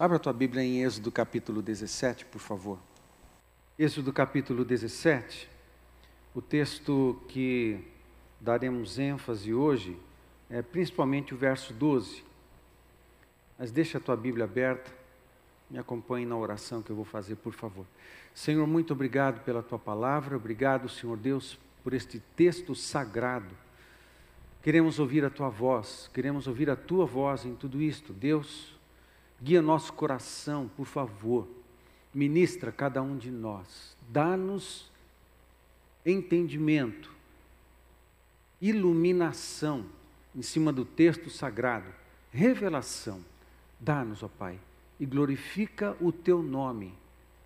Abra 0.00 0.14
a 0.14 0.20
tua 0.20 0.32
Bíblia 0.32 0.62
em 0.62 0.84
Êxodo 0.84 1.10
capítulo 1.10 1.60
17, 1.60 2.24
por 2.26 2.38
favor. 2.38 2.78
Êxodo 3.76 4.12
capítulo 4.12 4.64
17. 4.64 5.50
O 6.32 6.40
texto 6.40 7.20
que 7.26 7.80
daremos 8.40 8.96
ênfase 8.96 9.52
hoje 9.52 9.98
é 10.48 10.62
principalmente 10.62 11.34
o 11.34 11.36
verso 11.36 11.74
12. 11.74 12.22
Mas 13.58 13.72
deixa 13.72 13.98
a 13.98 14.00
tua 14.00 14.16
Bíblia 14.16 14.44
aberta, 14.44 14.88
me 15.68 15.80
acompanhe 15.80 16.24
na 16.24 16.36
oração 16.36 16.80
que 16.80 16.90
eu 16.90 16.96
vou 16.96 17.04
fazer, 17.04 17.34
por 17.34 17.52
favor. 17.52 17.84
Senhor, 18.32 18.68
muito 18.68 18.92
obrigado 18.92 19.42
pela 19.42 19.64
tua 19.64 19.80
palavra, 19.80 20.36
obrigado, 20.36 20.88
Senhor 20.88 21.16
Deus, 21.16 21.58
por 21.82 21.92
este 21.92 22.20
texto 22.36 22.72
sagrado. 22.72 23.52
Queremos 24.62 25.00
ouvir 25.00 25.24
a 25.24 25.30
tua 25.30 25.48
voz, 25.48 26.08
queremos 26.14 26.46
ouvir 26.46 26.70
a 26.70 26.76
tua 26.76 27.04
voz 27.04 27.44
em 27.44 27.56
tudo 27.56 27.82
isto. 27.82 28.12
Deus, 28.12 28.77
guia 29.42 29.62
nosso 29.62 29.92
coração, 29.92 30.70
por 30.76 30.86
favor. 30.86 31.48
Ministra 32.12 32.72
cada 32.72 33.02
um 33.02 33.16
de 33.16 33.30
nós. 33.30 33.96
Dá-nos 34.08 34.90
entendimento, 36.04 37.12
iluminação 38.60 39.84
em 40.34 40.42
cima 40.42 40.72
do 40.72 40.84
texto 40.84 41.30
sagrado, 41.30 41.86
revelação. 42.32 43.20
Dá-nos, 43.78 44.22
ó 44.22 44.28
Pai, 44.28 44.58
e 44.98 45.06
glorifica 45.06 45.96
o 46.00 46.10
teu 46.10 46.42
nome 46.42 46.94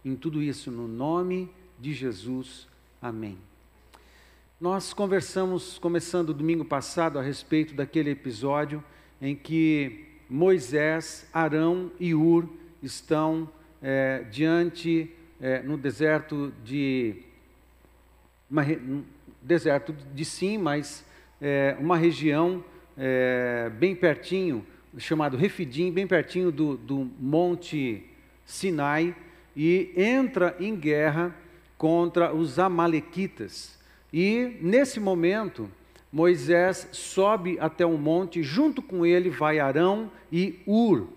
em 0.05 0.17
tudo 0.17 0.43
isso, 0.43 0.71
no 0.71 0.89
nome 0.89 1.51
de 1.79 1.93
Jesus. 1.93 2.67
Amém. 3.01 3.39
Nós 4.61 4.93
conversamos, 4.93 5.79
começando 5.79 6.33
domingo 6.33 6.65
passado, 6.65 7.19
a 7.19 7.23
respeito 7.23 7.75
daquele 7.75 8.11
episódio 8.11 8.83
em 9.21 9.35
que 9.35 10.12
Moisés, 10.33 11.29
Arão 11.31 11.93
e 12.01 12.15
Ur 12.15 12.49
estão 12.83 13.47
é, 13.83 14.25
diante, 14.31 15.11
é, 15.39 15.63
no 15.63 15.77
deserto 15.77 16.51
de. 16.65 17.17
Uma, 18.51 18.65
deserto 19.43 19.95
de 20.15 20.25
Sim, 20.25 20.57
mas 20.57 21.05
é, 21.39 21.77
uma 21.79 21.99
região 21.99 22.65
é, 22.97 23.71
bem 23.79 23.95
pertinho, 23.95 24.65
chamado 24.97 25.37
Refidim, 25.37 25.93
bem 25.93 26.07
pertinho 26.07 26.51
do, 26.51 26.79
do 26.79 27.11
Monte 27.21 28.03
Sinai, 28.47 29.15
e 29.55 29.93
entra 29.95 30.57
em 30.59 30.75
guerra 30.75 31.37
contra 31.77 32.35
os 32.35 32.59
Amalequitas. 32.59 33.79
E 34.11 34.57
nesse 34.63 34.99
momento, 34.99 35.71
Moisés 36.13 36.89
sobe 36.93 37.57
até 37.59 37.87
um 37.87 37.97
monte, 37.97 38.43
junto 38.43 38.83
com 38.83 39.07
ele 39.07 39.31
vai 39.31 39.59
Arão 39.59 40.11
e 40.31 40.61
Ur. 40.67 41.09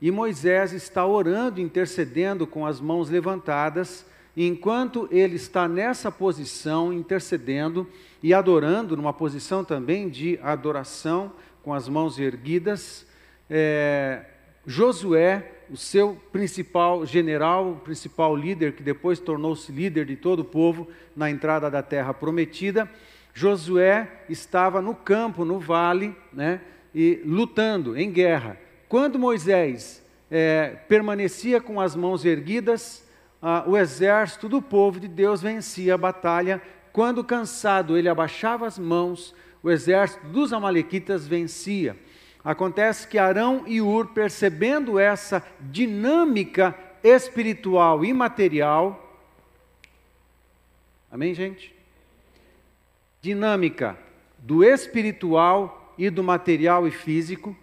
E 0.00 0.10
Moisés 0.10 0.72
está 0.72 1.06
orando, 1.06 1.60
intercedendo 1.60 2.46
com 2.46 2.66
as 2.66 2.80
mãos 2.80 3.08
levantadas, 3.08 4.04
e 4.36 4.46
enquanto 4.46 5.08
ele 5.10 5.36
está 5.36 5.68
nessa 5.68 6.10
posição, 6.10 6.92
intercedendo 6.92 7.86
e 8.22 8.34
adorando, 8.34 8.96
numa 8.96 9.12
posição 9.12 9.64
também 9.64 10.08
de 10.08 10.38
adoração, 10.42 11.32
com 11.62 11.72
as 11.72 11.88
mãos 11.88 12.18
erguidas, 12.18 13.06
é, 13.48 14.24
Josué, 14.66 15.50
o 15.70 15.76
seu 15.76 16.16
principal 16.30 17.06
general, 17.06 17.80
principal 17.84 18.36
líder, 18.36 18.72
que 18.72 18.82
depois 18.82 19.18
tornou-se 19.18 19.70
líder 19.72 20.06
de 20.06 20.16
todo 20.16 20.40
o 20.40 20.44
povo 20.44 20.88
na 21.16 21.30
entrada 21.30 21.70
da 21.70 21.82
terra 21.82 22.12
prometida, 22.12 22.88
Josué 23.34 24.24
estava 24.28 24.80
no 24.82 24.94
campo, 24.94 25.44
no 25.44 25.58
vale, 25.58 26.14
né, 26.32 26.60
e 26.94 27.20
lutando 27.24 27.96
em 27.96 28.10
guerra. 28.10 28.58
Quando 28.88 29.18
Moisés 29.18 30.04
é, 30.30 30.76
permanecia 30.88 31.60
com 31.60 31.80
as 31.80 31.96
mãos 31.96 32.24
erguidas, 32.24 33.02
o 33.66 33.76
exército 33.76 34.48
do 34.48 34.62
povo 34.62 35.00
de 35.00 35.08
Deus 35.08 35.42
vencia 35.42 35.94
a 35.94 35.98
batalha. 35.98 36.62
Quando 36.92 37.24
cansado 37.24 37.98
ele 37.98 38.08
abaixava 38.08 38.66
as 38.66 38.78
mãos, 38.78 39.34
o 39.62 39.70
exército 39.70 40.26
dos 40.26 40.52
Amalequitas 40.52 41.26
vencia. 41.26 41.96
Acontece 42.44 43.08
que 43.08 43.18
Arão 43.18 43.64
e 43.66 43.80
Ur, 43.80 44.08
percebendo 44.08 44.98
essa 44.98 45.44
dinâmica 45.60 46.76
espiritual 47.02 48.04
e 48.04 48.12
material, 48.12 49.18
amém, 51.10 51.34
gente? 51.34 51.74
Dinâmica 53.22 53.96
do 54.36 54.64
espiritual 54.64 55.94
e 55.96 56.10
do 56.10 56.24
material 56.24 56.88
e 56.88 56.90
físico, 56.90 57.56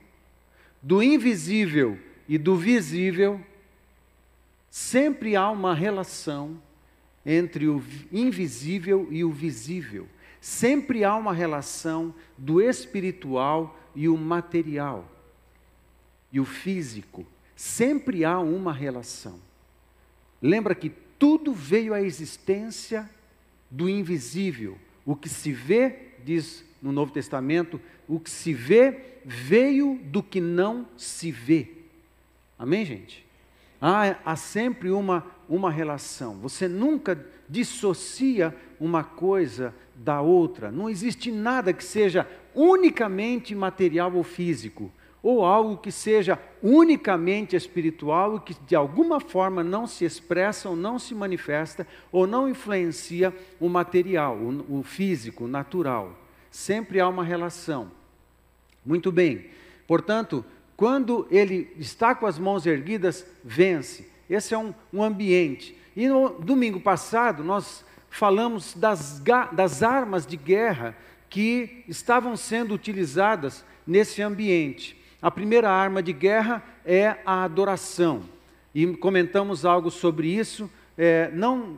do 0.82 1.04
invisível 1.04 2.00
e 2.30 2.38
do 2.38 2.56
visível, 2.56 3.42
sempre 4.70 5.36
há 5.36 5.50
uma 5.50 5.76
relação 5.76 6.62
entre 7.26 7.68
o 7.68 7.84
invisível 8.12 9.08
e 9.12 9.24
o 9.26 9.32
visível. 9.32 10.08
Sempre 10.40 11.04
há 11.04 11.14
uma 11.16 11.34
relação 11.34 12.16
do 12.38 12.62
espiritual 12.62 13.78
e 13.94 14.08
o 14.08 14.16
material 14.16 15.06
e 16.32 16.40
o 16.40 16.46
físico. 16.46 17.26
Sempre 17.56 18.24
há 18.24 18.40
uma 18.40 18.72
relação. 18.72 19.40
Lembra 20.42 20.74
que 20.74 20.90
tudo 20.90 21.54
veio 21.54 21.94
à 21.94 22.02
existência 22.02 23.10
do 23.70 23.90
invisível. 23.90 24.78
O 25.10 25.16
que 25.16 25.28
se 25.28 25.52
vê, 25.52 25.96
diz 26.24 26.64
no 26.80 26.92
Novo 26.92 27.12
Testamento, 27.12 27.82
o 28.08 28.20
que 28.20 28.30
se 28.30 28.54
vê 28.54 28.96
veio 29.26 30.00
do 30.04 30.22
que 30.22 30.40
não 30.40 30.86
se 30.96 31.32
vê. 31.32 31.68
Amém, 32.60 32.86
gente? 32.86 33.26
Há, 33.82 34.18
há 34.24 34.36
sempre 34.36 34.92
uma, 34.92 35.26
uma 35.50 35.72
relação. 35.72 36.36
Você 36.42 36.68
nunca 36.68 37.26
dissocia 37.50 38.56
uma 38.80 39.04
coisa 39.04 39.74
da 39.96 40.22
outra. 40.22 40.72
Não 40.72 40.88
existe 40.88 41.32
nada 41.32 41.74
que 41.74 41.84
seja 41.84 42.30
unicamente 42.54 43.56
material 43.56 44.14
ou 44.14 44.24
físico, 44.24 44.92
ou 45.22 45.44
algo 45.44 45.78
que 45.78 45.92
seja 45.92 46.40
unicamente 46.64 47.56
espiritual 47.56 48.38
e 48.38 48.40
que 48.40 48.54
de 48.66 48.76
alguma 48.76 49.20
forma 49.20 49.64
não 49.64 49.86
se 49.86 50.06
expressa 50.06 50.70
ou 50.70 50.76
não 50.76 50.98
se 50.98 51.14
manifesta 51.14 51.86
ou 52.12 52.26
não 52.26 52.48
influencia 52.48 53.36
o 53.60 53.68
material, 53.68 54.38
o, 54.38 54.80
o 54.80 54.84
físico, 54.84 55.46
o 55.46 55.48
natural. 55.48 56.18
Sempre 56.50 57.00
há 57.00 57.08
uma 57.08 57.24
relação. 57.24 57.92
Muito 58.86 59.12
bem. 59.12 59.46
Portanto, 59.86 60.44
quando 60.76 61.28
ele 61.30 61.74
está 61.78 62.16
com 62.16 62.26
as 62.26 62.40
mãos 62.40 62.66
erguidas, 62.66 63.26
vence. 63.44 64.10
Esse 64.30 64.54
é 64.54 64.58
um, 64.58 64.74
um 64.94 65.04
ambiente. 65.04 65.76
E 65.96 66.08
no 66.08 66.30
domingo 66.30 66.80
passado, 66.80 67.44
nós 67.44 67.84
falamos 68.10 68.74
das, 68.74 69.22
das 69.52 69.84
armas 69.84 70.26
de 70.26 70.38
guerra 70.38 70.96
que 71.30 71.84
estavam 71.88 72.36
sendo 72.36 72.74
utilizadas 72.74 73.64
nesse 73.86 74.22
ambiente. 74.22 74.99
A 75.22 75.30
primeira 75.30 75.70
arma 75.70 76.02
de 76.02 76.14
guerra 76.14 76.64
é 76.86 77.18
a 77.26 77.44
adoração. 77.44 78.22
E 78.74 78.88
comentamos 78.96 79.66
algo 79.66 79.92
sobre 79.92 80.30
isso, 80.30 80.70
é, 80.98 81.30
não 81.34 81.78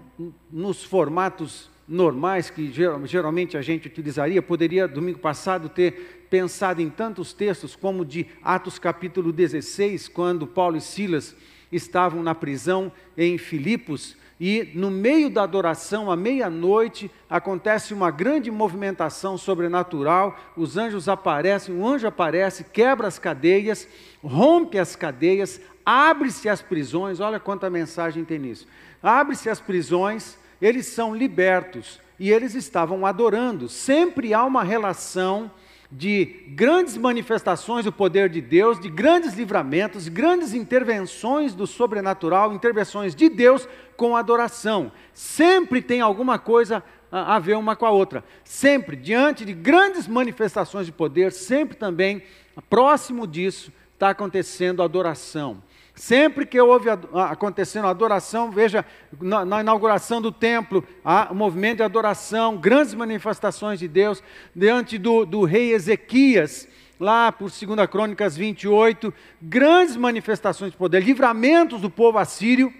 nos 0.51 0.83
formatos 0.83 1.69
normais 1.87 2.51
que 2.51 2.71
geralmente 3.05 3.57
a 3.57 3.61
gente 3.63 3.87
utilizaria. 3.87 4.43
Poderia, 4.43 4.87
domingo 4.87 5.17
passado, 5.17 5.69
ter 5.69 6.27
pensado 6.29 6.83
em 6.83 6.89
tantos 6.89 7.33
textos, 7.33 7.75
como 7.75 8.05
de 8.05 8.27
Atos 8.43 8.77
capítulo 8.77 9.31
16, 9.31 10.07
quando 10.07 10.45
Paulo 10.45 10.77
e 10.77 10.81
Silas 10.81 11.35
estavam 11.71 12.21
na 12.21 12.35
prisão 12.35 12.91
em 13.17 13.39
Filipos 13.39 14.15
e 14.43 14.71
no 14.73 14.89
meio 14.89 15.29
da 15.29 15.43
adoração, 15.43 16.09
à 16.09 16.15
meia-noite, 16.15 17.11
acontece 17.29 17.93
uma 17.93 18.09
grande 18.09 18.49
movimentação 18.49 19.37
sobrenatural. 19.37 20.35
Os 20.57 20.77
anjos 20.77 21.07
aparecem, 21.07 21.75
um 21.75 21.87
anjo 21.87 22.07
aparece, 22.07 22.63
quebra 22.63 23.07
as 23.07 23.19
cadeias, 23.19 23.87
rompe 24.23 24.79
as 24.79 24.95
cadeias, 24.95 25.61
abre-se 25.85 26.49
as 26.49 26.59
prisões. 26.59 27.19
Olha 27.19 27.39
quanta 27.39 27.69
mensagem 27.69 28.25
tem 28.25 28.39
nisso. 28.39 28.67
Abre-se 29.03 29.47
as 29.47 29.61
prisões, 29.61 30.39
eles 30.59 30.87
são 30.87 31.15
libertos 31.15 32.01
e 32.19 32.31
eles 32.31 32.55
estavam 32.55 33.05
adorando. 33.05 33.69
Sempre 33.69 34.33
há 34.33 34.43
uma 34.43 34.63
relação 34.63 35.51
de 35.91 36.45
grandes 36.47 36.95
manifestações 36.95 37.83
do 37.83 37.91
poder 37.91 38.29
de 38.29 38.39
Deus, 38.39 38.79
de 38.79 38.89
grandes 38.89 39.33
livramentos, 39.33 40.07
grandes 40.07 40.53
intervenções 40.53 41.53
do 41.53 41.67
sobrenatural, 41.67 42.53
intervenções 42.53 43.13
de 43.13 43.27
Deus 43.27 43.67
com 43.97 44.15
adoração. 44.15 44.91
Sempre 45.13 45.81
tem 45.81 45.99
alguma 45.99 46.39
coisa 46.39 46.81
a 47.11 47.37
ver 47.39 47.57
uma 47.57 47.75
com 47.75 47.85
a 47.85 47.91
outra. 47.91 48.23
Sempre, 48.43 48.95
diante 48.95 49.43
de 49.43 49.53
grandes 49.53 50.07
manifestações 50.07 50.85
de 50.85 50.93
poder, 50.93 51.33
sempre 51.33 51.75
também, 51.75 52.23
próximo 52.69 53.27
disso, 53.27 53.71
está 53.93 54.11
acontecendo 54.11 54.81
adoração. 54.81 55.61
Sempre 56.01 56.47
que 56.47 56.59
houve 56.59 56.89
acontecendo 57.29 57.85
adoração, 57.85 58.49
veja, 58.49 58.83
na, 59.21 59.45
na, 59.45 59.61
inauguração 59.61 60.19
do 60.19 60.31
templo, 60.31 60.83
há 61.05 61.27
um 61.31 61.35
movimento 61.35 61.77
de 61.77 61.83
adoração, 61.83 62.57
grandes 62.57 62.95
manifestações 62.95 63.77
de 63.77 63.87
Deus, 63.87 64.23
diante 64.55 64.97
do, 64.97 65.27
do 65.27 65.43
rei 65.43 65.73
Ezequias, 65.73 66.67
lá 66.99 67.31
por 67.31 67.51
2 67.51 67.87
Crônicas 67.87 68.35
28, 68.35 69.13
grandes 69.39 69.95
manifestações 69.95 70.71
de 70.71 70.77
poder, 70.77 71.03
livramentos 71.03 71.79
do 71.79 71.89
povo 71.91 72.17
assírio. 72.17 72.73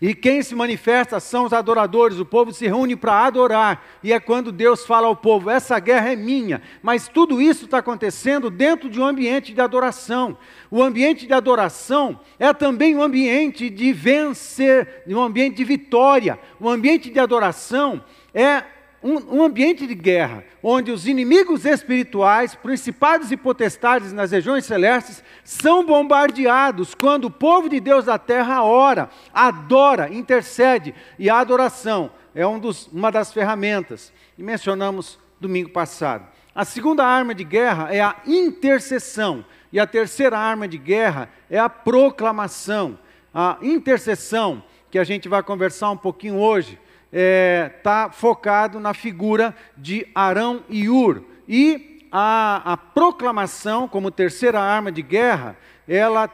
E 0.00 0.14
quem 0.14 0.42
se 0.42 0.54
manifesta 0.54 1.20
são 1.20 1.44
os 1.44 1.52
adoradores, 1.52 2.18
o 2.18 2.24
povo 2.24 2.52
se 2.52 2.66
reúne 2.66 2.96
para 2.96 3.26
adorar, 3.26 3.84
e 4.02 4.12
é 4.12 4.20
quando 4.20 4.52
Deus 4.52 4.84
fala 4.84 5.06
ao 5.06 5.16
povo: 5.16 5.50
essa 5.50 5.78
guerra 5.78 6.12
é 6.12 6.16
minha. 6.16 6.62
Mas 6.82 7.08
tudo 7.08 7.40
isso 7.40 7.64
está 7.64 7.78
acontecendo 7.78 8.50
dentro 8.50 8.90
de 8.90 9.00
um 9.00 9.04
ambiente 9.04 9.52
de 9.52 9.60
adoração. 9.60 10.36
O 10.70 10.82
ambiente 10.82 11.26
de 11.26 11.32
adoração 11.32 12.20
é 12.38 12.52
também 12.52 12.96
um 12.96 13.02
ambiente 13.02 13.70
de 13.70 13.92
vencer, 13.92 15.02
um 15.06 15.20
ambiente 15.20 15.56
de 15.56 15.64
vitória. 15.64 16.38
O 16.60 16.68
ambiente 16.68 17.10
de 17.10 17.18
adoração 17.18 18.04
é 18.34 18.64
um, 19.02 19.38
um, 19.38 19.42
ambiente 19.42 19.86
de 19.86 19.94
guerra, 19.94 20.44
onde 20.62 20.90
os 20.90 21.06
inimigos 21.06 21.64
espirituais, 21.64 22.54
principados 22.54 23.32
e 23.32 23.36
potestades 23.36 24.12
nas 24.12 24.30
regiões 24.30 24.64
celestes, 24.64 25.22
são 25.44 25.84
bombardeados 25.84 26.94
quando 26.94 27.24
o 27.24 27.30
povo 27.30 27.68
de 27.68 27.80
Deus 27.80 28.04
da 28.04 28.18
terra 28.18 28.62
ora, 28.62 29.10
adora, 29.34 30.12
intercede, 30.12 30.94
e 31.18 31.28
a 31.28 31.38
adoração 31.38 32.10
é 32.34 32.46
um 32.46 32.58
dos, 32.58 32.86
uma 32.88 33.10
das 33.10 33.32
ferramentas, 33.32 34.12
e 34.38 34.42
mencionamos 34.42 35.18
domingo 35.40 35.70
passado. 35.70 36.26
A 36.54 36.64
segunda 36.64 37.04
arma 37.04 37.34
de 37.34 37.44
guerra 37.44 37.94
é 37.94 38.00
a 38.00 38.16
intercessão, 38.26 39.44
e 39.72 39.80
a 39.80 39.86
terceira 39.86 40.38
arma 40.38 40.68
de 40.68 40.78
guerra 40.78 41.28
é 41.50 41.58
a 41.58 41.68
proclamação. 41.68 42.98
A 43.34 43.56
intercessão, 43.62 44.62
que 44.90 44.98
a 44.98 45.04
gente 45.04 45.28
vai 45.28 45.42
conversar 45.42 45.90
um 45.90 45.96
pouquinho 45.96 46.36
hoje, 46.36 46.78
está 47.12 47.18
é, 47.20 47.68
tá 47.68 48.10
focado 48.10 48.80
na 48.80 48.94
figura 48.94 49.54
de 49.76 50.06
Arão 50.14 50.64
e 50.70 50.88
Ur. 50.88 51.22
E 51.46 52.08
a, 52.10 52.72
a 52.72 52.76
proclamação, 52.76 53.86
como 53.86 54.10
terceira 54.10 54.58
arma 54.58 54.90
de 54.90 55.02
guerra, 55.02 55.56
ela, 55.86 56.30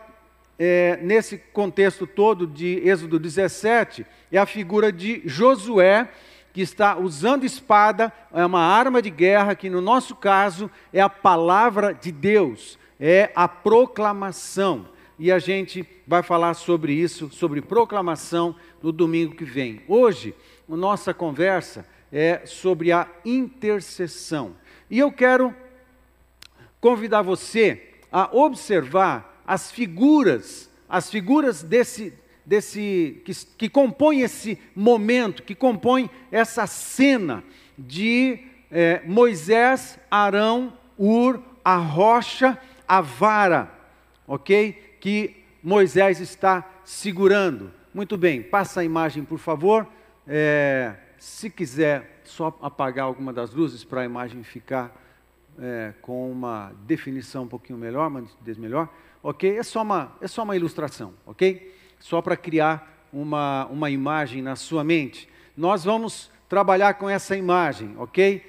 é, 0.56 0.96
nesse 1.02 1.36
contexto 1.52 2.06
todo 2.06 2.46
de 2.46 2.88
Êxodo 2.88 3.18
17, 3.18 4.06
é 4.30 4.38
a 4.38 4.46
figura 4.46 4.92
de 4.92 5.20
Josué, 5.24 6.08
que 6.52 6.60
está 6.60 6.96
usando 6.96 7.44
espada, 7.44 8.12
é 8.32 8.46
uma 8.46 8.62
arma 8.62 9.02
de 9.02 9.10
guerra, 9.10 9.56
que 9.56 9.68
no 9.68 9.80
nosso 9.80 10.14
caso 10.14 10.70
é 10.92 11.00
a 11.00 11.08
palavra 11.08 11.92
de 11.92 12.12
Deus, 12.12 12.78
é 13.00 13.32
a 13.34 13.48
proclamação. 13.48 14.86
E 15.18 15.32
a 15.32 15.40
gente 15.40 15.84
vai 16.06 16.22
falar 16.22 16.54
sobre 16.54 16.92
isso, 16.92 17.28
sobre 17.32 17.60
proclamação, 17.60 18.54
no 18.80 18.92
domingo 18.92 19.34
que 19.34 19.44
vem. 19.44 19.82
Hoje, 19.88 20.34
nossa 20.76 21.14
conversa 21.14 21.86
é 22.12 22.42
sobre 22.44 22.92
a 22.92 23.08
intercessão. 23.24 24.54
E 24.90 24.98
eu 24.98 25.12
quero 25.12 25.54
convidar 26.80 27.22
você 27.22 27.94
a 28.10 28.34
observar 28.34 29.42
as 29.46 29.70
figuras, 29.70 30.70
as 30.88 31.10
figuras 31.10 31.62
desse, 31.62 32.12
desse 32.44 33.20
que, 33.24 33.32
que 33.34 33.68
compõem 33.68 34.20
esse 34.20 34.58
momento, 34.74 35.42
que 35.42 35.54
compõem 35.54 36.10
essa 36.30 36.66
cena 36.66 37.42
de 37.76 38.40
é, 38.70 39.02
Moisés, 39.06 39.98
Arão, 40.10 40.72
Ur, 40.98 41.40
a 41.64 41.76
rocha, 41.76 42.58
a 42.86 43.00
vara, 43.00 43.72
ok? 44.26 44.96
Que 45.00 45.36
Moisés 45.62 46.20
está 46.20 46.68
segurando. 46.84 47.72
Muito 47.92 48.16
bem, 48.16 48.42
passa 48.42 48.80
a 48.80 48.84
imagem, 48.84 49.24
por 49.24 49.38
favor. 49.38 49.86
É, 50.28 50.94
se 51.18 51.48
quiser 51.48 52.20
só 52.22 52.56
apagar 52.60 53.06
alguma 53.06 53.32
das 53.32 53.54
luzes 53.54 53.82
para 53.82 54.02
a 54.02 54.04
imagem 54.04 54.42
ficar 54.42 54.94
é, 55.58 55.94
com 56.02 56.30
uma 56.30 56.72
definição 56.86 57.44
um 57.44 57.48
pouquinho 57.48 57.78
melhor, 57.78 58.08
uma 58.08 58.20
nitidez 58.20 58.58
melhor, 58.58 58.88
ok? 59.22 59.56
É 59.56 59.62
só 59.62 59.82
uma, 59.82 60.12
é 60.20 60.28
só 60.28 60.42
uma 60.42 60.54
ilustração, 60.54 61.14
ok? 61.26 61.74
Só 61.98 62.20
para 62.20 62.36
criar 62.36 63.06
uma, 63.12 63.66
uma 63.66 63.90
imagem 63.90 64.42
na 64.42 64.54
sua 64.54 64.84
mente. 64.84 65.28
Nós 65.56 65.84
vamos 65.84 66.30
trabalhar 66.48 66.94
com 66.94 67.08
essa 67.08 67.34
imagem, 67.34 67.94
ok? 67.98 68.42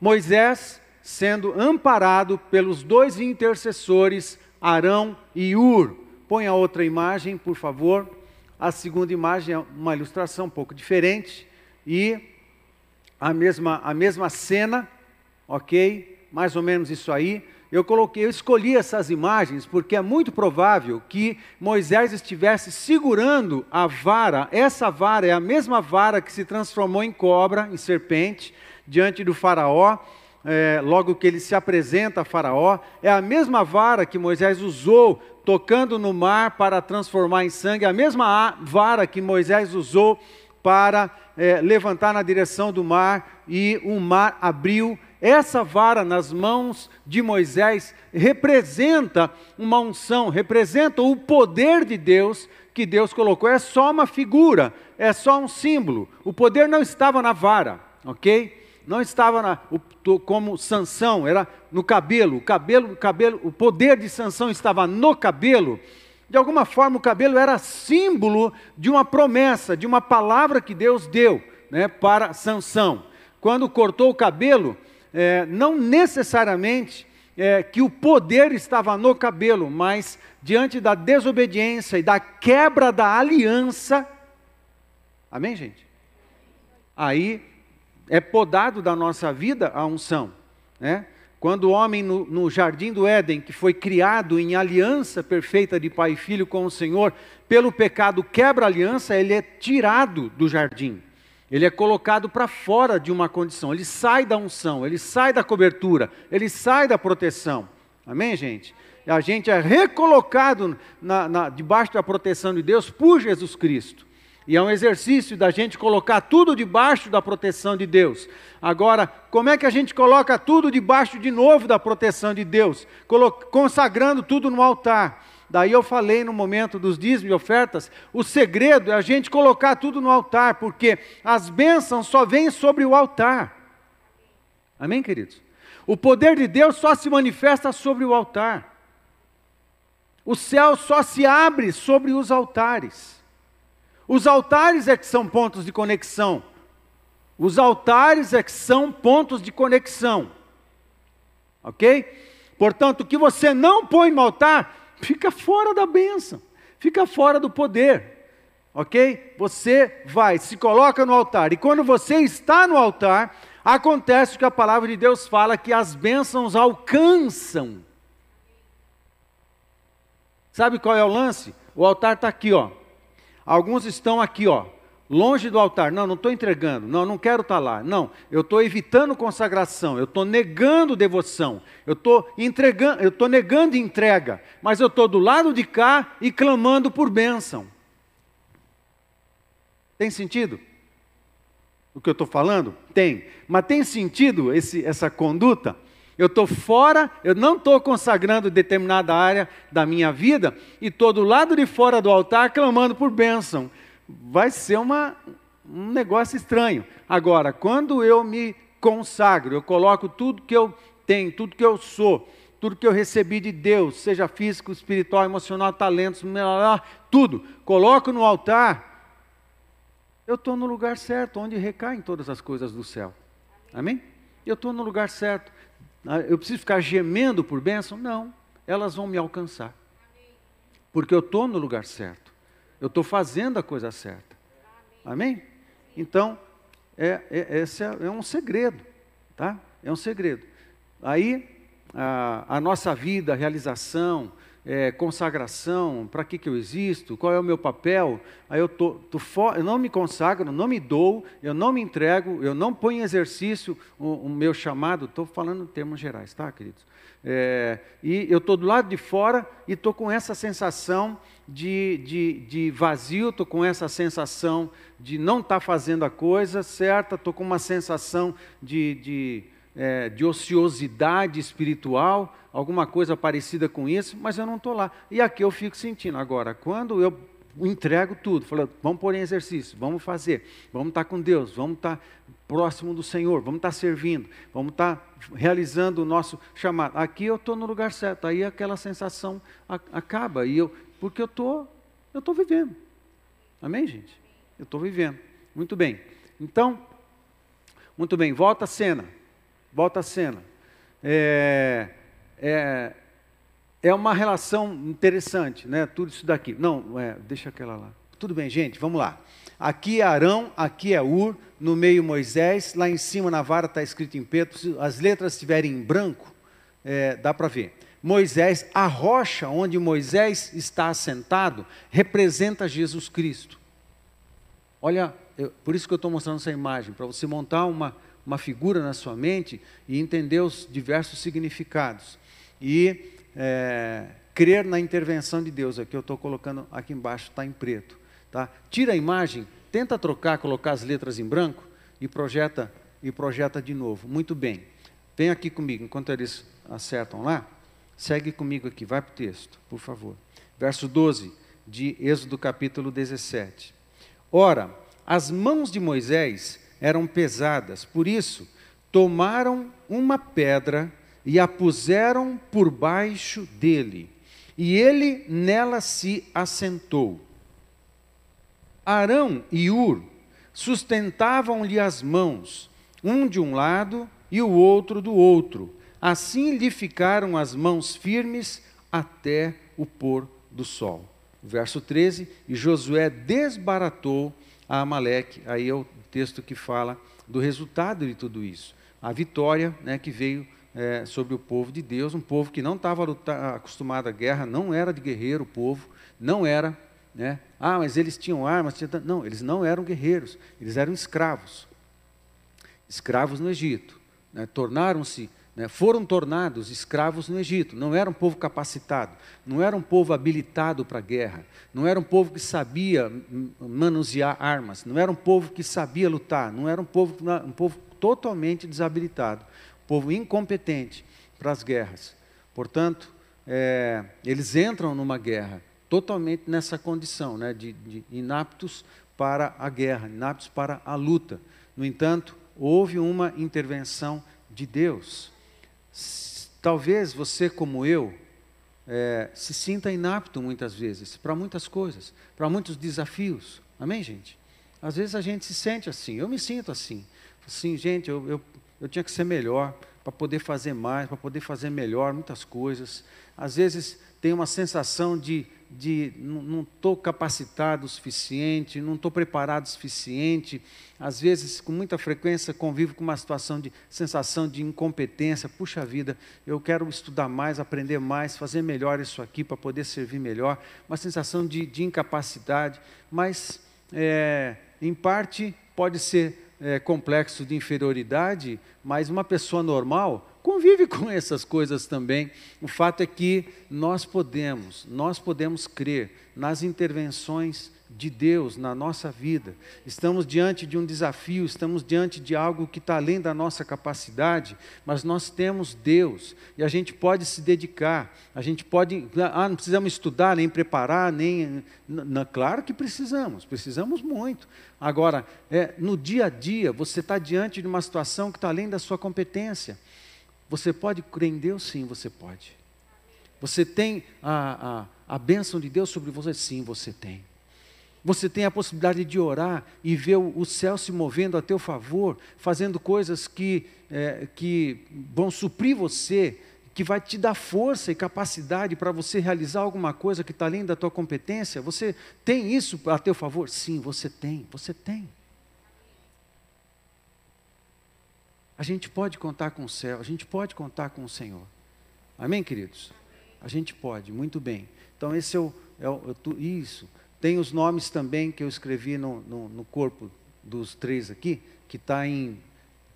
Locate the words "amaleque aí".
384.80-385.70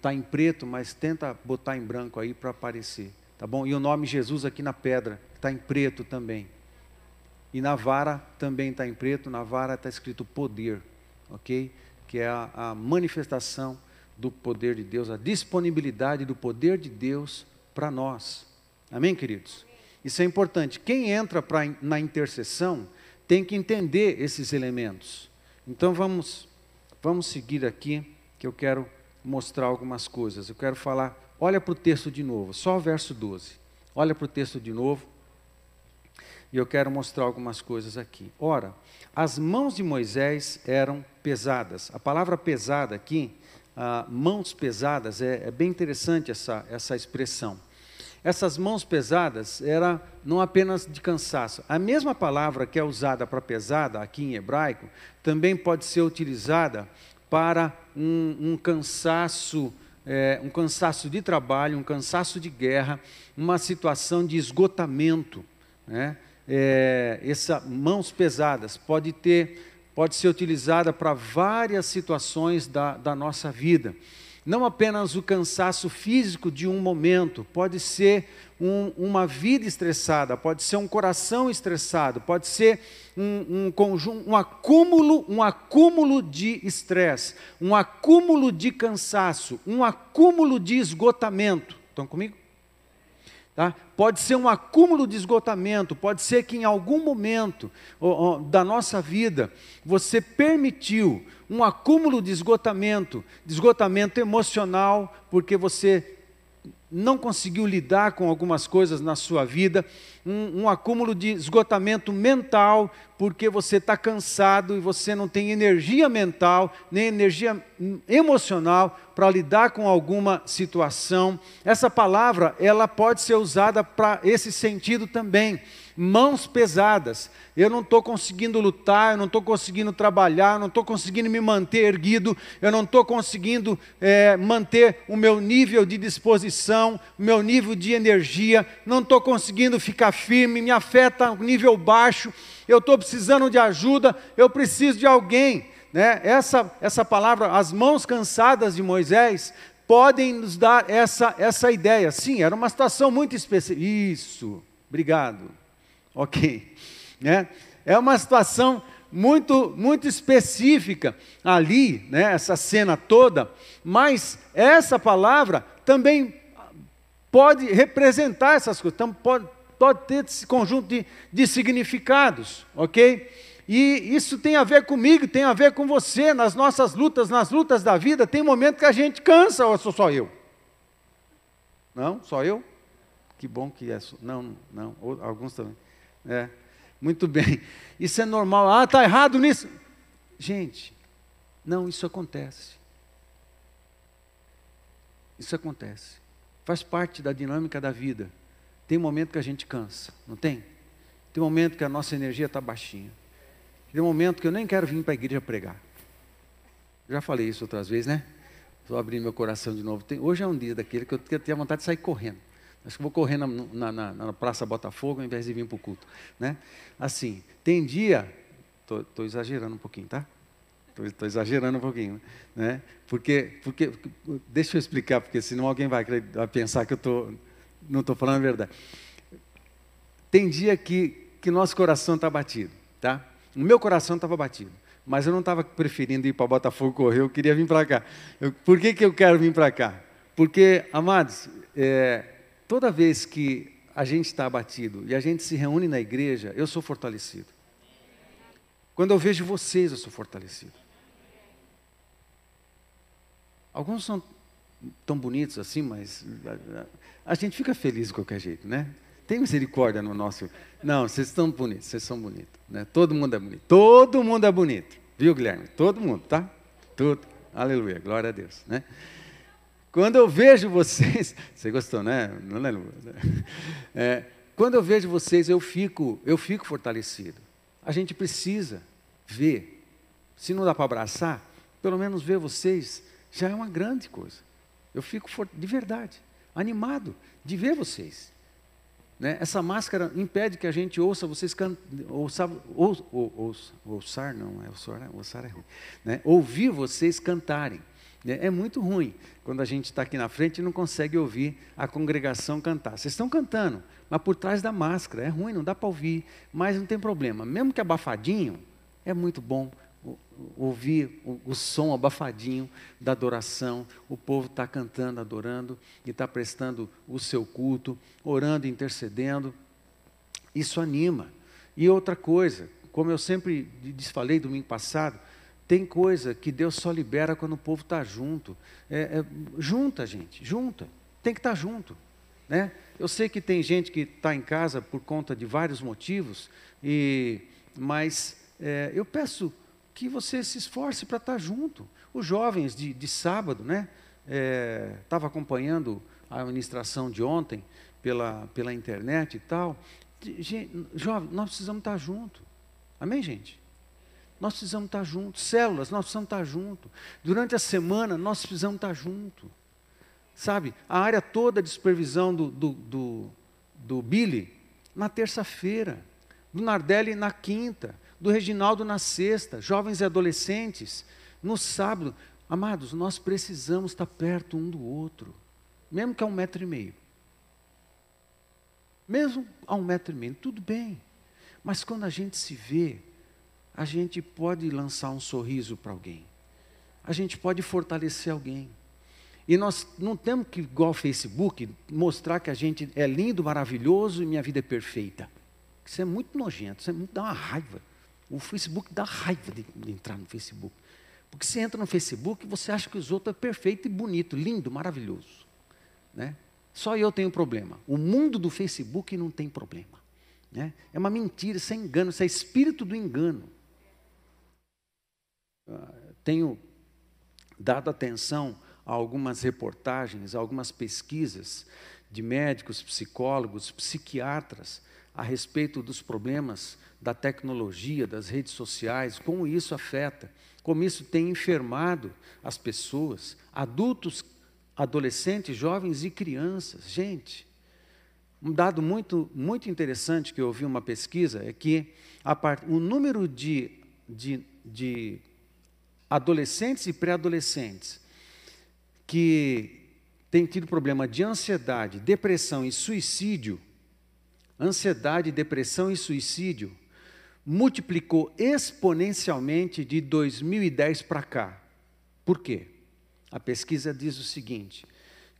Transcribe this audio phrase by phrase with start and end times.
[0.02, 3.10] tá em preto, mas tenta botar em branco aí para aparecer.
[3.38, 3.66] Tá bom?
[3.66, 6.46] E o nome Jesus aqui na pedra, está em preto também.
[7.54, 10.82] E na vara também está em preto, na vara está escrito poder,
[11.30, 11.72] ok?
[12.06, 13.80] Que é a, a manifestação
[14.14, 18.46] do poder de Deus, a disponibilidade do poder de Deus para nós.
[18.90, 19.64] Amém, queridos?
[20.04, 20.78] Isso é importante.
[20.78, 22.86] Quem entra pra, na intercessão
[23.28, 25.30] tem que entender esses elementos.
[25.66, 26.48] Então vamos,
[27.00, 28.04] vamos seguir aqui,
[28.38, 28.88] que eu quero
[29.24, 30.48] mostrar algumas coisas.
[30.48, 33.52] Eu quero falar, olha para o texto de novo, só o verso 12.
[33.94, 35.06] Olha para o texto de novo.
[36.52, 38.32] E eu quero mostrar algumas coisas aqui.
[38.38, 38.74] Ora,
[39.14, 41.90] as mãos de Moisés eram pesadas.
[41.92, 43.34] A palavra pesada aqui
[43.80, 47.56] ah, mãos pesadas, é, é, bem interessante essa, essa expressão.
[48.22, 51.62] Essas mãos pesadas era não apenas de cansaço.
[51.68, 54.88] A mesma palavra que é usada para pesada aqui em hebraico
[55.22, 56.88] também pode ser utilizada
[57.30, 59.72] para um, um cansaço,
[60.04, 62.98] é, um cansaço de trabalho, um cansaço de guerra,
[63.36, 65.44] uma situação de esgotamento.
[65.86, 66.16] Né?
[66.48, 73.50] É, essa mãos pesadas pode ter pode ser utilizada para várias situações da, da nossa
[73.50, 73.96] vida.
[74.48, 80.62] Não apenas o cansaço físico de um momento, pode ser um, uma vida estressada, pode
[80.62, 82.80] ser um coração estressado, pode ser
[83.14, 90.58] um, um conjunto, um acúmulo, um acúmulo de estresse, um acúmulo de cansaço, um acúmulo
[90.58, 91.76] de esgotamento.
[91.90, 92.34] Estão comigo?
[93.58, 93.74] Tá?
[93.96, 97.68] Pode ser um acúmulo de esgotamento, pode ser que em algum momento
[98.50, 99.52] da nossa vida
[99.84, 106.17] você permitiu um acúmulo de esgotamento, de esgotamento emocional, porque você
[106.90, 109.84] não conseguiu lidar com algumas coisas na sua vida,
[110.24, 116.08] um, um acúmulo de esgotamento mental, porque você está cansado e você não tem energia
[116.08, 117.62] mental, nem energia
[118.08, 121.38] emocional para lidar com alguma situação.
[121.64, 125.60] Essa palavra, ela pode ser usada para esse sentido também
[125.98, 127.28] mãos pesadas.
[127.56, 131.40] Eu não estou conseguindo lutar, eu não estou conseguindo trabalhar, eu não estou conseguindo me
[131.40, 137.42] manter erguido, eu não estou conseguindo é, manter o meu nível de disposição, o meu
[137.42, 142.32] nível de energia, não estou conseguindo ficar firme, me afeta um nível baixo,
[142.68, 145.66] eu estou precisando de ajuda, eu preciso de alguém.
[145.92, 146.20] Né?
[146.22, 149.52] Essa, essa palavra, as mãos cansadas de Moisés,
[149.88, 152.12] podem nos dar essa, essa ideia.
[152.12, 153.82] Sim, era uma situação muito específica.
[153.82, 155.58] Isso, obrigado
[156.14, 156.74] ok.
[157.20, 157.48] Né?
[157.84, 163.50] É uma situação muito, muito específica ali, né, essa cena toda,
[163.82, 166.34] mas essa palavra também
[167.30, 169.46] pode representar essas coisas, então pode,
[169.78, 173.30] pode ter esse conjunto de, de significados, ok?
[173.66, 177.50] E isso tem a ver comigo, tem a ver com você, nas nossas lutas, nas
[177.50, 180.30] lutas da vida, tem momento que a gente cansa, ou sou só eu?
[181.94, 182.22] Não?
[182.22, 182.64] Só eu?
[183.38, 183.98] Que bom que é.
[184.22, 185.76] Não, não, alguns também.
[186.28, 186.48] É,
[187.00, 187.60] muito bem.
[187.98, 188.70] Isso é normal.
[188.70, 189.68] Ah, está errado nisso.
[190.38, 190.94] Gente,
[191.64, 192.76] não, isso acontece.
[195.38, 196.18] Isso acontece.
[196.64, 198.30] Faz parte da dinâmica da vida.
[198.86, 200.64] Tem momento que a gente cansa, não tem?
[201.32, 203.10] Tem momento que a nossa energia está baixinha.
[203.92, 205.76] Tem momento que eu nem quero vir para a igreja pregar.
[207.08, 208.24] Já falei isso outras vezes, né?
[208.82, 210.04] Estou abrindo meu coração de novo.
[210.04, 212.38] Tem, hoje é um dia daquele que eu tenho vontade de sair correndo.
[212.88, 215.76] Acho que vou correr na, na, na, na Praça Botafogo ao invés de vir para
[215.76, 216.06] o culto.
[216.40, 216.56] Né?
[216.98, 218.26] Assim, tem dia.
[218.80, 220.24] Estou exagerando um pouquinho, tá?
[221.04, 222.18] Estou exagerando um pouquinho,
[222.56, 222.80] né?
[223.06, 223.92] Porque, porque,
[224.48, 227.30] deixa eu explicar, porque senão alguém vai, vai pensar que eu tô,
[227.86, 228.70] não estou falando a verdade.
[230.30, 232.70] Tem dia que, que nosso coração está batido,
[233.02, 233.22] tá?
[233.54, 234.72] O meu coração estava batido,
[235.06, 238.02] mas eu não estava preferindo ir para Botafogo correr, eu queria vir para cá.
[238.40, 240.00] Eu, por que, que eu quero vir para cá?
[240.34, 242.24] Porque, amados, é,
[242.68, 246.66] toda vez que a gente está abatido e a gente se reúne na igreja, eu
[246.66, 247.46] sou fortalecido.
[248.94, 250.72] Quando eu vejo vocês, eu sou fortalecido.
[253.72, 254.22] Alguns são
[255.06, 256.24] tão bonitos assim, mas
[257.24, 258.88] a, gente fica feliz de qualquer jeito, né?
[259.26, 260.48] Tem misericórdia no nosso.
[260.82, 262.48] Não, vocês estão bonitos, vocês são bonitos.
[262.68, 262.86] Né?
[262.92, 263.62] Todo mundo é bonito.
[263.68, 264.96] Todo mundo é bonito.
[265.18, 265.68] Viu, Guilherme?
[265.68, 266.48] Todo mundo, tá?
[266.96, 267.20] Tudo.
[267.54, 268.62] Aleluia, glória a Deus.
[268.66, 268.82] Né?
[269.90, 271.34] Quando eu vejo vocês.
[271.54, 272.30] Você gostou, né?
[272.54, 272.92] Aleluia.
[273.94, 274.24] É,
[274.54, 277.40] quando eu vejo vocês, eu fico, eu fico fortalecido.
[277.84, 278.82] A gente precisa
[279.26, 279.84] ver.
[280.36, 281.40] Se não dá para abraçar,
[281.80, 284.38] pelo menos ver vocês já é uma grande coisa.
[284.94, 286.20] Eu fico de verdade
[286.58, 288.32] animado de ver vocês.
[289.18, 289.36] Né?
[289.40, 293.56] Essa máscara impede que a gente ouça vocês cantar, ouça, ou, ou, ou,
[293.94, 295.08] ouçar não é ouçar, né?
[295.12, 295.64] ouçar é ruim,
[296.04, 296.20] né?
[296.24, 297.80] ouvir vocês cantarem.
[298.24, 298.38] Né?
[298.40, 301.86] É muito ruim quando a gente está aqui na frente e não consegue ouvir a
[301.86, 302.98] congregação cantar.
[302.98, 306.76] Vocês estão cantando, mas por trás da máscara é ruim, não dá para ouvir, mas
[306.76, 307.44] não tem problema.
[307.44, 308.58] Mesmo que abafadinho,
[309.04, 309.70] é muito bom
[310.56, 316.88] ouvir o, o, som abafadinho da adoração, o povo está cantando, adorando e está prestando
[317.06, 319.52] o seu culto, orando, intercedendo.
[320.54, 321.28] Isso anima.
[321.76, 323.68] E outra coisa, como eu sempre
[324.12, 325.18] falei domingo passado,
[325.68, 328.56] tem coisa que Deus só libera quando o povo está junto.
[328.88, 329.24] É, é,
[329.58, 330.88] junta, gente, junta.
[331.22, 331.94] Tem que estar tá junto.
[332.48, 332.72] Né?
[332.98, 336.48] Eu sei que tem gente que está em casa por conta de vários motivos,
[336.82, 337.42] e,
[337.78, 339.52] mas é, eu peço
[339.92, 341.86] que você se esforce para estar junto.
[342.14, 343.88] Os jovens de, de sábado, né?
[345.04, 347.62] Estava é, acompanhando a administração de ontem
[348.00, 349.76] pela, pela internet e tal.
[350.22, 352.42] Gente, jovem, nós precisamos estar junto.
[352.98, 353.57] Amém, gente?
[354.40, 355.42] Nós precisamos estar juntos.
[355.42, 356.90] Células, nós precisamos estar juntos.
[357.22, 359.50] Durante a semana, nós precisamos estar juntos.
[360.34, 363.30] Sabe, a área toda de supervisão do, do, do,
[363.74, 364.52] do Billy,
[364.94, 366.04] na terça-feira.
[366.52, 371.04] Do Nardelli, na quinta do Reginaldo na sexta, jovens e adolescentes,
[371.42, 372.14] no sábado.
[372.48, 375.34] Amados, nós precisamos estar perto um do outro,
[375.90, 376.94] mesmo que a um metro e meio.
[379.06, 381.00] Mesmo a um metro e meio, tudo bem.
[381.62, 382.98] Mas quando a gente se vê,
[383.78, 386.26] a gente pode lançar um sorriso para alguém.
[387.04, 388.68] A gente pode fortalecer alguém.
[389.46, 394.20] E nós não temos que, igual ao Facebook, mostrar que a gente é lindo, maravilhoso
[394.20, 395.30] e minha vida é perfeita.
[395.86, 397.80] Isso é muito nojento, isso é muito, dá uma raiva.
[398.28, 400.74] O Facebook dá raiva de, de entrar no Facebook.
[401.30, 404.34] Porque você entra no Facebook e você acha que os outros é perfeito e bonito,
[404.34, 405.46] lindo, maravilhoso.
[406.12, 406.34] Né?
[406.74, 407.78] Só eu tenho problema.
[407.86, 410.02] O mundo do Facebook não tem problema.
[410.50, 410.72] Né?
[410.92, 413.56] É uma mentira, isso é engano, isso é espírito do engano.
[415.68, 415.92] Ah,
[416.24, 416.58] tenho
[417.58, 421.66] dado atenção a algumas reportagens, a algumas pesquisas
[422.10, 424.80] de médicos, psicólogos, psiquiatras
[425.14, 430.30] a respeito dos problemas da tecnologia, das redes sociais, como isso afeta,
[430.62, 434.24] como isso tem enfermado as pessoas, adultos,
[434.76, 436.88] adolescentes, jovens e crianças.
[436.88, 437.46] Gente,
[438.40, 441.92] um dado muito, muito interessante que eu ouvi uma pesquisa é que
[442.40, 442.64] part...
[442.68, 443.72] o número de,
[444.08, 445.20] de, de
[446.08, 448.00] adolescentes e pré-adolescentes
[449.06, 449.80] que
[450.30, 453.60] têm tido problema de ansiedade, depressão e suicídio,
[454.60, 456.70] ansiedade, depressão e suicídio,
[457.44, 461.62] multiplicou exponencialmente de 2010 para cá.
[462.24, 462.66] Por quê?
[463.30, 464.84] A pesquisa diz o seguinte: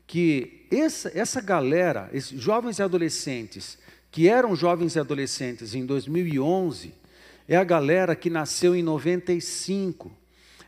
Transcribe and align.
que 0.07 0.66
essa, 0.70 1.12
essa 1.14 1.40
galera, 1.40 2.09
esses 2.14 2.40
jovens 2.40 2.78
e 2.78 2.83
adolescentes, 2.83 3.78
que 4.11 4.26
eram 4.26 4.57
jovens 4.57 4.96
e 4.96 4.98
adolescentes 4.98 5.74
em 5.74 5.85
2011, 5.85 6.94
é 7.46 7.57
a 7.57 7.64
galera 7.64 8.16
que 8.16 8.31
nasceu 8.31 8.74
em 8.74 8.83
95. 8.83 10.11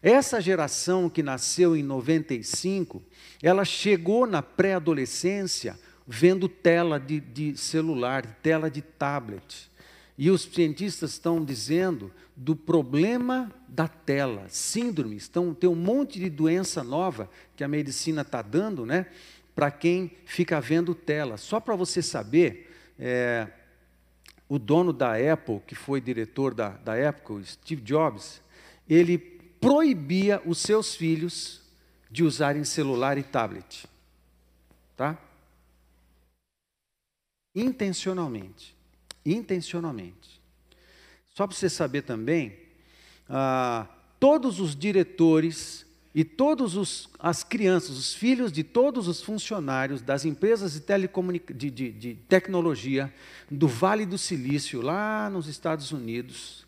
Essa 0.02 0.40
geração 0.40 1.10
que 1.10 1.22
nasceu 1.22 1.76
em 1.76 1.82
95, 1.82 3.02
ela 3.42 3.64
chegou 3.64 4.26
na 4.26 4.40
pré-adolescência 4.42 5.78
vendo 6.06 6.48
tela 6.48 6.98
de, 6.98 7.20
de 7.20 7.56
celular, 7.56 8.26
tela 8.42 8.70
de 8.70 8.80
tablet. 8.80 9.70
E 10.16 10.30
os 10.30 10.42
cientistas 10.42 11.12
estão 11.12 11.44
dizendo 11.44 12.12
do 12.34 12.56
problema 12.56 13.52
da 13.68 13.86
tela, 13.86 14.46
síndrome. 14.48 15.16
Estão, 15.16 15.54
tem 15.54 15.68
um 15.68 15.74
monte 15.74 16.18
de 16.18 16.30
doença 16.30 16.82
nova 16.82 17.30
que 17.54 17.62
a 17.62 17.68
medicina 17.68 18.22
está 18.22 18.42
dando, 18.42 18.86
né? 18.86 19.06
Para 19.54 19.70
quem 19.70 20.12
fica 20.24 20.60
vendo 20.60 20.94
tela. 20.94 21.36
Só 21.36 21.60
para 21.60 21.76
você 21.76 22.02
saber, 22.02 22.70
é, 22.98 23.46
o 24.48 24.58
dono 24.58 24.92
da 24.92 25.12
Apple, 25.14 25.60
que 25.66 25.74
foi 25.74 26.00
diretor 26.00 26.54
da, 26.54 26.70
da 26.70 27.08
Apple, 27.08 27.44
Steve 27.44 27.82
Jobs, 27.82 28.42
ele 28.88 29.39
proibia 29.60 30.40
os 30.46 30.58
seus 30.58 30.94
filhos 30.94 31.60
de 32.10 32.24
usarem 32.24 32.64
celular 32.64 33.18
e 33.18 33.22
tablet. 33.22 33.86
Tá? 34.96 35.18
Intencionalmente. 37.54 38.74
Intencionalmente. 39.24 40.40
Só 41.28 41.46
para 41.46 41.56
você 41.56 41.68
saber 41.68 42.02
também, 42.02 42.58
ah, 43.28 43.86
todos 44.18 44.60
os 44.60 44.74
diretores 44.74 45.86
e 46.14 46.24
todas 46.24 47.08
as 47.18 47.44
crianças, 47.44 47.90
os 47.96 48.14
filhos 48.14 48.50
de 48.50 48.64
todos 48.64 49.06
os 49.06 49.22
funcionários 49.22 50.02
das 50.02 50.24
empresas 50.24 50.72
de, 50.74 51.54
de, 51.54 51.70
de, 51.70 51.92
de 51.92 52.14
tecnologia 52.28 53.12
do 53.48 53.68
Vale 53.68 54.04
do 54.04 54.18
Silício, 54.18 54.82
lá 54.82 55.30
nos 55.30 55.46
Estados 55.46 55.92
Unidos, 55.92 56.66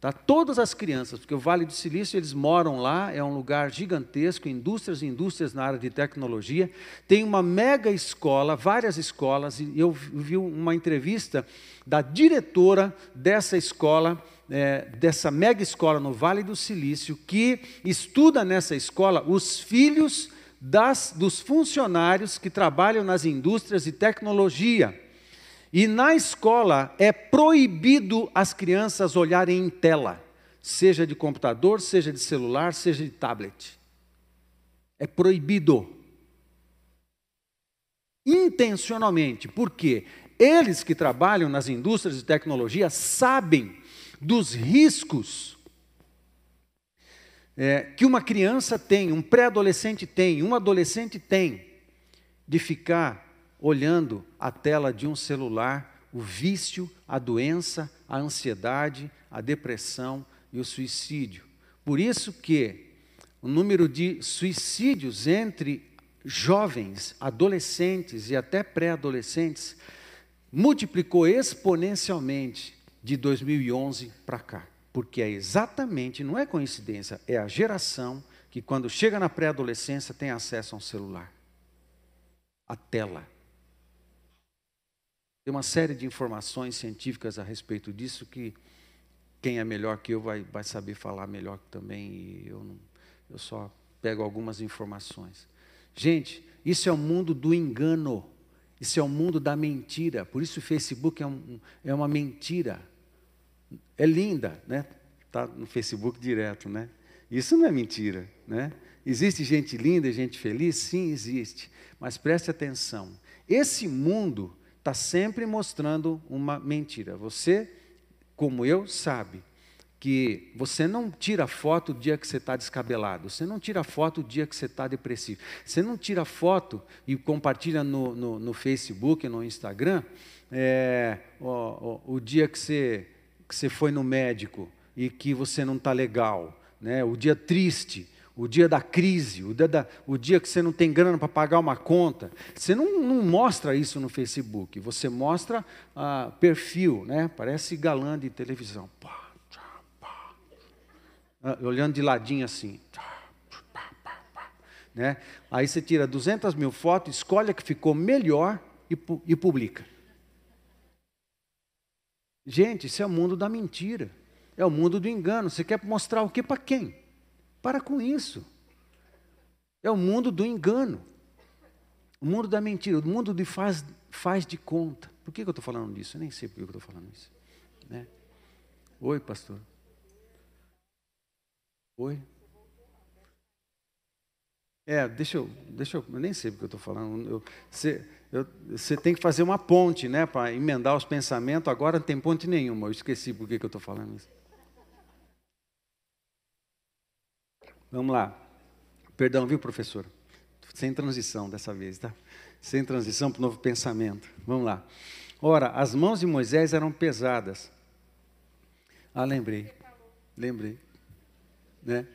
Tá? 0.00 0.10
Todas 0.10 0.58
as 0.58 0.72
crianças, 0.72 1.18
porque 1.18 1.34
o 1.34 1.38
Vale 1.38 1.66
do 1.66 1.74
Silício, 1.74 2.16
eles 2.16 2.32
moram 2.32 2.80
lá, 2.80 3.12
é 3.12 3.22
um 3.22 3.34
lugar 3.34 3.70
gigantesco, 3.70 4.48
indústrias 4.48 5.02
e 5.02 5.06
indústrias 5.06 5.52
na 5.52 5.62
área 5.62 5.78
de 5.78 5.90
tecnologia. 5.90 6.70
Tem 7.06 7.22
uma 7.22 7.42
mega 7.42 7.90
escola, 7.90 8.56
várias 8.56 8.96
escolas, 8.96 9.60
e 9.60 9.70
eu 9.76 9.92
vi 9.92 10.38
uma 10.38 10.74
entrevista 10.74 11.46
da 11.86 12.00
diretora 12.00 12.96
dessa 13.14 13.58
escola, 13.58 14.22
é, 14.48 14.88
dessa 14.96 15.30
mega 15.30 15.62
escola 15.62 16.00
no 16.00 16.14
Vale 16.14 16.42
do 16.42 16.56
Silício, 16.56 17.18
que 17.26 17.60
estuda 17.84 18.42
nessa 18.42 18.74
escola 18.74 19.22
os 19.26 19.60
filhos 19.60 20.30
das, 20.58 21.12
dos 21.14 21.40
funcionários 21.40 22.38
que 22.38 22.48
trabalham 22.48 23.04
nas 23.04 23.26
indústrias 23.26 23.84
de 23.84 23.92
tecnologia. 23.92 25.09
E 25.72 25.86
na 25.86 26.14
escola 26.14 26.94
é 26.98 27.12
proibido 27.12 28.30
as 28.34 28.52
crianças 28.52 29.14
olharem 29.14 29.58
em 29.58 29.70
tela, 29.70 30.22
seja 30.60 31.06
de 31.06 31.14
computador, 31.14 31.80
seja 31.80 32.12
de 32.12 32.18
celular, 32.18 32.74
seja 32.74 33.04
de 33.04 33.10
tablet. 33.10 33.78
É 34.98 35.06
proibido. 35.06 35.88
Intencionalmente, 38.26 39.48
porque 39.48 40.04
eles 40.38 40.82
que 40.82 40.94
trabalham 40.94 41.48
nas 41.48 41.68
indústrias 41.68 42.16
de 42.16 42.24
tecnologia 42.24 42.90
sabem 42.90 43.76
dos 44.20 44.54
riscos 44.54 45.56
é, 47.56 47.82
que 47.82 48.06
uma 48.06 48.22
criança 48.22 48.78
tem, 48.78 49.12
um 49.12 49.20
pré-adolescente 49.20 50.06
tem, 50.06 50.42
um 50.42 50.54
adolescente 50.54 51.18
tem, 51.18 51.66
de 52.48 52.58
ficar 52.58 53.29
olhando 53.60 54.24
a 54.38 54.50
tela 54.50 54.92
de 54.92 55.06
um 55.06 55.14
celular, 55.14 56.02
o 56.12 56.20
vício, 56.20 56.90
a 57.06 57.18
doença, 57.18 57.90
a 58.08 58.18
ansiedade, 58.18 59.10
a 59.30 59.40
depressão 59.40 60.24
e 60.52 60.58
o 60.58 60.64
suicídio. 60.64 61.44
Por 61.84 62.00
isso 62.00 62.32
que 62.32 62.86
o 63.42 63.48
número 63.48 63.88
de 63.88 64.22
suicídios 64.22 65.26
entre 65.26 65.88
jovens, 66.24 67.14
adolescentes 67.20 68.30
e 68.30 68.36
até 68.36 68.62
pré-adolescentes 68.62 69.76
multiplicou 70.52 71.26
exponencialmente 71.26 72.74
de 73.02 73.16
2011 73.16 74.12
para 74.26 74.38
cá. 74.38 74.66
Porque 74.92 75.22
é 75.22 75.30
exatamente, 75.30 76.24
não 76.24 76.36
é 76.36 76.44
coincidência, 76.44 77.20
é 77.26 77.36
a 77.36 77.46
geração 77.46 78.22
que 78.50 78.60
quando 78.60 78.90
chega 78.90 79.20
na 79.20 79.28
pré-adolescência 79.28 80.12
tem 80.12 80.30
acesso 80.30 80.74
a 80.74 80.78
um 80.78 80.80
celular. 80.80 81.32
A 82.66 82.74
tela. 82.74 83.26
Tem 85.44 85.50
uma 85.50 85.62
série 85.62 85.94
de 85.94 86.04
informações 86.04 86.76
científicas 86.76 87.38
a 87.38 87.42
respeito 87.42 87.92
disso 87.92 88.26
que 88.26 88.52
quem 89.40 89.58
é 89.58 89.64
melhor 89.64 89.96
que 89.98 90.12
eu 90.12 90.20
vai, 90.20 90.42
vai 90.42 90.62
saber 90.62 90.94
falar 90.94 91.26
melhor 91.26 91.58
também, 91.70 92.12
e 92.12 92.48
eu, 92.48 92.62
não, 92.62 92.78
eu 93.30 93.38
só 93.38 93.74
pego 94.02 94.22
algumas 94.22 94.60
informações. 94.60 95.48
Gente, 95.94 96.44
isso 96.64 96.90
é 96.90 96.92
o 96.92 96.96
mundo 96.96 97.32
do 97.32 97.54
engano, 97.54 98.28
isso 98.78 99.00
é 99.00 99.02
o 99.02 99.08
mundo 99.08 99.40
da 99.40 99.56
mentira, 99.56 100.26
por 100.26 100.42
isso 100.42 100.58
o 100.58 100.62
Facebook 100.62 101.22
é, 101.22 101.26
um, 101.26 101.58
é 101.82 101.94
uma 101.94 102.06
mentira. 102.06 102.86
É 103.96 104.04
linda, 104.04 104.62
né? 104.66 104.84
Está 105.26 105.46
no 105.46 105.64
Facebook 105.64 106.20
direto, 106.20 106.68
né? 106.68 106.88
Isso 107.30 107.56
não 107.56 107.66
é 107.66 107.72
mentira, 107.72 108.28
né? 108.46 108.72
Existe 109.06 109.42
gente 109.42 109.76
linda 109.78 110.08
e 110.08 110.12
gente 110.12 110.38
feliz? 110.38 110.76
Sim, 110.76 111.10
existe. 111.10 111.70
Mas 111.98 112.18
preste 112.18 112.50
atenção. 112.50 113.18
Esse 113.48 113.88
mundo 113.88 114.54
está 114.80 114.94
sempre 114.94 115.46
mostrando 115.46 116.20
uma 116.28 116.58
mentira. 116.58 117.16
Você, 117.16 117.70
como 118.34 118.64
eu, 118.64 118.86
sabe 118.86 119.42
que 120.00 120.50
você 120.56 120.88
não 120.88 121.10
tira 121.10 121.46
foto 121.46 121.92
o 121.92 121.94
dia 121.94 122.16
que 122.16 122.26
você 122.26 122.38
está 122.38 122.56
descabelado, 122.56 123.28
você 123.28 123.44
não 123.44 123.60
tira 123.60 123.84
foto 123.84 124.22
o 124.22 124.24
dia 124.24 124.46
que 124.46 124.56
você 124.56 124.64
está 124.64 124.88
depressivo, 124.88 125.42
você 125.62 125.82
não 125.82 125.98
tira 125.98 126.24
foto 126.24 126.82
e 127.06 127.14
compartilha 127.16 127.84
no, 127.84 128.16
no, 128.16 128.38
no 128.38 128.52
Facebook, 128.54 129.28
no 129.28 129.44
Instagram, 129.44 130.02
é, 130.50 131.18
o, 131.38 132.00
o, 132.06 132.18
dia 132.18 132.48
que 132.48 132.58
você, 132.58 133.06
que 133.46 133.54
você 133.54 133.68
foi 133.68 133.92
no 133.92 134.02
médico 134.02 134.70
e 134.96 135.10
que 135.10 135.34
você 135.34 135.66
não 135.66 135.76
está 135.76 135.92
legal, 135.92 136.58
né? 136.80 137.04
o 137.04 137.14
dia 137.14 137.36
triste, 137.36 138.08
o 138.40 138.48
dia 138.48 138.66
da 138.66 138.80
crise, 138.80 139.44
o 139.44 139.52
dia, 139.52 139.68
da, 139.68 139.86
o 140.06 140.16
dia 140.16 140.40
que 140.40 140.48
você 140.48 140.62
não 140.62 140.72
tem 140.72 140.90
grana 140.90 141.18
para 141.18 141.28
pagar 141.28 141.58
uma 141.58 141.76
conta. 141.76 142.32
Você 142.54 142.74
não, 142.74 142.98
não, 142.98 143.22
mostra 143.22 143.76
isso 143.76 144.00
no 144.00 144.08
Facebook, 144.08 144.80
você 144.80 145.10
mostra 145.10 145.62
ah, 145.94 146.32
perfil, 146.40 147.04
né? 147.04 147.28
parece 147.36 147.76
galã 147.76 148.18
de 148.18 148.30
televisão. 148.30 148.88
Pá, 148.98 149.30
pá. 150.00 150.34
Ah, 151.44 151.58
olhando 151.60 151.92
de 151.92 152.00
ladinho 152.00 152.42
assim. 152.42 152.80
Né? 154.94 155.18
Aí 155.50 155.68
você 155.68 155.82
tira 155.82 156.06
200 156.06 156.54
mil 156.54 156.72
fotos, 156.72 157.16
escolhe 157.16 157.50
a 157.50 157.54
que 157.54 157.62
ficou 157.62 157.92
melhor 157.92 158.58
e, 158.90 158.96
e 159.26 159.36
publica. 159.36 159.84
Gente, 162.46 162.86
isso 162.86 163.02
é 163.02 163.06
o 163.06 163.10
mundo 163.10 163.36
da 163.36 163.50
mentira. 163.50 164.10
É 164.56 164.64
o 164.64 164.70
mundo 164.70 164.98
do 164.98 165.06
engano. 165.06 165.50
Você 165.50 165.62
quer 165.62 165.78
mostrar 165.84 166.22
o 166.22 166.30
que 166.30 166.42
para 166.42 166.56
quem? 166.56 166.99
Para 167.62 167.80
com 167.80 168.00
isso. 168.00 168.44
É 169.82 169.90
o 169.90 169.96
mundo 169.96 170.30
do 170.30 170.44
engano. 170.44 171.00
O 172.20 172.26
mundo 172.26 172.48
da 172.48 172.60
mentira, 172.60 172.98
o 172.98 173.06
mundo 173.06 173.32
de 173.32 173.44
faz, 173.44 173.84
faz 174.10 174.44
de 174.44 174.58
conta. 174.58 175.10
Por 175.24 175.32
que, 175.32 175.42
que 175.42 175.48
eu 175.48 175.52
estou 175.52 175.62
falando 175.62 175.94
disso? 175.94 176.16
Eu 176.16 176.20
nem 176.20 176.30
sei 176.30 176.48
por 176.48 176.56
que 176.56 176.62
eu 176.62 176.66
estou 176.66 176.80
falando 176.80 177.08
isso. 177.12 177.30
Né? 177.88 178.06
Oi, 179.00 179.18
pastor. 179.18 179.58
Oi? 181.96 182.18
É, 184.86 185.06
deixa 185.06 185.36
eu, 185.36 185.48
deixa 185.68 185.98
eu, 185.98 186.04
eu 186.12 186.18
nem 186.18 186.32
sei 186.32 186.50
porque 186.50 186.64
eu 186.64 186.66
estou 186.66 186.80
falando. 186.80 187.42
você, 187.70 188.96
tem 188.96 189.14
que 189.14 189.20
fazer 189.20 189.42
uma 189.42 189.58
ponte, 189.58 190.08
né, 190.08 190.26
para 190.26 190.52
emendar 190.52 190.96
os 190.96 191.04
pensamentos. 191.04 191.68
Agora 191.68 191.98
não 191.98 192.04
tem 192.04 192.20
ponte 192.20 192.46
nenhuma. 192.46 192.88
Eu 192.88 192.92
esqueci 192.92 193.32
por 193.32 193.46
que 193.46 193.54
eu 193.54 193.66
estou 193.66 193.80
falando 193.80 194.16
isso. 194.16 194.28
Vamos 197.90 198.12
lá. 198.12 198.36
Perdão, 199.16 199.46
viu, 199.46 199.58
professor? 199.58 200.06
Sem 200.72 200.94
transição 200.94 201.50
dessa 201.50 201.74
vez, 201.74 201.98
tá? 201.98 202.12
Sem 202.60 202.84
transição 202.84 203.32
para 203.32 203.40
o 203.40 203.42
novo 203.42 203.58
pensamento. 203.58 204.28
Vamos 204.46 204.64
lá. 204.64 204.86
Ora, 205.42 205.68
as 205.68 205.94
mãos 205.94 206.20
de 206.20 206.26
Moisés 206.26 206.72
eram 206.72 206.92
pesadas. 206.92 207.70
Ah, 209.14 209.24
lembrei. 209.24 209.72
Lembrei. 210.38 210.78
Né? 211.82 212.06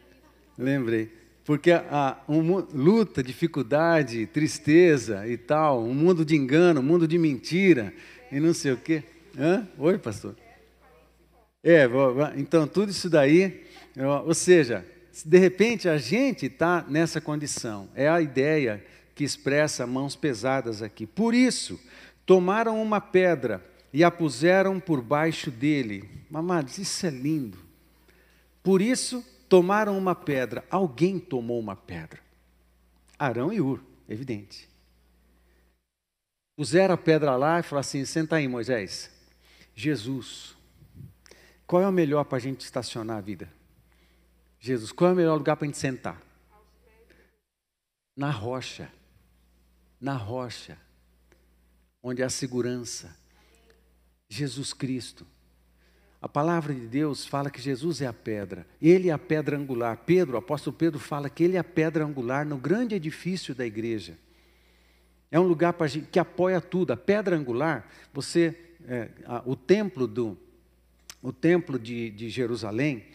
Lembrei. 0.58 1.12
Porque 1.44 1.72
a, 1.72 2.18
um, 2.28 2.58
luta, 2.74 3.22
dificuldade, 3.22 4.26
tristeza 4.28 5.28
e 5.28 5.38
tal, 5.38 5.84
um 5.84 5.94
mundo 5.94 6.24
de 6.24 6.36
engano, 6.36 6.80
um 6.80 6.84
mundo 6.84 7.08
de 7.08 7.18
mentira 7.18 7.94
e 8.32 8.40
não 8.40 8.54
sei 8.54 8.72
o 8.72 8.78
quê. 8.78 9.04
Hã? 9.38 9.68
Oi, 9.78 9.98
pastor. 9.98 10.36
É, 11.62 11.88
então 12.38 12.68
tudo 12.68 12.92
isso 12.92 13.10
daí, 13.10 13.64
ou 14.26 14.34
seja, 14.34 14.86
de 15.24 15.38
repente 15.38 15.88
a 15.88 15.98
gente 15.98 16.48
está 16.48 16.84
nessa 16.88 17.22
condição. 17.22 17.90
É 17.96 18.10
a 18.10 18.22
ideia 18.22 18.84
que 19.14 19.24
expressa 19.24 19.88
mãos 19.88 20.16
pesadas 20.16 20.82
aqui. 20.82 21.08
Por 21.08 21.34
isso, 21.34 21.80
tomaram 22.26 22.82
uma 22.82 23.00
pedra 23.00 23.66
e 23.94 24.04
a 24.04 24.12
puseram 24.12 24.80
por 24.80 25.02
baixo 25.02 25.50
dele. 25.50 26.10
Amados, 26.34 26.78
isso 26.78 27.06
é 27.06 27.10
lindo. 27.10 27.58
Por 28.62 28.82
isso, 28.82 29.26
tomaram 29.48 29.98
uma 29.98 30.14
pedra. 30.14 30.66
Alguém 30.70 31.18
tomou 31.18 31.60
uma 31.60 31.76
pedra. 31.76 32.20
Arão 33.18 33.54
e 33.54 33.62
Ur, 33.62 33.82
evidente. 34.10 34.68
Puseram 36.58 36.96
a 36.96 36.98
pedra 36.98 37.36
lá 37.38 37.60
e 37.60 37.64
falaram 37.64 37.82
assim: 37.82 38.04
senta 38.04 38.36
aí, 38.36 38.48
Moisés. 38.48 39.10
Jesus. 39.74 40.56
Qual 41.66 41.82
é 41.82 41.88
o 41.88 41.92
melhor 41.92 42.26
para 42.26 42.38
a 42.38 42.42
gente 42.42 42.62
estacionar 42.62 43.18
a 43.18 43.22
vida? 43.22 43.55
Jesus, 44.66 44.92
qual 44.92 45.12
é 45.12 45.14
o 45.14 45.16
melhor 45.16 45.38
lugar 45.38 45.56
para 45.56 45.66
a 45.66 45.68
gente 45.68 45.78
sentar? 45.78 46.20
Na 48.18 48.32
rocha. 48.32 48.92
Na 50.02 50.14
rocha. 50.16 50.76
Onde 52.02 52.24
há 52.24 52.30
segurança. 52.30 53.16
Jesus 54.28 54.74
Cristo. 54.74 55.24
A 56.20 56.28
palavra 56.28 56.74
de 56.74 56.88
Deus 56.88 57.28
fala 57.28 57.52
que 57.52 57.62
Jesus 57.62 58.02
é 58.02 58.08
a 58.08 58.14
pedra, 58.14 58.66
ele 58.82 59.10
é 59.10 59.12
a 59.12 59.20
pedra 59.20 59.56
angular. 59.56 59.98
Pedro, 59.98 60.34
o 60.34 60.40
apóstolo 60.40 60.76
Pedro 60.76 61.00
fala 61.00 61.30
que 61.30 61.44
ele 61.44 61.58
é 61.58 61.60
a 61.60 61.64
pedra 61.64 62.04
angular 62.04 62.44
no 62.44 62.58
grande 62.58 62.96
edifício 62.96 63.54
da 63.54 63.68
igreja. 63.68 64.18
É 65.30 65.40
um 65.40 65.44
lugar 65.44 65.74
pra, 65.74 65.88
que 65.88 66.18
apoia 66.18 66.60
tudo. 66.60 66.92
A 66.92 66.98
pedra 66.98 67.38
angular, 67.38 67.88
você, 68.12 68.58
é, 68.88 69.12
a, 69.26 69.44
o 69.46 69.56
templo 69.56 70.08
do, 70.08 70.36
o 71.22 71.32
templo 71.32 71.78
de, 71.78 72.10
de 72.10 72.30
Jerusalém, 72.32 73.06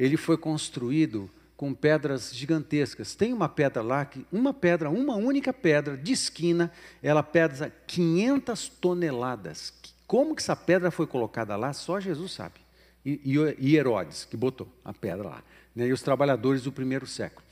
ele 0.00 0.16
foi 0.16 0.38
construído 0.38 1.28
com 1.58 1.74
pedras 1.74 2.34
gigantescas. 2.34 3.14
Tem 3.14 3.34
uma 3.34 3.50
pedra 3.50 3.82
lá 3.82 4.02
que 4.06 4.24
uma 4.32 4.54
pedra, 4.54 4.88
uma 4.88 5.14
única 5.14 5.52
pedra 5.52 5.94
de 5.94 6.10
esquina, 6.10 6.72
ela 7.02 7.22
pesa 7.22 7.70
500 7.86 8.68
toneladas. 8.80 9.74
Como 10.06 10.34
que 10.34 10.40
essa 10.40 10.56
pedra 10.56 10.90
foi 10.90 11.06
colocada 11.06 11.54
lá, 11.54 11.74
só 11.74 12.00
Jesus 12.00 12.32
sabe. 12.32 12.54
E, 13.04 13.20
e 13.58 13.76
Herodes, 13.76 14.24
que 14.24 14.38
botou 14.38 14.66
a 14.82 14.94
pedra 14.94 15.28
lá. 15.28 15.44
Né? 15.76 15.88
E 15.88 15.92
os 15.92 16.00
trabalhadores 16.00 16.62
do 16.62 16.72
primeiro 16.72 17.06
século. 17.06 17.44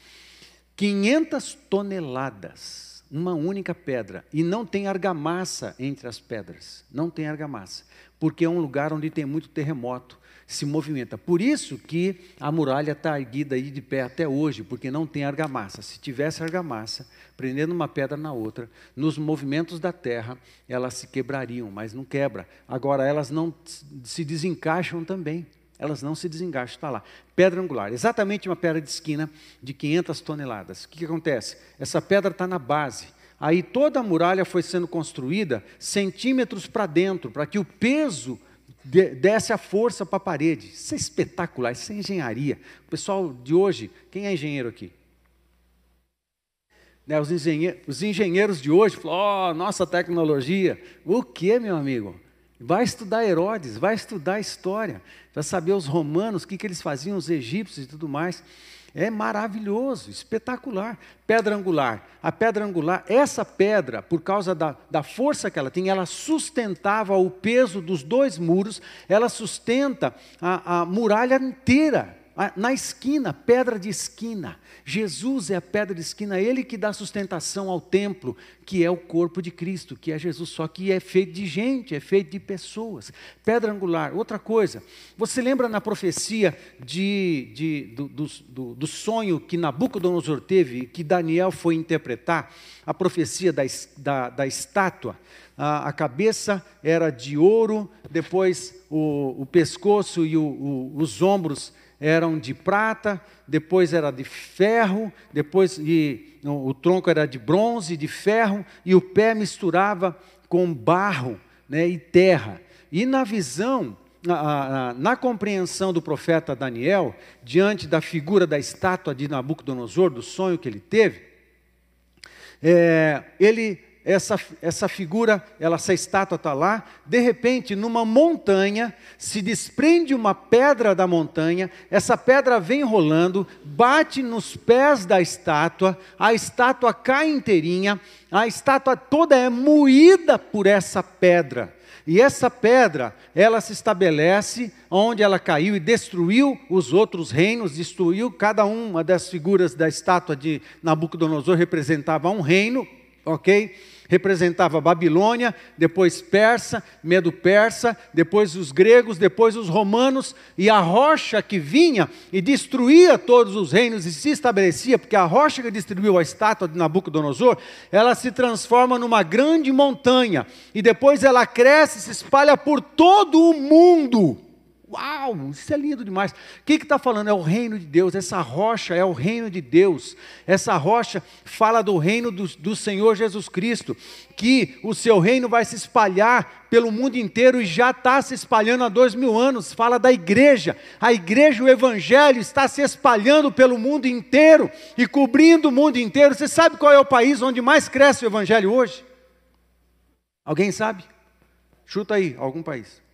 500 0.75 1.53
toneladas, 1.69 3.05
uma 3.11 3.35
única 3.35 3.75
pedra. 3.75 4.25
E 4.33 4.43
não 4.43 4.65
tem 4.65 4.87
argamassa 4.87 5.77
entre 5.79 6.09
as 6.09 6.19
pedras. 6.19 6.83
Não 6.91 7.11
tem 7.11 7.27
argamassa. 7.27 7.85
Porque 8.19 8.47
é 8.47 8.49
um 8.49 8.59
lugar 8.59 8.91
onde 8.91 9.11
tem 9.11 9.27
muito 9.27 9.51
terremoto 9.51 10.19
se 10.49 10.65
movimenta. 10.65 11.19
Por 11.19 11.43
isso 11.43 11.77
que 11.77 12.17
a 12.41 12.51
muralha 12.51 12.93
está 12.93 13.21
erguida 13.21 13.55
aí 13.55 13.71
de 13.71 13.83
pé 13.83 14.01
até 14.01 14.27
hoje, 14.27 14.65
porque 14.65 14.91
não 14.91 15.07
tem 15.07 15.23
argamassa. 15.23 15.83
Se 15.83 16.01
tivesse 16.01 16.43
argamassa, 16.43 17.07
prendendo 17.37 17.73
uma 17.73 17.87
pedra 17.87 18.17
na 18.17 18.33
outra, 18.33 18.69
nos 18.97 19.19
movimentos 19.19 19.79
da 19.79 19.93
terra, 19.93 20.39
elas 20.67 20.95
se 20.95 21.07
quebrariam, 21.07 21.71
mas 21.71 21.93
não 21.93 22.03
quebra. 22.03 22.49
Agora, 22.67 23.05
elas 23.07 23.31
não 23.31 23.55
se 24.03 24.25
desencaixam 24.25 25.05
também. 25.05 25.47
Elas 25.79 26.03
não 26.03 26.15
se 26.15 26.31
desencaixam, 26.31 26.77
está 26.77 26.91
lá. 26.91 27.05
Pedra 27.37 27.61
angular, 27.61 27.93
exatamente 27.93 28.49
uma 28.49 28.57
pedra 28.57 28.81
de 28.81 28.89
esquina 28.89 29.31
de 29.63 29.75
500 29.75 30.21
toneladas. 30.23 30.85
O 30.85 30.89
que, 30.89 30.99
que 30.99 31.05
acontece? 31.05 31.59
Essa 31.79 32.01
pedra 32.01 32.31
está 32.31 32.47
na 32.47 32.59
base. 32.59 33.09
Aí 33.39 33.63
toda 33.63 34.01
a 34.01 34.03
muralha 34.03 34.47
foi 34.47 34.63
sendo 34.63 34.89
construída 34.89 35.63
centímetros 35.79 36.67
para 36.67 36.87
dentro, 36.87 37.31
para 37.31 37.47
que 37.47 37.59
o 37.59 37.65
peso 37.65 38.41
desce 38.85 39.53
a 39.53 39.59
força 39.59 40.07
para 40.07 40.17
a 40.17 40.21
parede. 40.21 40.69
Isso 40.69 40.95
é 40.95 40.97
espetacular, 40.97 41.73
isso 41.73 41.93
é 41.93 41.97
engenharia. 41.97 42.59
O 42.87 42.91
pessoal 42.91 43.33
de 43.33 43.55
hoje, 43.55 43.91
quem 44.11 44.27
é 44.27 44.33
engenheiro 44.33 44.69
aqui? 44.69 44.93
Né, 47.07 47.21
os, 47.21 47.31
engenheiros, 47.31 47.81
os 47.87 48.03
engenheiros 48.03 48.61
de 48.61 48.71
hoje 48.71 48.97
falam, 48.97 49.51
oh, 49.51 49.55
nossa 49.55 49.87
tecnologia. 49.87 50.81
O 51.05 51.23
que, 51.23 51.59
meu 51.59 51.77
amigo? 51.77 52.19
Vai 52.61 52.85
estudar 52.85 53.25
Herodes, 53.25 53.79
vai 53.79 53.95
estudar 53.95 54.41
história, 54.41 55.01
vai 55.33 55.45
saber 55.45 55.73
os 55.73 55.87
romanos, 55.87 56.43
o 56.43 56.49
que, 56.49 56.59
que 56.59 56.67
eles 56.67 56.83
faziam, 56.83 57.17
os 57.17 57.31
egípcios 57.31 57.87
e 57.87 57.89
tudo 57.89 58.09
mais. 58.09 58.43
É 58.95 59.11
maravilhoso, 59.11 60.11
espetacular. 60.11 60.99
Pedra 61.27 61.55
angular. 61.55 62.07
A 62.23 62.33
pedra 62.33 62.65
angular, 62.65 63.05
essa 63.09 63.45
pedra, 63.45 64.03
por 64.03 64.21
causa 64.21 64.55
da, 64.55 64.77
da 64.91 65.03
força 65.03 65.51
que 65.51 65.59
ela 65.59 65.71
tem, 65.71 65.89
ela 65.89 66.07
sustentava 66.07 67.17
o 67.17 67.31
peso 67.31 67.81
dos 67.81 68.03
dois 68.03 68.39
muros, 68.39 68.83
ela 69.09 69.29
sustenta 69.29 70.15
a, 70.41 70.81
a 70.81 70.85
muralha 70.85 71.37
inteira 71.37 72.18
na 72.55 72.73
esquina, 72.73 73.33
pedra 73.33 73.79
de 73.79 73.89
esquina. 73.89 74.59
Jesus 74.85 75.51
é 75.51 75.57
a 75.57 75.61
pedra 75.61 75.93
de 75.93 76.01
esquina, 76.01 76.41
ele 76.41 76.63
que 76.63 76.77
dá 76.77 76.93
sustentação 76.93 77.69
ao 77.69 77.81
templo, 77.81 78.37
que 78.65 78.85
é 78.85 78.91
o 78.91 78.97
corpo 78.97 79.43
de 79.43 79.51
Cristo, 79.51 79.97
que 79.97 80.13
é 80.13 80.19
Jesus, 80.19 80.49
só 80.51 80.69
que 80.69 80.93
é 80.93 81.01
feito 81.01 81.33
de 81.33 81.47
gente, 81.47 81.97
é 81.97 82.01
feito 82.01 82.31
de 82.31 82.39
pessoas. 82.39 83.13
Pedra 83.45 83.73
angular. 83.73 84.15
Outra 84.15 84.39
coisa, 84.39 84.83
você 85.17 85.43
lembra 85.43 85.69
na 85.69 85.81
profecia 85.81 86.57
de, 86.79 87.51
de 87.55 87.83
do, 87.97 88.09
do, 88.09 88.75
do, 88.75 88.87
sonho 88.87 89.41
que 89.41 89.57
Nabucodonosor 89.57 90.41
teve, 90.41 90.87
que 90.87 91.03
Daniel 91.03 91.51
foi 91.51 91.75
interpretar? 91.75 92.55
A 92.87 92.95
profecia 92.95 93.53
da, 93.53 93.63
da, 93.97 94.31
da 94.31 94.47
estátua. 94.47 95.19
A, 95.57 95.89
a, 95.89 95.93
cabeça 95.93 96.65
era 96.85 97.11
de 97.11 97.37
ouro, 97.37 97.91
depois 98.09 98.75
o, 98.89 99.43
o 99.43 99.45
pescoço 99.45 100.25
e 100.25 100.37
o, 100.37 100.43
o, 100.43 100.97
os 100.97 101.21
ombros 101.21 101.73
eram 102.01 102.39
de 102.39 102.55
prata, 102.55 103.21
depois 103.47 103.93
era 103.93 104.11
de 104.11 104.25
ferro, 104.25 105.13
depois 105.33 105.79
e, 105.79 106.39
o 106.45 106.73
tronco 106.73 107.11
era 107.11 107.27
de 107.27 107.39
bronze, 107.39 107.97
de 107.97 108.07
ferro, 108.07 108.65
e 108.85 108.95
o 108.95 109.01
pé 109.01 109.35
misturava 109.35 110.17
com 110.49 110.73
barro 110.73 111.41
né, 111.69 111.87
e 111.87 111.99
terra. 111.99 112.61
E 112.91 113.05
na 113.05 113.25
visão, 113.25 113.97
na, 114.25 114.95
na, 114.95 115.17
compreensão 115.17 115.93
do 115.93 116.01
profeta 116.01 116.55
Daniel, 116.55 117.15
diante 117.43 117.87
da 117.87 118.01
figura 118.01 118.47
da 118.47 118.59
estátua 118.59 119.15
de 119.15 119.29
Nabucodonosor, 119.29 120.11
do 120.11 120.23
sonho 120.23 120.59
que 120.59 120.69
ele 120.69 120.81
teve, 120.81 121.23
é, 122.63 123.23
ele 123.39 123.88
essa, 124.09 124.41
essa 124.63 124.89
figura, 124.89 125.45
ela, 125.61 125.77
essa 125.77 125.93
estátua 125.93 126.37
está 126.37 126.55
lá, 126.55 126.83
de 127.05 127.21
repente, 127.21 127.77
numa 127.77 128.07
montanha, 128.07 128.95
se 129.19 129.43
desprende 129.43 130.15
uma 130.15 130.35
pedra 130.35 130.95
da 130.95 131.07
montanha, 131.07 131.71
essa 131.91 132.17
pedra 132.17 132.59
vem 132.59 132.83
rolando, 132.83 133.47
bate 133.63 134.23
nos 134.23 134.57
pés 134.57 135.05
da 135.05 135.21
estátua, 135.21 135.99
a 136.19 136.33
estátua 136.33 136.95
cai 136.95 137.29
inteirinha, 137.29 138.01
a 138.33 138.47
estátua 138.47 138.97
toda 138.97 139.37
é 139.37 139.51
moída 139.51 140.39
por 140.39 140.67
essa 140.67 141.03
pedra. 141.03 141.77
E 142.07 142.19
essa 142.19 142.51
pedra, 142.51 143.15
ela 143.35 143.61
se 143.61 143.75
estabelece 143.75 144.73
onde 144.91 145.23
ela 145.23 145.39
caiu 145.39 145.77
e 145.77 145.81
destruiu 145.81 146.59
os 146.71 146.95
outros 146.95 147.31
reinos, 147.31 147.75
destruiu 147.75 148.33
cada 148.33 148.65
uma 148.65 149.05
das 149.05 149.29
figuras 149.29 149.75
da 149.75 149.87
estátua 149.87 150.35
de 150.35 150.63
Nabucodonosor 150.83 151.59
representava 151.59 152.31
um 152.31 152.41
reino, 152.41 152.89
ok? 153.27 153.77
Representava 154.09 154.81
Babilônia, 154.81 155.55
depois 155.77 156.21
Persa, 156.21 156.83
Medo-Persa, 157.05 157.97
depois 158.13 158.57
os 158.57 158.73
gregos, 158.73 159.19
depois 159.19 159.55
os 159.55 159.69
romanos, 159.69 160.35
e 160.57 160.71
a 160.71 160.81
rocha 160.81 161.43
que 161.43 161.59
vinha 161.59 162.09
e 162.33 162.41
destruía 162.41 163.19
todos 163.19 163.55
os 163.55 163.71
reinos 163.71 164.07
e 164.07 164.13
se 164.13 164.31
estabelecia, 164.31 164.99
porque 164.99 165.15
a 165.15 165.25
rocha 165.25 165.63
que 165.63 165.71
destruiu 165.71 166.19
a 166.19 166.23
estátua 166.23 166.67
de 166.67 166.79
Nabucodonosor, 166.79 167.59
ela 167.93 168.15
se 168.15 168.33
transforma 168.33 168.99
numa 168.99 169.23
grande 169.23 169.71
montanha, 169.71 170.47
e 170.75 170.81
depois 170.81 171.23
ela 171.23 171.47
cresce 171.47 171.99
e 171.99 172.03
se 172.03 172.11
espalha 172.11 172.57
por 172.57 172.81
todo 172.81 173.51
o 173.51 173.55
mundo. 173.55 174.48
Uau, 174.91 175.51
isso 175.51 175.75
é 175.75 175.77
lindo 175.77 176.03
demais. 176.03 176.33
O 176.33 176.35
que 176.65 176.75
está 176.75 176.99
falando? 176.99 177.29
É 177.29 177.33
o 177.33 177.43
reino 177.43 177.79
de 177.79 177.85
Deus. 177.85 178.15
Essa 178.15 178.41
rocha 178.41 178.95
é 178.95 179.05
o 179.05 179.13
reino 179.13 179.51
de 179.51 179.61
Deus. 179.61 180.17
Essa 180.47 180.79
rocha 180.79 181.23
fala 181.45 181.83
do 181.83 181.99
reino 181.99 182.31
do, 182.31 182.49
do, 182.57 182.75
Senhor 182.75 183.15
Jesus 183.15 183.51
Cristo. 183.51 183.95
Que 184.35 184.79
o 184.83 184.95
seu 184.95 185.19
reino 185.19 185.47
vai 185.47 185.67
se 185.67 185.77
espalhar 185.77 186.67
pelo 186.71 186.91
mundo 186.91 187.17
inteiro 187.17 187.61
e 187.61 187.67
já 187.67 187.91
está 187.91 188.23
se 188.23 188.33
espalhando 188.33 188.85
há 188.85 188.89
dois 188.89 189.15
mil 189.15 189.39
anos. 189.39 189.75
Fala 189.75 189.99
da 189.99 190.11
igreja. 190.11 190.75
A 190.99 191.13
igreja, 191.13 191.63
o 191.63 191.69
evangelho, 191.69 192.41
está 192.41 192.67
se 192.67 192.81
espalhando 192.81 193.53
pelo 193.53 193.77
mundo 193.77 194.07
inteiro 194.07 194.71
e 194.97 195.07
cobrindo 195.07 195.69
o 195.69 195.73
mundo 195.73 195.99
inteiro. 195.99 196.35
Você 196.35 196.49
sabe 196.49 196.79
qual 196.79 196.93
é 196.93 196.99
o 196.99 197.05
país 197.05 197.43
onde 197.43 197.61
mais 197.61 197.91
cresce 197.91 198.25
o 198.25 198.29
evangelho 198.29 198.73
hoje? 198.73 199.05
Alguém 200.47 200.73
sabe? 200.73 201.05
Chuta 201.85 202.15
aí, 202.15 202.35
algum 202.39 202.63
país. 202.63 203.07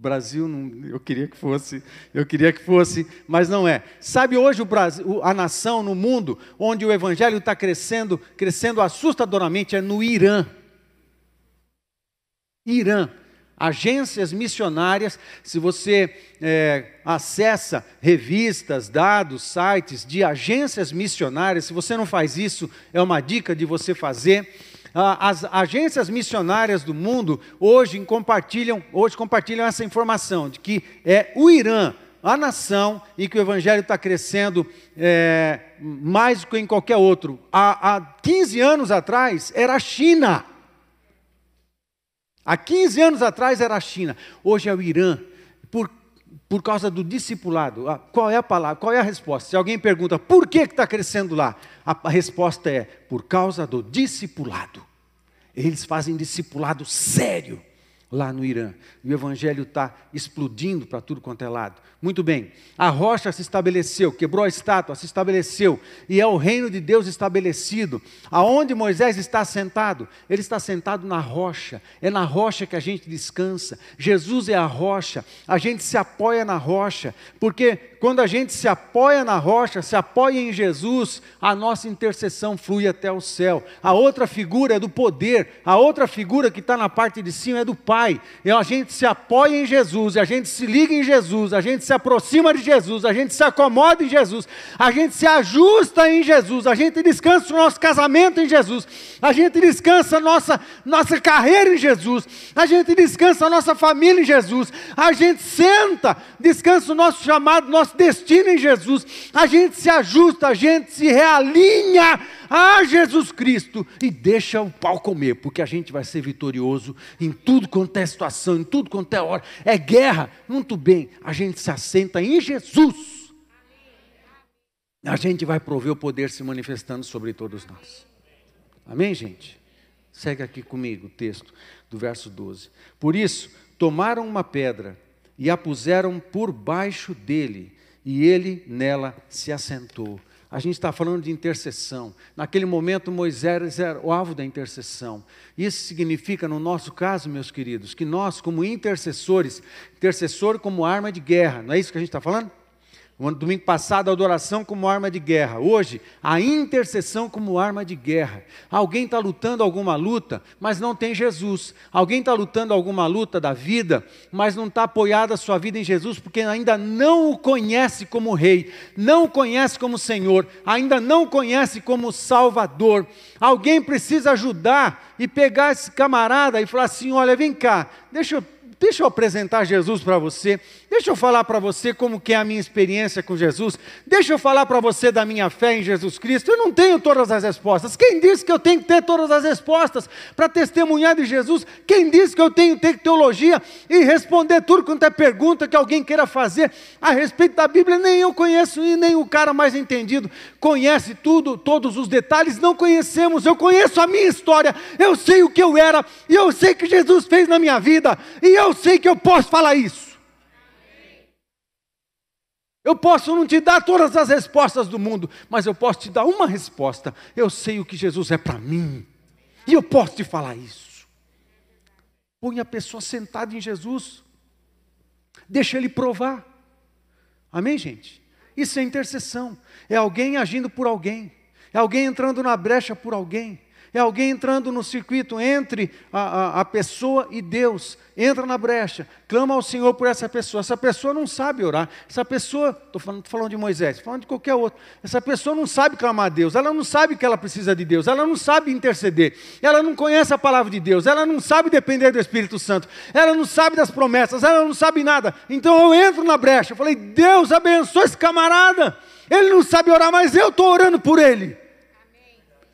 Brasil, 0.00 0.46
não, 0.46 0.86
eu 0.86 1.00
queria 1.00 1.26
que 1.26 1.36
fosse, 1.36 1.82
eu 2.14 2.24
queria 2.24 2.52
que 2.52 2.62
fosse, 2.62 3.04
mas 3.26 3.48
não 3.48 3.66
é. 3.66 3.82
Sabe 3.98 4.36
hoje 4.36 4.62
o 4.62 4.64
Brasil, 4.64 5.20
a 5.24 5.34
nação 5.34 5.82
no 5.82 5.92
mundo 5.92 6.38
onde 6.56 6.86
o 6.86 6.92
evangelho 6.92 7.38
está 7.38 7.56
crescendo, 7.56 8.16
crescendo 8.36 8.80
assustadoramente 8.80 9.74
é 9.74 9.80
no 9.80 10.00
Irã. 10.00 10.46
Irã, 12.64 13.10
agências 13.56 14.32
missionárias. 14.32 15.18
Se 15.42 15.58
você 15.58 16.16
é, 16.40 17.00
acessa 17.04 17.84
revistas, 18.00 18.88
dados, 18.88 19.42
sites 19.42 20.06
de 20.06 20.22
agências 20.22 20.92
missionárias, 20.92 21.64
se 21.64 21.72
você 21.72 21.96
não 21.96 22.06
faz 22.06 22.38
isso, 22.38 22.70
é 22.92 23.02
uma 23.02 23.20
dica 23.20 23.56
de 23.56 23.64
você 23.64 23.96
fazer. 23.96 24.48
Ah, 24.94 25.28
as 25.28 25.44
agências 25.44 26.08
missionárias 26.08 26.82
do 26.82 26.94
mundo 26.94 27.40
hoje 27.60 27.98
compartilham, 28.04 28.82
hoje 28.92 29.16
compartilham 29.16 29.66
essa 29.66 29.84
informação 29.84 30.48
de 30.48 30.58
que 30.58 30.82
é 31.04 31.32
o 31.36 31.50
Irã, 31.50 31.94
a 32.22 32.36
nação 32.36 33.00
em 33.16 33.28
que 33.28 33.38
o 33.38 33.40
evangelho 33.40 33.80
está 33.80 33.96
crescendo 33.96 34.66
é, 34.96 35.60
mais 35.80 36.40
do 36.40 36.48
que 36.48 36.58
em 36.58 36.66
qualquer 36.66 36.96
outro. 36.96 37.38
Há, 37.52 37.96
há 37.96 38.00
15 38.00 38.60
anos 38.60 38.90
atrás 38.90 39.52
era 39.54 39.74
a 39.74 39.78
China. 39.78 40.44
Há 42.44 42.56
15 42.56 43.02
anos 43.02 43.22
atrás 43.22 43.60
era 43.60 43.76
a 43.76 43.80
China. 43.80 44.16
Hoje 44.42 44.68
é 44.68 44.74
o 44.74 44.80
Irã. 44.80 45.18
Por, 45.70 45.90
por 46.48 46.62
causa 46.62 46.90
do 46.90 47.02
discipulado. 47.02 47.88
Ah, 47.88 47.98
qual 47.98 48.30
é 48.30 48.36
a 48.36 48.42
palavra? 48.42 48.76
Qual 48.76 48.92
é 48.92 48.98
a 48.98 49.02
resposta? 49.02 49.50
Se 49.50 49.56
alguém 49.56 49.78
pergunta 49.78 50.18
por 50.18 50.46
que 50.46 50.58
está 50.58 50.86
crescendo 50.86 51.34
lá, 51.34 51.56
a, 51.84 52.08
resposta 52.08 52.70
é 52.70 52.84
por 52.84 53.24
causa 53.24 53.66
do 53.66 53.82
discipulado. 53.82 54.82
Eles 55.56 55.84
fazem 55.84 56.16
discipulado 56.16 56.84
sério, 56.84 57.60
lá 58.10 58.32
no 58.32 58.44
Irã. 58.44 58.74
E 59.02 59.10
o 59.10 59.14
evangelho 59.14 59.62
está 59.62 59.94
explodindo 60.12 60.86
para 60.86 61.00
tudo 61.00 61.20
quanto 61.20 61.42
é 61.42 61.48
lado. 61.48 61.80
Muito 62.00 62.22
bem, 62.22 62.52
a 62.76 62.90
rocha 62.90 63.32
se 63.32 63.42
estabeleceu, 63.42 64.12
quebrou 64.12 64.44
a 64.44 64.48
estátua, 64.48 64.94
se 64.94 65.04
estabeleceu, 65.04 65.80
e 66.08 66.20
é 66.20 66.26
o 66.26 66.36
reino 66.36 66.70
de 66.70 66.78
Deus 66.78 67.08
estabelecido. 67.08 68.00
Aonde 68.30 68.72
Moisés 68.72 69.16
está 69.16 69.44
sentado? 69.44 70.06
Ele 70.30 70.40
está 70.40 70.60
sentado 70.60 71.04
na 71.04 71.18
rocha, 71.18 71.82
é 72.00 72.08
na 72.08 72.22
rocha 72.22 72.66
que 72.66 72.76
a 72.76 72.80
gente 72.80 73.10
descansa. 73.10 73.80
Jesus 73.98 74.48
é 74.48 74.54
a 74.54 74.64
rocha, 74.64 75.24
a 75.46 75.58
gente 75.58 75.82
se 75.82 75.96
apoia 75.96 76.44
na 76.44 76.56
rocha, 76.56 77.12
porque 77.40 77.76
quando 77.98 78.20
a 78.20 78.28
gente 78.28 78.52
se 78.52 78.68
apoia 78.68 79.24
na 79.24 79.36
rocha, 79.36 79.82
se 79.82 79.96
apoia 79.96 80.38
em 80.38 80.52
Jesus, 80.52 81.20
a 81.40 81.52
nossa 81.52 81.88
intercessão 81.88 82.56
flui 82.56 82.86
até 82.86 83.10
o 83.10 83.20
céu. 83.20 83.64
A 83.82 83.92
outra 83.92 84.28
figura 84.28 84.76
é 84.76 84.78
do 84.78 84.88
poder, 84.88 85.48
a 85.64 85.76
outra 85.76 86.06
figura 86.06 86.48
que 86.48 86.60
está 86.60 86.76
na 86.76 86.88
parte 86.88 87.20
de 87.20 87.32
cima 87.32 87.58
é 87.58 87.64
do 87.64 87.74
Pai. 87.74 88.20
E 88.44 88.52
a 88.52 88.62
gente 88.62 88.92
se 88.92 89.04
apoia 89.04 89.62
em 89.62 89.66
Jesus, 89.66 90.16
a 90.16 90.24
gente 90.24 90.48
se 90.48 90.64
liga 90.64 90.94
em 90.94 91.02
Jesus, 91.02 91.52
a 91.52 91.60
gente 91.60 91.87
se 91.88 91.92
aproxima 91.94 92.52
de 92.52 92.62
Jesus, 92.62 93.06
a 93.06 93.14
gente 93.14 93.34
se 93.34 93.42
acomoda 93.42 94.04
em 94.04 94.08
Jesus, 94.10 94.46
a 94.78 94.90
gente 94.90 95.14
se 95.14 95.26
ajusta 95.26 96.10
em 96.10 96.22
Jesus, 96.22 96.66
a 96.66 96.74
gente 96.74 97.02
descansa 97.02 97.52
o 97.52 97.56
nosso 97.56 97.80
casamento 97.80 98.40
em 98.40 98.48
Jesus, 98.48 98.86
a 99.22 99.32
gente 99.32 99.58
descansa 99.58 100.18
a 100.18 100.20
nossa, 100.20 100.60
nossa 100.84 101.18
carreira 101.18 101.72
em 101.74 101.78
Jesus, 101.78 102.28
a 102.54 102.66
gente 102.66 102.94
descansa 102.94 103.46
a 103.46 103.50
nossa 103.50 103.74
família 103.74 104.20
em 104.20 104.24
Jesus, 104.24 104.70
a 104.94 105.12
gente 105.12 105.42
senta, 105.42 106.14
descansa 106.38 106.92
o 106.92 106.94
nosso 106.94 107.24
chamado, 107.24 107.70
nosso 107.70 107.96
destino 107.96 108.50
em 108.50 108.58
Jesus, 108.58 109.06
a 109.32 109.46
gente 109.46 109.80
se 109.80 109.88
ajusta, 109.88 110.48
a 110.48 110.54
gente 110.54 110.92
se 110.92 111.06
realinha 111.06 112.20
a 112.50 112.84
Jesus 112.84 113.32
Cristo 113.32 113.86
e 114.02 114.10
deixa 114.10 114.60
o 114.60 114.70
pau 114.70 115.00
comer, 115.00 115.36
porque 115.36 115.62
a 115.62 115.66
gente 115.66 115.92
vai 115.92 116.04
ser 116.04 116.20
vitorioso 116.20 116.94
em 117.20 117.30
tudo 117.30 117.68
quanto 117.68 117.96
é 117.96 118.06
situação, 118.06 118.56
em 118.56 118.64
tudo 118.64 118.90
quanto 118.90 119.12
é 119.14 119.20
hora. 119.20 119.42
É 119.64 119.76
guerra, 119.76 120.30
muito 120.48 120.76
bem, 120.76 121.08
a 121.22 121.32
gente 121.32 121.60
se 121.60 121.70
assenta 121.78 122.20
em 122.20 122.40
Jesus. 122.40 123.32
A 125.04 125.16
gente 125.16 125.44
vai 125.44 125.60
prover 125.60 125.92
o 125.92 125.96
poder 125.96 126.28
se 126.28 126.42
manifestando 126.42 127.04
sobre 127.04 127.32
todos 127.32 127.64
nós. 127.66 128.06
Amém, 128.84 129.14
gente? 129.14 129.58
Segue 130.12 130.42
aqui 130.42 130.60
comigo 130.60 131.06
o 131.06 131.10
texto 131.10 131.54
do 131.88 131.96
verso 131.96 132.28
12. 132.28 132.68
Por 132.98 133.14
isso, 133.14 133.50
tomaram 133.78 134.26
uma 134.26 134.42
pedra 134.42 134.98
e 135.38 135.48
a 135.48 135.56
puseram 135.56 136.18
por 136.18 136.50
baixo 136.50 137.14
dele, 137.14 137.72
e 138.04 138.24
ele 138.24 138.64
nela 138.66 139.16
se 139.28 139.52
assentou. 139.52 140.20
A 140.50 140.58
gente 140.58 140.74
está 140.74 140.92
falando 140.92 141.22
de 141.22 141.30
intercessão. 141.30 142.14
Naquele 142.34 142.64
momento, 142.64 143.12
Moisés 143.12 143.78
era 143.78 144.00
o 144.00 144.10
alvo 144.10 144.34
da 144.34 144.44
intercessão. 144.44 145.22
Isso 145.56 145.86
significa, 145.86 146.48
no 146.48 146.58
nosso 146.58 146.90
caso, 146.90 147.28
meus 147.28 147.50
queridos, 147.50 147.92
que 147.92 148.04
nós, 148.04 148.40
como 148.40 148.64
intercessores, 148.64 149.62
intercessor 149.96 150.58
como 150.58 150.86
arma 150.86 151.12
de 151.12 151.20
guerra, 151.20 151.62
não 151.62 151.74
é 151.74 151.78
isso 151.78 151.92
que 151.92 151.98
a 151.98 152.00
gente 152.00 152.08
está 152.08 152.20
falando? 152.20 152.50
No 153.18 153.34
domingo 153.34 153.64
passado, 153.64 154.10
a 154.10 154.12
adoração 154.12 154.64
como 154.64 154.86
arma 154.86 155.10
de 155.10 155.18
guerra. 155.18 155.58
Hoje, 155.58 156.00
a 156.22 156.40
intercessão 156.40 157.28
como 157.28 157.58
arma 157.58 157.84
de 157.84 157.96
guerra. 157.96 158.44
Alguém 158.70 159.06
está 159.06 159.18
lutando 159.18 159.64
alguma 159.64 159.96
luta, 159.96 160.40
mas 160.60 160.78
não 160.78 160.94
tem 160.94 161.12
Jesus. 161.12 161.74
Alguém 161.90 162.20
está 162.20 162.32
lutando 162.32 162.72
alguma 162.72 163.08
luta 163.08 163.40
da 163.40 163.52
vida, 163.52 164.06
mas 164.30 164.54
não 164.54 164.68
está 164.68 164.84
apoiada 164.84 165.34
a 165.34 165.36
sua 165.36 165.58
vida 165.58 165.80
em 165.80 165.84
Jesus, 165.84 166.20
porque 166.20 166.42
ainda 166.42 166.78
não 166.78 167.32
o 167.32 167.36
conhece 167.36 168.06
como 168.06 168.34
Rei, 168.34 168.72
não 168.96 169.24
o 169.24 169.28
conhece 169.28 169.80
como 169.80 169.98
Senhor, 169.98 170.46
ainda 170.64 171.00
não 171.00 171.24
o 171.24 171.28
conhece 171.28 171.80
como 171.80 172.12
Salvador. 172.12 173.04
Alguém 173.40 173.82
precisa 173.82 174.30
ajudar 174.30 175.14
e 175.18 175.26
pegar 175.26 175.72
esse 175.72 175.90
camarada 175.90 176.60
e 176.60 176.66
falar 176.66 176.84
assim: 176.84 177.10
olha, 177.10 177.34
vem 177.34 177.52
cá, 177.52 177.90
deixa 178.12 178.36
eu 178.36 178.44
Deixa 178.80 179.02
eu 179.02 179.06
apresentar 179.08 179.64
Jesus 179.64 180.02
para 180.02 180.18
você. 180.18 180.60
Deixa 180.90 181.10
eu 181.10 181.16
falar 181.16 181.44
para 181.44 181.58
você 181.58 181.92
como 181.92 182.18
que 182.18 182.32
é 182.32 182.36
a 182.36 182.44
minha 182.44 182.58
experiência 182.58 183.22
com 183.22 183.36
Jesus. 183.36 183.78
Deixa 184.06 184.32
eu 184.32 184.38
falar 184.38 184.64
para 184.64 184.80
você 184.80 185.12
da 185.12 185.22
minha 185.22 185.50
fé 185.50 185.78
em 185.78 185.82
Jesus 185.82 186.18
Cristo. 186.18 186.50
Eu 186.50 186.56
não 186.56 186.72
tenho 186.72 186.98
todas 186.98 187.30
as 187.30 187.42
respostas. 187.42 187.94
Quem 187.94 188.18
disse 188.18 188.42
que 188.42 188.50
eu 188.50 188.58
tenho 188.58 188.80
que 188.80 188.86
ter 188.86 189.02
todas 189.02 189.30
as 189.30 189.44
respostas 189.44 190.08
para 190.34 190.48
testemunhar 190.48 191.14
de 191.14 191.26
Jesus? 191.26 191.66
Quem 191.86 192.08
disse 192.08 192.34
que 192.34 192.40
eu 192.40 192.50
tenho 192.50 192.74
que 192.74 192.80
ter 192.80 192.98
teologia 192.98 193.60
e 193.88 193.98
responder 193.98 194.62
tudo 194.62 194.82
quanto 194.82 195.02
é 195.02 195.10
pergunta 195.10 195.68
que 195.68 195.76
alguém 195.76 196.02
queira 196.02 196.26
fazer 196.26 196.72
a 197.02 197.12
respeito 197.12 197.54
da 197.54 197.68
Bíblia? 197.68 197.98
Nem 197.98 198.20
eu 198.20 198.32
conheço 198.32 198.82
e 198.82 198.96
nem 198.96 199.14
o 199.14 199.26
cara 199.26 199.52
mais 199.52 199.74
entendido 199.74 200.30
conhece 200.58 201.14
tudo, 201.14 201.58
todos 201.58 201.98
os 201.98 202.08
detalhes. 202.08 202.58
Não 202.58 202.74
conhecemos. 202.74 203.44
Eu 203.44 203.54
conheço 203.54 204.00
a 204.00 204.06
minha 204.06 204.26
história. 204.26 204.74
Eu 204.98 205.14
sei 205.16 205.42
o 205.42 205.50
que 205.50 205.62
eu 205.62 205.76
era 205.76 206.02
e 206.30 206.34
eu 206.34 206.50
sei 206.50 206.72
o 206.72 206.76
que 206.76 206.86
Jesus 206.86 207.26
fez 207.26 207.46
na 207.46 207.58
minha 207.58 207.78
vida. 207.78 208.18
E 208.42 208.48
eu 208.48 208.72
sei 208.72 208.98
que 208.98 209.08
eu 209.08 209.16
posso 209.16 209.50
falar 209.50 209.74
isso. 209.74 210.07
Eu 212.88 212.96
posso 212.96 213.36
não 213.36 213.46
te 213.46 213.60
dar 213.60 213.82
todas 213.82 214.16
as 214.16 214.30
respostas 214.30 214.88
do 214.88 214.98
mundo, 214.98 215.28
mas 215.50 215.66
eu 215.66 215.74
posso 215.74 215.98
te 216.00 216.10
dar 216.10 216.24
uma 216.24 216.46
resposta. 216.46 217.14
Eu 217.36 217.50
sei 217.50 217.78
o 217.78 217.84
que 217.84 217.98
Jesus 217.98 218.30
é 218.30 218.38
para 218.38 218.58
mim. 218.58 219.06
E 219.66 219.74
eu 219.74 219.82
posso 219.82 220.16
te 220.16 220.24
falar 220.24 220.56
isso. 220.56 221.06
Põe 222.40 222.60
a 222.60 222.64
pessoa 222.64 223.02
sentada 223.02 223.54
em 223.54 223.60
Jesus. 223.60 224.24
Deixa 225.46 225.76
ele 225.76 225.90
provar. 225.90 226.42
Amém, 227.52 227.76
gente? 227.76 228.22
Isso 228.56 228.78
é 228.78 228.82
intercessão. 228.82 229.58
É 229.86 229.96
alguém 229.96 230.38
agindo 230.38 230.70
por 230.70 230.86
alguém. 230.86 231.30
É 231.74 231.78
alguém 231.78 232.06
entrando 232.06 232.42
na 232.42 232.56
brecha 232.56 232.96
por 232.96 233.12
alguém. 233.12 233.60
É 233.92 234.00
alguém 234.00 234.30
entrando 234.30 234.70
no 234.70 234.84
circuito 234.84 235.40
entre 235.40 235.90
a, 236.12 236.20
a, 236.20 236.60
a, 236.60 236.64
pessoa 236.64 237.26
e 237.30 237.40
Deus. 237.40 237.96
Entra 238.16 238.44
na 238.44 238.58
brecha, 238.58 239.08
clama 239.26 239.54
ao 239.54 239.62
Senhor 239.62 239.94
por 239.94 240.06
essa 240.06 240.28
pessoa. 240.28 240.60
Essa 240.60 240.76
pessoa 240.76 241.14
não 241.14 241.26
sabe 241.26 241.64
orar. 241.64 241.88
Essa 242.08 242.24
pessoa, 242.24 242.70
estou 242.70 243.00
falando, 243.00 243.26
falando 243.28 243.50
de 243.50 243.56
Moisés, 243.56 243.96
estou 243.96 244.04
falando 244.04 244.22
de 244.22 244.26
qualquer 244.26 244.54
outro. 244.54 244.78
Essa 245.02 245.22
pessoa 245.22 245.56
não 245.56 245.66
sabe 245.66 245.96
clamar 245.96 246.26
a 246.26 246.28
Deus. 246.28 246.54
Ela 246.54 246.72
não 246.72 246.84
sabe 246.84 247.16
que 247.16 247.24
ela 247.24 247.38
precisa 247.38 247.74
de 247.74 247.84
Deus. 247.84 248.06
Ela 248.06 248.26
não 248.26 248.36
sabe 248.36 248.70
interceder. 248.70 249.36
Ela 249.62 249.82
não 249.82 249.94
conhece 249.94 250.34
a 250.34 250.38
palavra 250.38 250.70
de 250.70 250.80
Deus. 250.80 251.06
Ela 251.06 251.24
não 251.24 251.40
sabe 251.40 251.70
depender 251.70 252.10
do 252.10 252.18
Espírito 252.18 252.58
Santo. 252.58 252.88
Ela 253.14 253.34
não 253.34 253.46
sabe 253.46 253.76
das 253.76 253.90
promessas. 253.90 254.42
Ela 254.42 254.64
não 254.64 254.74
sabe 254.74 255.02
nada. 255.02 255.34
Então 255.48 255.78
eu 255.78 255.94
entro 255.94 256.24
na 256.24 256.36
brecha. 256.36 256.72
Eu 256.72 256.76
falei, 256.76 256.94
Deus 256.94 257.52
abençoe 257.52 258.04
esse 258.04 258.16
camarada. 258.16 258.98
Ele 259.30 259.50
não 259.50 259.62
sabe 259.62 259.90
orar, 259.90 260.12
mas 260.12 260.34
eu 260.34 260.48
estou 260.48 260.70
orando 260.70 260.98
por 261.00 261.18
ele. 261.18 261.67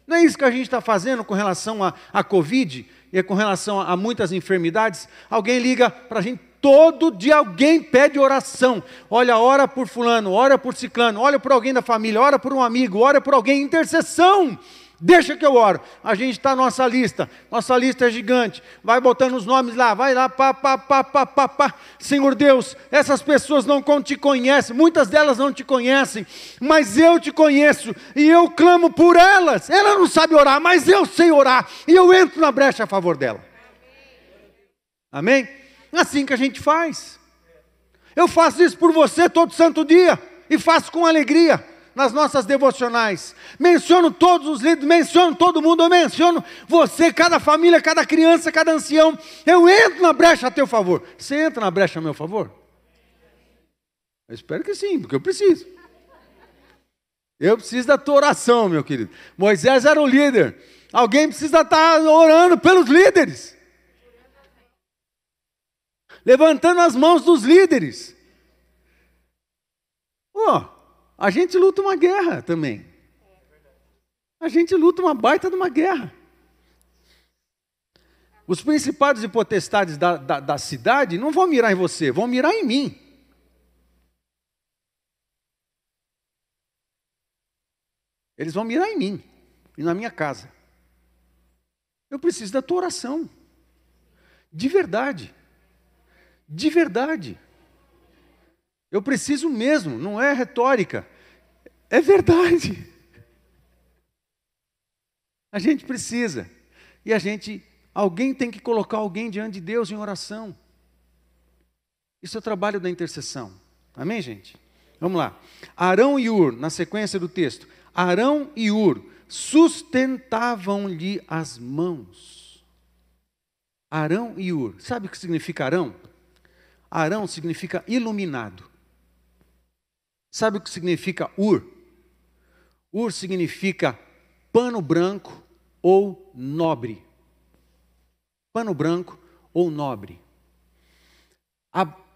Não 0.07 0.17
é 0.17 0.23
isso 0.23 0.37
que 0.37 0.45
a 0.45 0.51
gente 0.51 0.63
está 0.63 0.81
fazendo 0.81 1.25
com 1.25 1.35
relação 1.35 1.79
à 2.13 2.23
Covid 2.23 2.87
e 3.13 3.23
com 3.23 3.35
relação 3.35 3.81
a, 3.81 3.93
a 3.93 3.97
muitas 3.97 4.33
enfermidades? 4.33 5.09
Alguém 5.31 5.59
liga 5.59 5.89
para 5.89 6.19
a 6.19 6.23
gente, 6.23 6.41
todo 6.61 7.11
dia 7.11 7.37
alguém 7.37 7.83
pede 7.83 8.19
oração. 8.19 8.83
Olha, 9.11 9.39
ora 9.39 9.67
por 9.67 9.89
fulano, 9.89 10.33
ora 10.33 10.59
por 10.59 10.75
ciclano, 10.75 11.21
olha 11.21 11.39
por 11.39 11.53
alguém 11.53 11.73
da 11.73 11.83
família, 11.83 12.21
ora 12.21 12.39
por 12.39 12.53
um 12.53 12.63
amigo, 12.63 12.99
ora 12.99 13.21
por 13.21 13.35
alguém, 13.35 13.63
intercessão. 13.63 14.59
Deixa 15.01 15.37
que 15.37 15.45
eu 15.45 15.55
oro. 15.55 15.81
A 16.03 16.15
gente 16.15 16.39
está 16.39 16.55
nossa 16.55 16.87
lista. 16.87 17.29
Nossa 17.51 17.77
lista 17.77 18.07
é 18.07 18.11
gigante. 18.11 18.63
Vai 18.83 19.01
botando 19.01 19.35
os 19.35 19.45
nomes 19.45 19.75
lá. 19.75 19.93
Vai 19.93 20.15
lá, 20.15 20.29
pá, 20.29 20.55
pá, 20.55 20.79
pá, 20.79 21.03
pá, 21.03 21.27
pá, 21.27 21.49
pá. 21.49 21.75
Senhor 21.99 22.35
Deus, 22.35 22.77
essas 22.91 23.21
pessoas 23.21 23.67
não 23.67 23.83
te 24.03 24.17
conhecem. 24.17 24.75
Muitas 24.75 25.09
delas 25.09 25.37
não 25.37 25.53
te 25.53 25.65
conhecem. 25.65 26.27
Mas 26.61 26.97
eu 26.97 27.19
te 27.19 27.33
conheço. 27.33 27.95
E 28.15 28.29
eu 28.29 28.49
clamo 28.51 28.93
por 28.93 29.17
elas. 29.17 29.69
Ela 29.69 29.97
não 29.97 30.07
sabe 30.07 30.35
orar, 30.35 30.61
mas 30.61 30.89
eu 30.89 31.05
sei 31.05 31.31
orar. 31.31 31.69
E 31.89 31.93
eu 31.93 32.15
entro 32.15 32.41
na 32.41 32.53
brecha 32.53 32.85
a 32.85 32.87
favor 32.87 33.17
dela. 33.17 33.45
Amém? 35.11 35.49
Assim 35.93 36.25
que 36.25 36.33
a 36.33 36.37
gente 36.37 36.61
faz. 36.61 37.19
Eu 38.15 38.29
faço 38.29 38.63
isso 38.63 38.79
por 38.79 38.93
você 38.93 39.29
todo 39.29 39.53
santo 39.53 39.85
dia. 39.85 40.19
E 40.49 40.59
faço 40.59 40.93
com 40.93 41.05
alegria 41.05 41.74
nas 41.95 42.13
nossas 42.13 42.45
devocionais. 42.45 43.35
Menciono 43.59 44.11
todos 44.11 44.49
os 44.49 44.61
líderes, 44.61 44.85
menciono 44.85 45.37
todo 45.37 45.63
mundo, 45.63 45.83
eu 45.83 45.89
menciono 45.89 46.45
você, 46.67 47.13
cada 47.13 47.39
família, 47.39 47.81
cada 47.81 48.05
criança, 48.05 48.51
cada 48.51 48.73
ancião. 48.73 49.19
Eu 49.47 49.69
entro 49.69 50.03
na 50.03 50.13
brecha 50.13 50.47
a 50.47 50.51
teu 50.51 50.67
favor. 50.67 51.03
Você 51.17 51.37
entra 51.37 51.61
na 51.61 51.71
brecha 51.71 51.99
a 51.99 52.03
meu 52.03 52.15
favor? 52.15 52.51
Eu 54.29 54.35
espero 54.35 54.65
que 54.65 54.75
sim, 54.75 54.99
porque 55.01 55.15
eu 55.15 55.21
preciso. 55.21 55.67
Eu 57.39 57.57
preciso 57.57 57.89
da 57.89 57.99
tua 57.99 58.15
oração, 58.15 58.69
meu 58.69 58.83
querido. 58.83 59.11
Moisés 59.37 59.85
era 59.85 60.01
o 60.01 60.07
líder. 60.07 60.57
Alguém 60.93 61.29
precisa 61.29 61.61
estar 61.61 62.01
orando 62.01 62.59
pelos 62.59 62.89
líderes. 62.89 63.55
Levantando 66.25 66.81
as 66.81 66.97
mãos 66.97 67.23
dos 67.23 67.43
líderes. 67.43 68.17
Oh, 70.33 70.74
a 71.17 71.31
gente 71.31 71.57
luta 71.57 71.83
uma 71.83 71.97
guerra 71.97 72.43
também. 72.43 72.87
A 74.41 74.49
gente 74.49 74.75
luta 74.75 75.01
uma 75.01 75.15
baita 75.15 75.49
de 75.49 75.57
uma 75.57 75.69
guerra. 75.69 76.13
Os 78.47 78.61
principados 78.63 79.23
e 79.23 79.29
potestades 79.29 79.97
da, 79.97 80.17
da, 80.17 80.39
da 80.39 80.59
cidade 80.59 81.17
não 81.17 81.33
vão 81.33 81.47
mirar 81.47 81.73
em 81.73 81.77
você, 81.77 82.11
vão 82.11 82.27
mirar 82.27 82.53
em 82.53 82.65
mim. 82.65 83.01
Eles 88.37 88.53
vão 88.53 88.65
mirar 88.65 88.89
em 88.89 88.99
mim 88.99 89.25
e 89.79 89.83
na 89.83 89.95
minha 89.95 90.11
casa. 90.11 90.53
Eu 92.11 92.19
preciso 92.19 92.53
da 92.53 92.61
tua 92.61 92.79
oração. 92.79 93.31
De 94.53 94.69
verdade. 94.69 95.35
De 96.49 96.69
verdade. 96.69 97.41
Eu 98.95 99.03
preciso 99.03 99.51
mesmo, 99.51 99.99
não 99.99 100.23
é 100.23 100.33
retórica. 100.33 101.05
É 101.91 102.01
verdade. 102.01 102.89
A 105.51 105.59
gente 105.59 105.85
precisa. 105.85 106.49
E 107.05 107.13
a 107.13 107.19
gente, 107.19 107.61
alguém 107.93 108.33
tem 108.33 108.53
que 108.53 108.61
colocar 108.61 108.99
alguém 108.99 109.31
diante 109.31 109.55
de 109.55 109.61
Deus 109.61 109.91
em 109.91 109.97
oração. 109.97 110.57
Isso 112.23 112.37
é 112.37 112.39
o 112.39 112.43
trabalho 112.43 112.79
da 112.79 112.89
intercessão. 112.89 113.53
Amém, 113.97 114.23
gente? 114.23 114.57
Vamos 115.01 115.19
lá. 115.19 115.37
Arão 115.77 116.17
e 116.17 116.31
Ur, 116.31 116.53
na 116.53 116.71
sequência 116.71 117.19
do 117.19 117.29
texto. 117.29 117.67
Arão 117.93 118.53
e 118.55 118.71
Ur 118.71 119.05
sustentavam-lhe 119.27 121.21
as 121.27 121.59
mãos. 121.59 122.65
Arão 123.91 124.35
e 124.37 124.53
Ur. 124.53 124.77
Sabe 124.79 125.09
o 125.09 125.11
que 125.11 125.19
significa 125.19 125.65
Arão? 125.65 125.97
Arão 126.89 127.27
significa 127.27 127.83
iluminado. 127.89 128.73
Sabe 130.35 130.59
o 130.59 130.61
que 130.61 130.69
significa 130.69 131.31
Ur? 131.39 131.65
Ur 132.93 133.13
significa 133.13 133.97
pano 134.53 134.83
branco 134.83 135.41
ou 135.81 136.33
nobre. 136.35 137.01
Pano 138.53 138.75
branco 138.75 139.17
ou 139.53 139.71
nobre. 139.71 140.21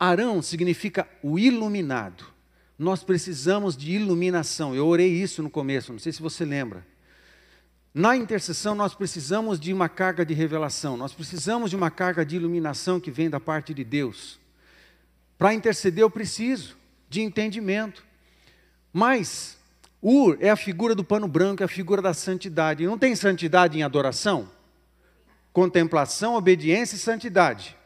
Arão 0.00 0.42
significa 0.42 1.08
o 1.22 1.38
iluminado. 1.38 2.24
Nós 2.76 3.04
precisamos 3.04 3.76
de 3.76 3.92
iluminação. 3.92 4.74
Eu 4.74 4.88
orei 4.88 5.12
isso 5.12 5.40
no 5.40 5.48
começo, 5.48 5.92
não 5.92 6.00
sei 6.00 6.10
se 6.10 6.20
você 6.20 6.44
lembra. 6.44 6.84
Na 7.94 8.16
intercessão, 8.16 8.74
nós 8.74 8.96
precisamos 8.96 9.60
de 9.60 9.72
uma 9.72 9.88
carga 9.88 10.26
de 10.26 10.34
revelação, 10.34 10.96
nós 10.96 11.12
precisamos 11.12 11.70
de 11.70 11.76
uma 11.76 11.88
carga 11.88 12.26
de 12.26 12.34
iluminação 12.34 12.98
que 12.98 13.12
vem 13.12 13.30
da 13.30 13.38
parte 13.38 13.72
de 13.72 13.84
Deus. 13.84 14.40
Para 15.38 15.54
interceder, 15.54 16.02
eu 16.02 16.10
preciso 16.10 16.76
de 17.08 17.20
entendimento. 17.20 18.07
Mas, 18.92 19.56
Ur 20.02 20.38
é 20.40 20.50
a 20.50 20.56
figura 20.56 20.94
do 20.94 21.04
pano 21.04 21.26
branco, 21.26 21.62
é 21.62 21.66
a 21.66 21.68
figura 21.68 22.00
da 22.00 22.14
santidade. 22.14 22.86
Não 22.86 22.98
tem 22.98 23.14
santidade 23.14 23.78
em 23.78 23.82
adoração? 23.82 24.48
Contemplação, 25.52 26.34
obediência 26.34 26.96
e 26.96 26.98
santidade. 26.98 27.76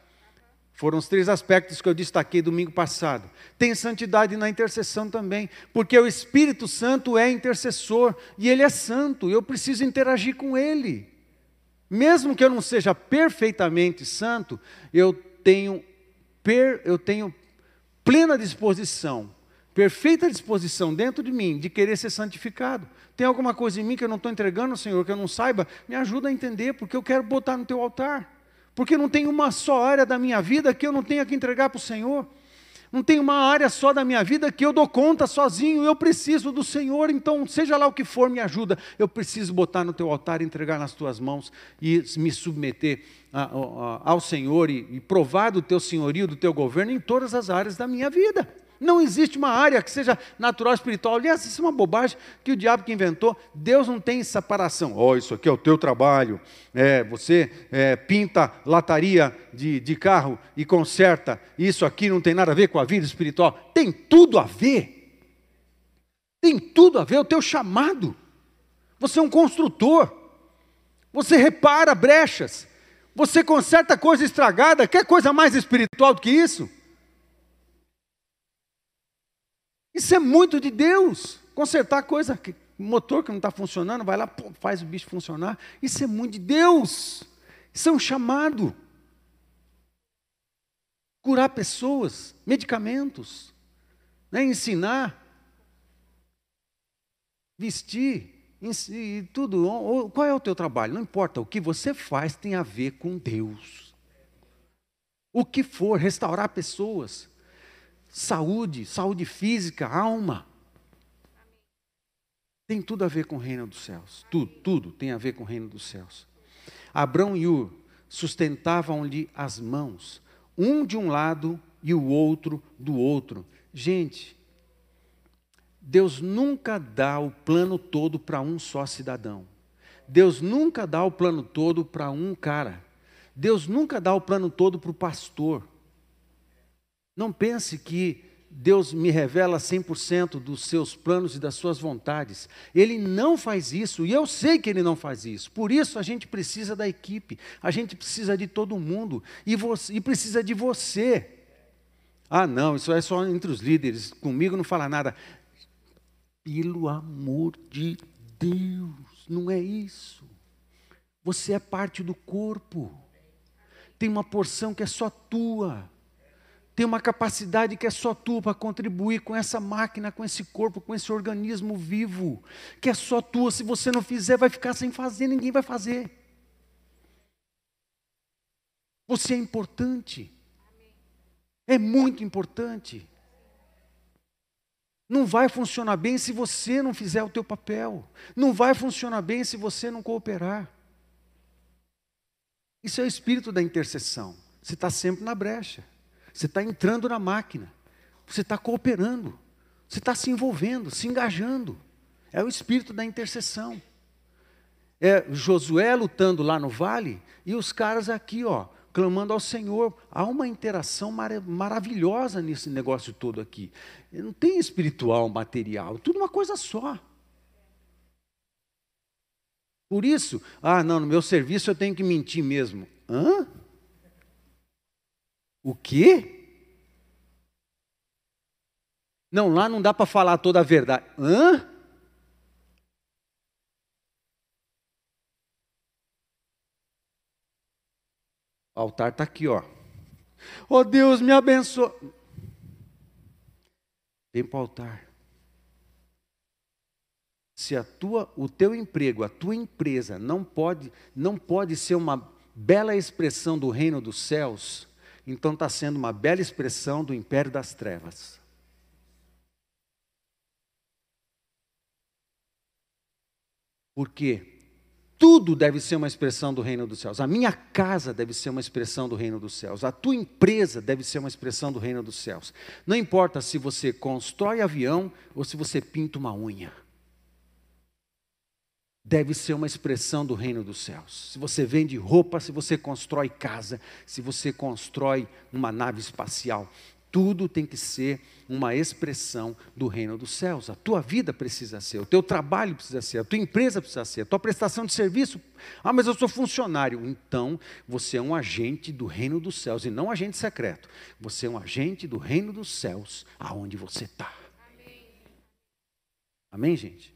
Foram 0.73 0.97
os 0.97 1.07
três 1.07 1.29
aspectos 1.29 1.81
que 1.81 1.87
eu 1.87 1.93
destaquei 1.93 2.41
domingo 2.41 2.71
passado. 2.71 3.29
Tem 3.57 3.75
santidade 3.75 4.35
na 4.35 4.49
intercessão 4.49 5.09
também, 5.09 5.49
porque 5.71 5.97
o 5.97 6.07
Espírito 6.07 6.67
Santo 6.67 7.17
é 7.17 7.31
intercessor 7.31 8.15
e 8.37 8.49
ele 8.49 8.63
é 8.63 8.69
santo, 8.69 9.29
eu 9.29 9.41
preciso 9.41 9.83
interagir 9.83 10.35
com 10.35 10.57
ele. 10.57 11.07
Mesmo 11.89 12.35
que 12.35 12.43
eu 12.43 12.49
não 12.49 12.61
seja 12.61 12.95
perfeitamente 12.95 14.03
santo, 14.03 14.59
eu 14.91 15.13
tenho, 15.13 15.83
per, 16.41 16.81
eu 16.83 16.97
tenho 16.97 17.33
plena 18.03 18.37
disposição, 18.37 19.32
perfeita 19.73 20.29
disposição 20.29 20.93
dentro 20.93 21.23
de 21.23 21.31
mim 21.31 21.57
de 21.57 21.69
querer 21.69 21.97
ser 21.97 22.09
santificado. 22.09 22.87
Tem 23.15 23.27
alguma 23.27 23.53
coisa 23.53 23.79
em 23.79 23.83
mim 23.83 23.95
que 23.95 24.03
eu 24.03 24.09
não 24.09 24.17
estou 24.17 24.31
entregando, 24.31 24.75
Senhor, 24.75 25.03
que 25.05 25.11
eu 25.11 25.15
não 25.15 25.27
saiba? 25.27 25.67
Me 25.87 25.95
ajuda 25.95 26.29
a 26.29 26.31
entender, 26.31 26.73
porque 26.73 26.95
eu 26.95 27.03
quero 27.03 27.23
botar 27.23 27.57
no 27.57 27.65
teu 27.65 27.81
altar. 27.81 28.31
Porque 28.75 28.97
não 28.97 29.07
tem 29.07 29.27
uma 29.27 29.51
só 29.51 29.83
área 29.83 30.05
da 30.05 30.17
minha 30.17 30.41
vida 30.41 30.73
que 30.73 30.85
eu 30.85 30.91
não 30.91 31.03
tenha 31.03 31.25
que 31.25 31.35
entregar 31.35 31.69
para 31.69 31.77
o 31.77 31.81
Senhor. 31.81 32.27
Não 32.91 33.01
tem 33.01 33.19
uma 33.19 33.33
área 33.33 33.69
só 33.69 33.91
da 33.91 34.05
minha 34.05 34.23
vida 34.23 34.51
que 34.51 34.63
eu 34.63 34.71
dou 34.71 34.87
conta 34.87 35.25
sozinho, 35.25 35.83
eu 35.83 35.95
preciso 35.95 36.51
do 36.51 36.63
Senhor, 36.63 37.09
então, 37.09 37.43
seja 37.47 37.75
lá 37.75 37.87
o 37.87 37.91
que 37.91 38.03
for, 38.03 38.29
me 38.29 38.39
ajuda. 38.39 38.77
Eu 38.99 39.07
preciso 39.07 39.51
botar 39.51 39.83
no 39.83 39.93
teu 39.93 40.11
altar, 40.11 40.43
entregar 40.43 40.77
nas 40.77 40.93
tuas 40.93 41.19
mãos 41.19 41.51
e 41.81 42.03
me 42.17 42.31
submeter 42.31 43.03
a, 43.31 43.45
a, 43.45 44.11
ao 44.11 44.19
Senhor 44.19 44.69
e, 44.69 44.87
e 44.91 44.99
provar 44.99 45.49
do 45.49 45.59
teu 45.59 45.79
senhorio, 45.79 46.27
do 46.27 46.35
teu 46.35 46.53
governo 46.53 46.91
em 46.91 46.99
todas 46.99 47.33
as 47.33 47.49
áreas 47.49 47.75
da 47.75 47.87
minha 47.87 48.11
vida. 48.11 48.47
Não 48.83 48.99
existe 48.99 49.37
uma 49.37 49.49
área 49.49 49.81
que 49.81 49.89
seja 49.89 50.17
natural 50.37 50.73
espiritual. 50.73 51.15
Aliás, 51.15 51.45
isso 51.45 51.61
é 51.61 51.65
uma 51.65 51.71
bobagem 51.71 52.17
que 52.43 52.51
o 52.51 52.55
diabo 52.55 52.83
que 52.83 52.91
inventou. 52.91 53.35
Deus 53.55 53.87
não 53.87 53.99
tem 53.99 54.21
separação. 54.23 54.93
Oh, 54.97 55.15
isso 55.15 55.33
aqui 55.33 55.47
é 55.47 55.51
o 55.51 55.57
teu 55.57 55.77
trabalho. 55.77 56.39
É, 56.73 57.03
você 57.03 57.49
é, 57.71 57.95
pinta 57.95 58.51
lataria 58.65 59.35
de, 59.53 59.79
de 59.79 59.95
carro 59.95 60.37
e 60.57 60.65
conserta. 60.65 61.41
Isso 61.57 61.85
aqui 61.85 62.09
não 62.09 62.19
tem 62.19 62.33
nada 62.33 62.51
a 62.51 62.55
ver 62.55 62.67
com 62.67 62.77
a 62.77 62.83
vida 62.83 63.05
espiritual. 63.05 63.71
Tem 63.73 63.91
tudo 63.91 64.37
a 64.37 64.43
ver. 64.43 65.17
Tem 66.41 66.59
tudo 66.59 66.99
a 66.99 67.05
ver. 67.05 67.19
O 67.19 67.25
teu 67.25 67.41
chamado. 67.41 68.13
Você 68.99 69.17
é 69.17 69.21
um 69.21 69.29
construtor. 69.29 70.11
Você 71.13 71.37
repara 71.37 71.95
brechas. 71.95 72.67
Você 73.15 73.45
conserta 73.45 73.97
coisa 73.97 74.25
estragada. 74.25 74.87
Quer 74.87 75.05
coisa 75.05 75.31
mais 75.31 75.55
espiritual 75.55 76.13
do 76.13 76.19
que 76.19 76.29
isso? 76.29 76.69
Isso 79.93 80.15
é 80.15 80.19
muito 80.19 80.59
de 80.59 80.71
Deus. 80.71 81.39
Consertar 81.53 82.03
coisa, 82.03 82.39
motor 82.77 83.23
que 83.23 83.29
não 83.29 83.37
está 83.37 83.51
funcionando, 83.51 84.03
vai 84.03 84.17
lá, 84.17 84.25
pô, 84.25 84.51
faz 84.59 84.81
o 84.81 84.85
bicho 84.85 85.09
funcionar. 85.09 85.57
Isso 85.81 86.03
é 86.03 86.07
muito 86.07 86.33
de 86.33 86.39
Deus. 86.39 87.23
Isso 87.73 87.89
é 87.89 87.91
um 87.91 87.99
chamado. 87.99 88.75
Curar 91.21 91.49
pessoas, 91.49 92.35
medicamentos, 92.45 93.53
né, 94.31 94.43
ensinar, 94.43 95.23
vestir, 97.57 98.33
e 98.89 99.27
tudo. 99.33 100.09
Qual 100.13 100.25
é 100.25 100.33
o 100.33 100.39
teu 100.39 100.55
trabalho? 100.55 100.93
Não 100.93 101.01
importa, 101.01 101.41
o 101.41 101.45
que 101.45 101.59
você 101.59 101.93
faz 101.93 102.35
tem 102.35 102.55
a 102.55 102.63
ver 102.63 102.91
com 102.91 103.17
Deus. 103.17 103.93
O 105.33 105.43
que 105.45 105.63
for, 105.63 105.99
restaurar 105.99 106.49
pessoas 106.49 107.27
saúde, 108.13 108.85
saúde 108.85 109.25
física, 109.25 109.87
alma. 109.87 110.45
Tem 112.67 112.79
tudo 112.79 113.03
a 113.03 113.07
ver 113.07 113.25
com 113.25 113.35
o 113.35 113.39
reino 113.39 113.65
dos 113.65 113.83
céus. 113.83 114.23
Tudo, 114.29 114.45
tudo 114.45 114.91
tem 114.91 115.11
a 115.11 115.17
ver 115.17 115.33
com 115.33 115.43
o 115.43 115.47
reino 115.47 115.67
dos 115.67 115.83
céus. 115.83 116.27
Abrão 116.93 117.35
e 117.35 117.47
Ur 117.47 117.73
sustentavam-lhe 118.07 119.27
as 119.33 119.59
mãos, 119.59 120.21
um 120.55 120.85
de 120.85 120.95
um 120.95 121.09
lado 121.09 121.59
e 121.81 121.91
o 121.91 122.05
outro 122.05 122.61
do 122.77 122.95
outro. 122.95 123.43
Gente, 123.73 124.37
Deus 125.81 126.21
nunca 126.21 126.77
dá 126.77 127.19
o 127.19 127.31
plano 127.31 127.79
todo 127.79 128.19
para 128.19 128.39
um 128.39 128.59
só 128.59 128.85
cidadão. 128.85 129.47
Deus 130.07 130.39
nunca 130.39 130.85
dá 130.85 131.03
o 131.03 131.11
plano 131.11 131.41
todo 131.41 131.83
para 131.83 132.11
um 132.11 132.35
cara. 132.35 132.83
Deus 133.35 133.67
nunca 133.67 133.99
dá 133.99 134.13
o 134.13 134.21
plano 134.21 134.51
todo 134.51 134.77
para 134.77 134.91
o 134.91 134.93
pastor. 134.93 135.67
Não 137.15 137.31
pense 137.31 137.77
que 137.77 138.23
Deus 138.55 138.93
me 138.93 139.09
revela 139.09 139.57
100% 139.57 140.39
dos 140.39 140.65
seus 140.65 140.95
planos 140.95 141.35
e 141.35 141.39
das 141.39 141.55
suas 141.55 141.79
vontades. 141.79 142.47
Ele 142.73 142.97
não 142.97 143.37
faz 143.37 143.73
isso, 143.73 144.05
e 144.05 144.11
eu 144.11 144.27
sei 144.27 144.59
que 144.59 144.69
ele 144.69 144.83
não 144.83 144.95
faz 144.95 145.25
isso. 145.25 145.51
Por 145.51 145.71
isso 145.71 145.97
a 145.97 146.03
gente 146.03 146.27
precisa 146.27 146.75
da 146.75 146.87
equipe, 146.87 147.39
a 147.61 147.71
gente 147.71 147.95
precisa 147.95 148.37
de 148.37 148.47
todo 148.47 148.79
mundo, 148.79 149.23
e, 149.45 149.55
e 149.91 150.01
precisa 150.01 150.43
de 150.43 150.53
você. 150.53 151.29
Ah, 152.29 152.45
não, 152.45 152.75
isso 152.75 152.91
é 152.91 153.01
só 153.01 153.25
entre 153.25 153.51
os 153.51 153.59
líderes, 153.59 154.11
comigo 154.13 154.55
não 154.55 154.63
fala 154.63 154.87
nada. 154.87 155.15
Pelo 156.43 156.87
amor 156.87 157.53
de 157.69 157.97
Deus, 158.39 159.25
não 159.27 159.49
é 159.49 159.59
isso. 159.59 160.23
Você 161.23 161.53
é 161.53 161.59
parte 161.59 162.03
do 162.03 162.13
corpo, 162.13 162.91
tem 163.97 164.09
uma 164.09 164.23
porção 164.23 164.73
que 164.73 164.83
é 164.83 164.87
só 164.87 165.09
tua 165.09 165.89
tem 166.75 166.85
uma 166.85 166.99
capacidade 166.99 167.77
que 167.77 167.85
é 167.85 167.91
só 167.91 168.15
tua 168.15 168.41
para 168.41 168.53
contribuir 168.53 169.21
com 169.21 169.35
essa 169.35 169.59
máquina, 169.59 170.11
com 170.11 170.23
esse 170.23 170.43
corpo, 170.43 170.81
com 170.81 170.95
esse 170.95 171.11
organismo 171.11 171.77
vivo, 171.77 172.43
que 172.81 172.89
é 172.89 172.93
só 172.93 173.21
tua. 173.21 173.51
Se 173.51 173.63
você 173.63 173.91
não 173.91 174.01
fizer, 174.01 174.37
vai 174.37 174.49
ficar 174.49 174.73
sem 174.73 174.91
fazer, 174.91 175.27
ninguém 175.27 175.51
vai 175.51 175.61
fazer. 175.61 176.11
Você 179.07 179.35
é 179.35 179.37
importante. 179.37 180.31
É 181.67 181.77
muito 181.77 182.23
importante. 182.23 183.07
Não 185.07 185.27
vai 185.27 185.47
funcionar 185.47 185.95
bem 185.95 186.17
se 186.17 186.31
você 186.31 186.81
não 186.81 186.93
fizer 186.93 187.21
o 187.21 187.29
teu 187.29 187.43
papel. 187.43 188.09
Não 188.35 188.51
vai 188.51 188.73
funcionar 188.73 189.21
bem 189.21 189.43
se 189.43 189.55
você 189.57 189.91
não 189.91 190.01
cooperar. 190.01 190.67
Isso 192.83 192.99
é 192.99 193.03
o 193.03 193.07
espírito 193.07 193.51
da 193.51 193.61
intercessão. 193.61 194.35
Você 194.61 194.73
está 194.73 194.89
sempre 194.89 195.23
na 195.23 195.35
brecha. 195.35 195.92
Você 196.33 196.47
está 196.47 196.63
entrando 196.63 197.07
na 197.07 197.19
máquina, 197.19 197.71
você 198.25 198.41
está 198.41 198.57
cooperando, 198.57 199.37
você 199.87 199.99
está 199.99 200.15
se 200.15 200.31
envolvendo, 200.31 200.89
se 200.89 201.07
engajando. 201.07 201.77
É 202.31 202.43
o 202.43 202.47
espírito 202.47 202.91
da 202.91 203.05
intercessão. 203.05 203.79
É 204.99 205.23
Josué 205.29 205.95
lutando 205.95 206.41
lá 206.41 206.57
no 206.57 206.69
vale 206.69 207.21
e 207.45 207.53
os 207.53 207.71
caras 207.71 208.09
aqui, 208.09 208.43
ó, 208.43 208.65
clamando 208.91 209.31
ao 209.33 209.39
Senhor. 209.39 209.95
Há 210.09 210.23
uma 210.23 210.47
interação 210.47 211.11
mar 211.11 211.39
maravilhosa 211.41 212.41
nesse 212.41 212.69
negócio 212.69 213.13
todo 213.13 213.39
aqui. 213.39 213.71
Não 214.11 214.33
tem 214.33 214.57
espiritual, 214.57 215.29
material, 215.29 215.99
tudo 215.99 216.17
uma 216.17 216.29
coisa 216.29 216.55
só. 216.55 216.97
Por 219.87 220.03
isso, 220.03 220.41
ah, 220.59 220.83
não, 220.83 220.99
no 220.99 221.05
meu 221.05 221.21
serviço 221.21 221.69
eu 221.69 221.75
tenho 221.75 221.93
que 221.93 222.01
mentir 222.01 222.43
mesmo. 222.43 222.87
Hã? 223.07 223.45
O 225.63 225.73
quê? 225.73 226.41
Não, 229.31 229.51
lá 229.51 229.67
não 229.67 229.81
dá 229.81 229.93
para 229.93 230.05
falar 230.05 230.37
toda 230.37 230.59
a 230.59 230.63
verdade. 230.63 231.05
Hã? 231.17 231.69
O 238.75 238.79
altar 238.79 239.11
está 239.11 239.23
aqui, 239.23 239.47
ó. 239.47 239.63
Oh 240.67 240.83
Deus, 240.83 241.21
me 241.21 241.31
abençoe. 241.31 241.91
Vem 244.33 244.43
para 244.43 244.57
o 244.57 244.61
altar. 244.61 245.13
Se 247.55 247.75
a 247.75 247.83
tua, 247.83 248.31
o 248.35 248.49
teu 248.49 248.73
emprego, 248.75 249.23
a 249.23 249.29
tua 249.29 249.55
empresa 249.55 250.17
não 250.17 250.43
pode, 250.43 250.91
não 251.15 251.37
pode 251.37 251.75
ser 251.77 251.95
uma 251.95 252.31
bela 252.53 252.95
expressão 252.95 253.57
do 253.57 253.69
reino 253.69 254.01
dos 254.01 254.19
céus, 254.19 254.87
então 255.25 255.53
está 255.53 255.69
sendo 255.69 255.97
uma 255.97 256.11
bela 256.11 256.41
expressão 256.41 257.03
do 257.03 257.13
império 257.13 257.51
das 257.51 257.73
trevas. 257.73 258.39
Por 263.95 264.09
quê? 264.09 264.53
Tudo 265.17 265.55
deve 265.55 265.79
ser 265.79 265.95
uma 265.95 266.07
expressão 266.07 266.53
do 266.53 266.61
reino 266.61 266.85
dos 266.85 266.99
céus. 266.99 267.21
A 267.21 267.27
minha 267.27 267.51
casa 267.51 268.13
deve 268.13 268.33
ser 268.33 268.49
uma 268.49 268.59
expressão 268.59 269.07
do 269.07 269.15
reino 269.15 269.39
dos 269.39 269.53
céus. 269.53 269.83
A 269.83 269.91
tua 269.91 270.15
empresa 270.15 270.81
deve 270.81 271.03
ser 271.03 271.19
uma 271.19 271.29
expressão 271.29 271.71
do 271.71 271.79
reino 271.79 272.03
dos 272.03 272.15
céus. 272.15 272.53
Não 272.85 272.95
importa 272.95 273.39
se 273.39 273.57
você 273.57 273.93
constrói 273.93 274.59
avião 274.59 275.09
ou 275.33 275.45
se 275.45 275.55
você 275.55 275.79
pinta 275.79 276.19
uma 276.19 276.35
unha. 276.35 276.73
Deve 279.05 279.33
ser 279.33 279.53
uma 279.53 279.67
expressão 279.67 280.25
do 280.25 280.33
reino 280.33 280.63
dos 280.63 280.77
céus. 280.77 281.31
Se 281.33 281.39
você 281.39 281.65
vende 281.65 281.97
roupa, 281.97 282.39
se 282.39 282.53
você 282.53 282.77
constrói 282.77 283.27
casa, 283.27 283.81
se 284.05 284.21
você 284.21 284.53
constrói 284.53 285.27
uma 285.51 285.73
nave 285.73 285.99
espacial, 285.99 286.71
tudo 287.13 287.47
tem 287.47 287.63
que 287.63 287.77
ser 287.77 288.19
uma 288.49 288.73
expressão 288.73 289.55
do 289.75 289.87
reino 289.87 290.17
dos 290.17 290.31
céus. 290.31 290.67
A 290.67 290.73
tua 290.73 290.99
vida 290.99 291.31
precisa 291.31 291.79
ser, 291.79 291.99
o 291.99 292.07
teu 292.07 292.23
trabalho 292.23 292.73
precisa 292.73 293.03
ser, 293.03 293.19
a 293.19 293.23
tua 293.23 293.37
empresa 293.37 293.79
precisa 293.79 294.03
ser, 294.03 294.21
a 294.21 294.25
tua 294.25 294.39
prestação 294.39 294.83
de 294.83 294.93
serviço. 294.93 295.39
Ah, 295.83 295.93
mas 295.93 296.07
eu 296.07 296.15
sou 296.15 296.27
funcionário. 296.27 297.05
Então, 297.05 297.59
você 297.87 298.17
é 298.17 298.21
um 298.21 298.33
agente 298.33 298.91
do 298.91 299.05
reino 299.05 299.39
dos 299.39 299.61
céus 299.61 299.85
e 299.85 299.91
não 299.91 300.05
um 300.05 300.11
agente 300.11 300.37
secreto. 300.37 300.89
Você 301.19 301.45
é 301.45 301.49
um 301.49 301.57
agente 301.57 302.07
do 302.07 302.17
reino 302.17 302.51
dos 302.51 302.73
céus, 302.73 303.27
aonde 303.37 303.77
você 303.77 304.05
está. 304.05 304.33
Amém. 304.71 305.05
Amém, 306.51 306.75
gente? 306.75 307.13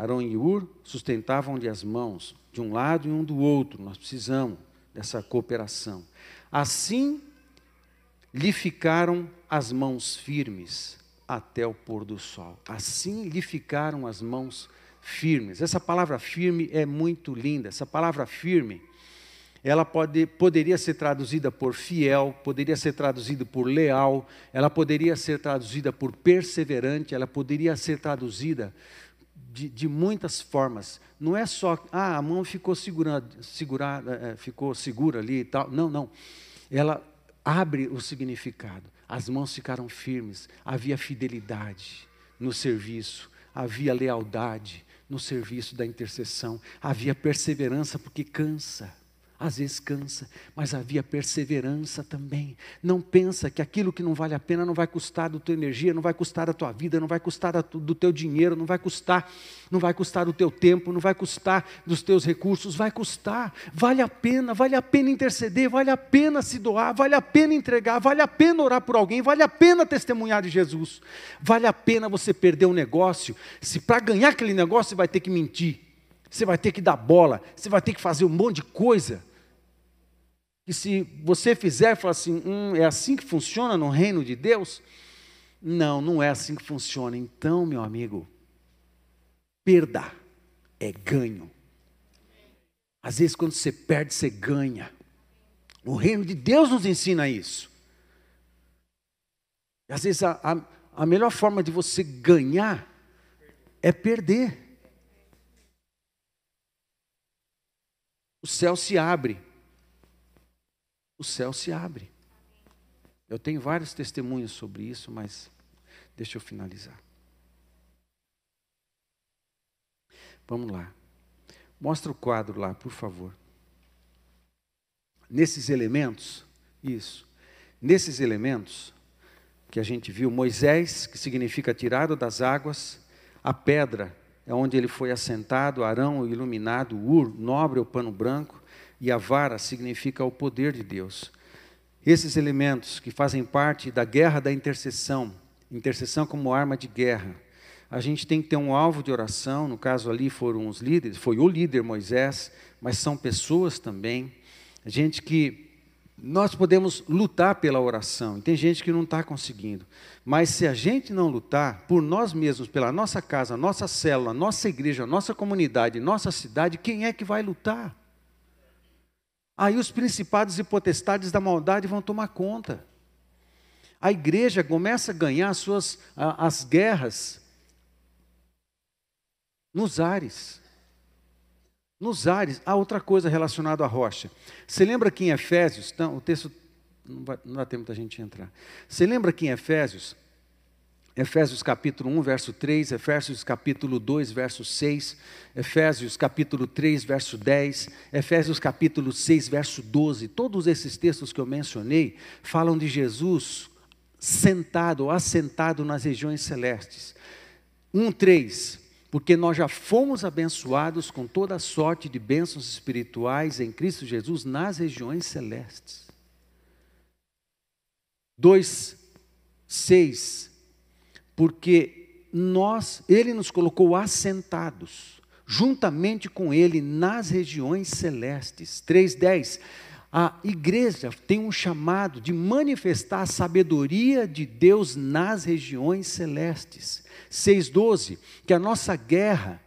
Arão 0.00 0.22
e 0.22 0.34
Ur 0.34 0.66
sustentavam-lhe 0.82 1.68
as 1.68 1.84
mãos, 1.84 2.34
de 2.50 2.60
um 2.60 2.72
lado 2.72 3.06
e 3.06 3.10
um 3.10 3.22
do 3.22 3.36
outro. 3.36 3.82
Nós 3.82 3.98
precisamos 3.98 4.58
dessa 4.94 5.22
cooperação. 5.22 6.02
Assim 6.50 7.20
lhe 8.32 8.50
ficaram 8.50 9.28
as 9.48 9.70
mãos 9.70 10.16
firmes 10.16 10.98
até 11.28 11.66
o 11.66 11.74
pôr 11.74 12.06
do 12.06 12.18
sol. 12.18 12.58
Assim 12.66 13.28
lhe 13.28 13.42
ficaram 13.42 14.06
as 14.06 14.22
mãos 14.22 14.70
firmes. 15.02 15.60
Essa 15.60 15.78
palavra 15.78 16.18
firme 16.18 16.70
é 16.72 16.86
muito 16.86 17.34
linda. 17.34 17.68
Essa 17.68 17.84
palavra 17.84 18.24
firme, 18.24 18.80
ela 19.62 19.84
pode, 19.84 20.24
poderia 20.24 20.78
ser 20.78 20.94
traduzida 20.94 21.52
por 21.52 21.74
fiel, 21.74 22.34
poderia 22.42 22.74
ser 22.74 22.94
traduzida 22.94 23.44
por 23.44 23.64
leal, 23.64 24.26
ela 24.50 24.70
poderia 24.70 25.14
ser 25.14 25.38
traduzida 25.38 25.92
por 25.92 26.16
perseverante, 26.16 27.14
ela 27.14 27.26
poderia 27.26 27.76
ser 27.76 27.98
traduzida 27.98 28.74
de, 29.52 29.68
de 29.68 29.88
muitas 29.88 30.40
formas. 30.40 31.00
Não 31.18 31.36
é 31.36 31.44
só, 31.46 31.84
ah, 31.92 32.16
a 32.16 32.22
mão 32.22 32.44
ficou 32.44 32.74
segurada, 32.74 33.28
segurada, 33.42 34.14
é, 34.14 34.36
ficou 34.36 34.74
segura 34.74 35.18
ali 35.18 35.40
e 35.40 35.44
tal. 35.44 35.70
Não, 35.70 35.90
não. 35.90 36.10
Ela 36.70 37.02
abre 37.44 37.88
o 37.88 38.00
significado. 38.00 38.84
As 39.08 39.28
mãos 39.28 39.54
ficaram 39.54 39.88
firmes, 39.88 40.48
havia 40.64 40.96
fidelidade 40.96 42.08
no 42.38 42.52
serviço, 42.52 43.28
havia 43.54 43.92
lealdade 43.92 44.84
no 45.08 45.18
serviço 45.18 45.74
da 45.74 45.84
intercessão, 45.84 46.60
havia 46.80 47.14
perseverança, 47.14 47.98
porque 47.98 48.22
cansa. 48.22 48.94
Às 49.40 49.56
vezes 49.56 49.80
cansa, 49.80 50.28
mas 50.54 50.74
havia 50.74 51.02
perseverança 51.02 52.04
também. 52.04 52.54
Não 52.82 53.00
pensa 53.00 53.48
que 53.48 53.62
aquilo 53.62 53.90
que 53.90 54.02
não 54.02 54.12
vale 54.12 54.34
a 54.34 54.38
pena 54.38 54.66
não 54.66 54.74
vai 54.74 54.86
custar 54.86 55.30
da 55.30 55.38
tua 55.38 55.54
energia, 55.54 55.94
não 55.94 56.02
vai 56.02 56.12
custar 56.12 56.48
da 56.48 56.52
tua 56.52 56.70
vida, 56.72 57.00
não 57.00 57.06
vai 57.06 57.18
custar 57.18 57.54
do 57.54 57.94
teu 57.94 58.12
dinheiro, 58.12 58.54
não 58.54 58.66
vai 58.66 58.78
custar, 58.78 59.32
não 59.70 59.80
vai 59.80 59.94
custar 59.94 60.26
do 60.26 60.34
teu 60.34 60.50
tempo, 60.50 60.92
não 60.92 61.00
vai 61.00 61.14
custar 61.14 61.66
dos 61.86 62.02
teus 62.02 62.22
recursos, 62.22 62.76
vai 62.76 62.90
custar. 62.90 63.54
Vale 63.72 64.02
a 64.02 64.08
pena, 64.08 64.52
vale 64.52 64.76
a 64.76 64.82
pena 64.82 65.08
interceder, 65.08 65.70
vale 65.70 65.88
a 65.88 65.96
pena 65.96 66.42
se 66.42 66.58
doar, 66.58 66.94
vale 66.94 67.14
a 67.14 67.22
pena 67.22 67.54
entregar, 67.54 67.98
vale 67.98 68.20
a 68.20 68.28
pena 68.28 68.62
orar 68.62 68.82
por 68.82 68.94
alguém, 68.94 69.22
vale 69.22 69.42
a 69.42 69.48
pena 69.48 69.86
testemunhar 69.86 70.42
de 70.42 70.50
Jesus. 70.50 71.00
Vale 71.40 71.66
a 71.66 71.72
pena 71.72 72.10
você 72.10 72.34
perder 72.34 72.66
um 72.66 72.74
negócio, 72.74 73.34
se 73.58 73.80
para 73.80 74.00
ganhar 74.00 74.28
aquele 74.28 74.52
negócio 74.52 74.90
você 74.90 74.96
vai 74.96 75.08
ter 75.08 75.20
que 75.20 75.30
mentir. 75.30 75.80
Você 76.28 76.44
vai 76.44 76.58
ter 76.58 76.72
que 76.72 76.82
dar 76.82 76.96
bola, 76.96 77.40
você 77.56 77.70
vai 77.70 77.80
ter 77.80 77.94
que 77.94 78.00
fazer 78.02 78.26
um 78.26 78.28
monte 78.28 78.56
de 78.56 78.64
coisa 78.64 79.29
que 80.70 80.74
se 80.74 81.02
você 81.24 81.56
fizer, 81.56 81.96
falar 81.96 82.12
assim, 82.12 82.40
hum, 82.46 82.76
é 82.76 82.84
assim 82.84 83.16
que 83.16 83.24
funciona 83.24 83.76
no 83.76 83.88
reino 83.88 84.24
de 84.24 84.36
Deus? 84.36 84.80
Não, 85.60 86.00
não 86.00 86.22
é 86.22 86.28
assim 86.28 86.54
que 86.54 86.62
funciona. 86.62 87.16
Então, 87.16 87.66
meu 87.66 87.82
amigo, 87.82 88.24
perda 89.64 90.12
é 90.78 90.92
ganho. 90.92 91.50
Às 93.02 93.18
vezes, 93.18 93.34
quando 93.34 93.50
você 93.50 93.72
perde, 93.72 94.14
você 94.14 94.30
ganha. 94.30 94.94
O 95.84 95.96
reino 95.96 96.24
de 96.24 96.34
Deus 96.36 96.70
nos 96.70 96.86
ensina 96.86 97.28
isso. 97.28 97.68
Às 99.88 100.04
vezes, 100.04 100.22
a, 100.22 100.38
a, 100.40 101.02
a 101.02 101.04
melhor 101.04 101.32
forma 101.32 101.64
de 101.64 101.72
você 101.72 102.04
ganhar 102.04 102.88
é 103.82 103.90
perder. 103.90 104.56
O 108.40 108.46
céu 108.46 108.76
se 108.76 108.96
abre 108.96 109.49
o 111.20 111.24
céu 111.24 111.52
se 111.52 111.70
abre. 111.70 112.10
Eu 113.28 113.38
tenho 113.38 113.60
vários 113.60 113.92
testemunhos 113.92 114.52
sobre 114.52 114.84
isso, 114.84 115.10
mas 115.10 115.50
deixa 116.16 116.38
eu 116.38 116.40
finalizar. 116.40 116.98
Vamos 120.48 120.72
lá. 120.72 120.90
Mostra 121.78 122.10
o 122.10 122.14
quadro 122.14 122.58
lá, 122.58 122.72
por 122.72 122.90
favor. 122.90 123.36
Nesses 125.28 125.68
elementos, 125.68 126.42
isso. 126.82 127.28
Nesses 127.82 128.18
elementos 128.18 128.94
que 129.70 129.78
a 129.78 129.82
gente 129.82 130.10
viu, 130.10 130.30
Moisés, 130.30 131.06
que 131.06 131.18
significa 131.18 131.74
tirado 131.74 132.16
das 132.16 132.40
águas, 132.40 132.98
a 133.44 133.52
pedra 133.52 134.16
é 134.46 134.54
onde 134.54 134.78
ele 134.78 134.88
foi 134.88 135.10
assentado, 135.10 135.84
Arão, 135.84 136.20
o 136.20 136.26
iluminado, 136.26 136.96
Ur, 136.96 137.28
nobre, 137.38 137.78
o 137.78 137.84
pano 137.84 138.10
branco, 138.10 138.59
e 139.00 139.10
a 139.10 139.16
vara 139.16 139.58
significa 139.58 140.24
o 140.24 140.30
poder 140.30 140.72
de 140.72 140.82
Deus. 140.82 141.32
Esses 142.04 142.36
elementos 142.36 143.00
que 143.00 143.10
fazem 143.10 143.44
parte 143.44 143.90
da 143.90 144.04
guerra 144.04 144.40
da 144.40 144.52
intercessão, 144.52 145.32
intercessão 145.70 146.26
como 146.26 146.52
arma 146.52 146.76
de 146.76 146.86
guerra, 146.86 147.34
a 147.90 148.00
gente 148.00 148.26
tem 148.26 148.40
que 148.40 148.48
ter 148.48 148.56
um 148.56 148.74
alvo 148.74 149.02
de 149.02 149.10
oração, 149.10 149.66
no 149.66 149.76
caso 149.76 150.10
ali 150.10 150.30
foram 150.30 150.68
os 150.68 150.80
líderes, 150.80 151.16
foi 151.16 151.38
o 151.38 151.48
líder 151.48 151.82
Moisés, 151.82 152.52
mas 152.80 152.98
são 152.98 153.16
pessoas 153.16 153.78
também, 153.78 154.32
gente 154.86 155.20
que 155.22 155.68
nós 156.16 156.54
podemos 156.54 157.02
lutar 157.08 157.56
pela 157.56 157.80
oração, 157.80 158.38
e 158.38 158.42
tem 158.42 158.54
gente 158.54 158.84
que 158.84 158.92
não 158.92 159.02
está 159.02 159.22
conseguindo, 159.22 159.84
mas 160.24 160.50
se 160.50 160.66
a 160.66 160.74
gente 160.74 161.12
não 161.12 161.28
lutar 161.28 161.84
por 161.88 162.00
nós 162.00 162.32
mesmos, 162.32 162.68
pela 162.68 162.92
nossa 162.92 163.20
casa, 163.20 163.56
nossa 163.56 163.88
célula, 163.88 164.32
nossa 164.32 164.68
igreja, 164.68 165.06
nossa 165.06 165.34
comunidade, 165.34 165.98
nossa 165.98 166.30
cidade, 166.30 166.78
quem 166.78 167.06
é 167.06 167.12
que 167.12 167.24
vai 167.24 167.42
lutar? 167.42 167.99
Aí 169.60 169.76
os 169.76 169.90
principados 169.90 170.58
e 170.58 170.64
potestades 170.64 171.30
da 171.30 171.38
maldade 171.38 171.86
vão 171.86 172.00
tomar 172.00 172.28
conta. 172.28 172.82
A 174.00 174.10
igreja 174.10 174.64
começa 174.64 175.10
a 175.10 175.14
ganhar 175.14 175.50
as 175.50 175.58
suas 175.58 175.98
as 176.16 176.64
guerras 176.64 177.42
nos 179.74 180.00
ares. 180.00 180.62
Nos 182.00 182.26
ares. 182.26 182.62
Há 182.64 182.74
outra 182.74 183.02
coisa 183.02 183.28
relacionada 183.28 183.84
à 183.84 183.86
rocha. 183.86 184.30
Você 184.66 184.82
lembra 184.82 185.10
que 185.10 185.24
em 185.24 185.30
Efésios, 185.30 185.92
então, 185.92 186.16
o 186.16 186.22
texto 186.22 186.50
não, 187.04 187.22
vai, 187.22 187.38
não 187.44 187.56
dá 187.56 187.66
tempo 187.66 187.84
da 187.84 187.92
gente 187.92 188.22
entrar. 188.22 188.50
Você 188.88 189.04
lembra 189.04 189.30
que 189.30 189.46
em 189.46 189.50
Efésios, 189.50 190.16
Efésios 191.16 191.62
capítulo 191.62 192.08
1, 192.18 192.22
verso 192.22 192.52
3, 192.52 192.92
Efésios 192.92 193.42
capítulo 193.42 193.98
2, 193.98 194.30
verso 194.30 194.64
6, 194.64 195.16
Efésios 195.56 196.16
capítulo 196.16 196.66
3, 196.66 197.04
verso 197.04 197.36
10, 197.36 197.88
Efésios 198.12 198.60
capítulo 198.60 199.12
6, 199.12 199.48
verso 199.48 199.82
12. 199.82 200.28
Todos 200.28 200.66
esses 200.66 200.96
textos 200.96 201.32
que 201.32 201.40
eu 201.40 201.46
mencionei 201.46 202.16
falam 202.42 202.78
de 202.78 202.86
Jesus 202.86 203.68
sentado 204.20 205.10
assentado 205.10 205.84
nas 205.84 206.04
regiões 206.04 206.42
celestes. 206.42 207.14
1, 207.92 208.12
3, 208.12 208.78
porque 209.10 209.36
nós 209.36 209.56
já 209.56 209.66
fomos 209.66 210.24
abençoados 210.24 211.10
com 211.10 211.26
toda 211.26 211.58
sorte 211.58 212.08
de 212.08 212.18
bênçãos 212.18 212.68
espirituais 212.68 213.58
em 213.58 213.72
Cristo 213.72 214.06
Jesus 214.06 214.44
nas 214.44 214.78
regiões 214.78 215.26
celestes. 215.26 216.06
2, 218.38 218.96
6. 219.66 220.49
Porque 221.40 222.26
nós, 222.30 223.02
Ele 223.08 223.32
nos 223.32 223.50
colocou 223.50 223.96
assentados, 223.96 225.22
juntamente 225.46 226.28
com 226.28 226.52
Ele, 226.52 226.82
nas 226.82 227.30
regiões 227.30 227.88
celestes. 227.88 228.84
3,10. 228.86 229.58
A 230.12 230.38
igreja 230.44 231.08
tem 231.26 231.38
um 231.38 231.50
chamado 231.50 232.20
de 232.20 232.30
manifestar 232.30 233.22
a 233.22 233.26
sabedoria 233.26 234.28
de 234.28 234.44
Deus 234.44 234.94
nas 234.94 235.44
regiões 235.44 236.08
celestes. 236.08 237.04
6,12. 237.30 238.18
Que 238.44 238.52
a 238.52 238.58
nossa 238.58 238.94
guerra 238.94 239.62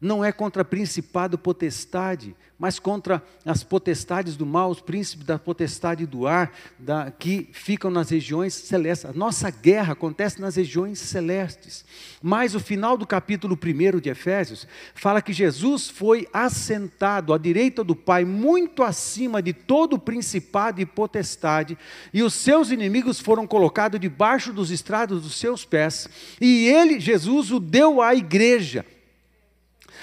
não 0.00 0.24
é 0.24 0.30
contra 0.30 0.64
principado 0.64 1.38
potestade, 1.38 2.36
mas 2.58 2.78
contra 2.78 3.22
as 3.44 3.62
potestades 3.62 4.36
do 4.36 4.46
mal, 4.46 4.70
os 4.70 4.80
príncipes 4.80 5.26
da 5.26 5.38
potestade 5.38 6.06
do 6.06 6.26
ar, 6.26 6.52
da, 6.78 7.10
que 7.10 7.48
ficam 7.52 7.90
nas 7.90 8.10
regiões 8.10 8.54
celestes. 8.54 9.10
A 9.10 9.12
nossa 9.12 9.50
guerra 9.50 9.92
acontece 9.92 10.40
nas 10.40 10.56
regiões 10.56 10.98
celestes. 10.98 11.84
Mas 12.22 12.54
o 12.54 12.60
final 12.60 12.96
do 12.96 13.06
capítulo 13.06 13.58
1 13.62 14.00
de 14.00 14.10
Efésios 14.10 14.66
fala 14.94 15.22
que 15.22 15.32
Jesus 15.32 15.88
foi 15.88 16.28
assentado 16.32 17.32
à 17.32 17.38
direita 17.38 17.82
do 17.82 17.96
Pai, 17.96 18.24
muito 18.24 18.82
acima 18.82 19.42
de 19.42 19.52
todo 19.52 19.94
o 19.94 19.98
principado 19.98 20.80
e 20.80 20.86
potestade, 20.86 21.76
e 22.12 22.22
os 22.22 22.34
seus 22.34 22.70
inimigos 22.70 23.20
foram 23.20 23.46
colocados 23.46 24.00
debaixo 24.00 24.52
dos 24.52 24.70
estrados 24.70 25.22
dos 25.22 25.38
seus 25.38 25.64
pés, 25.64 26.08
e 26.40 26.66
ele, 26.66 27.00
Jesus, 27.00 27.50
o 27.50 27.60
deu 27.60 28.00
à 28.00 28.14
igreja 28.14 28.84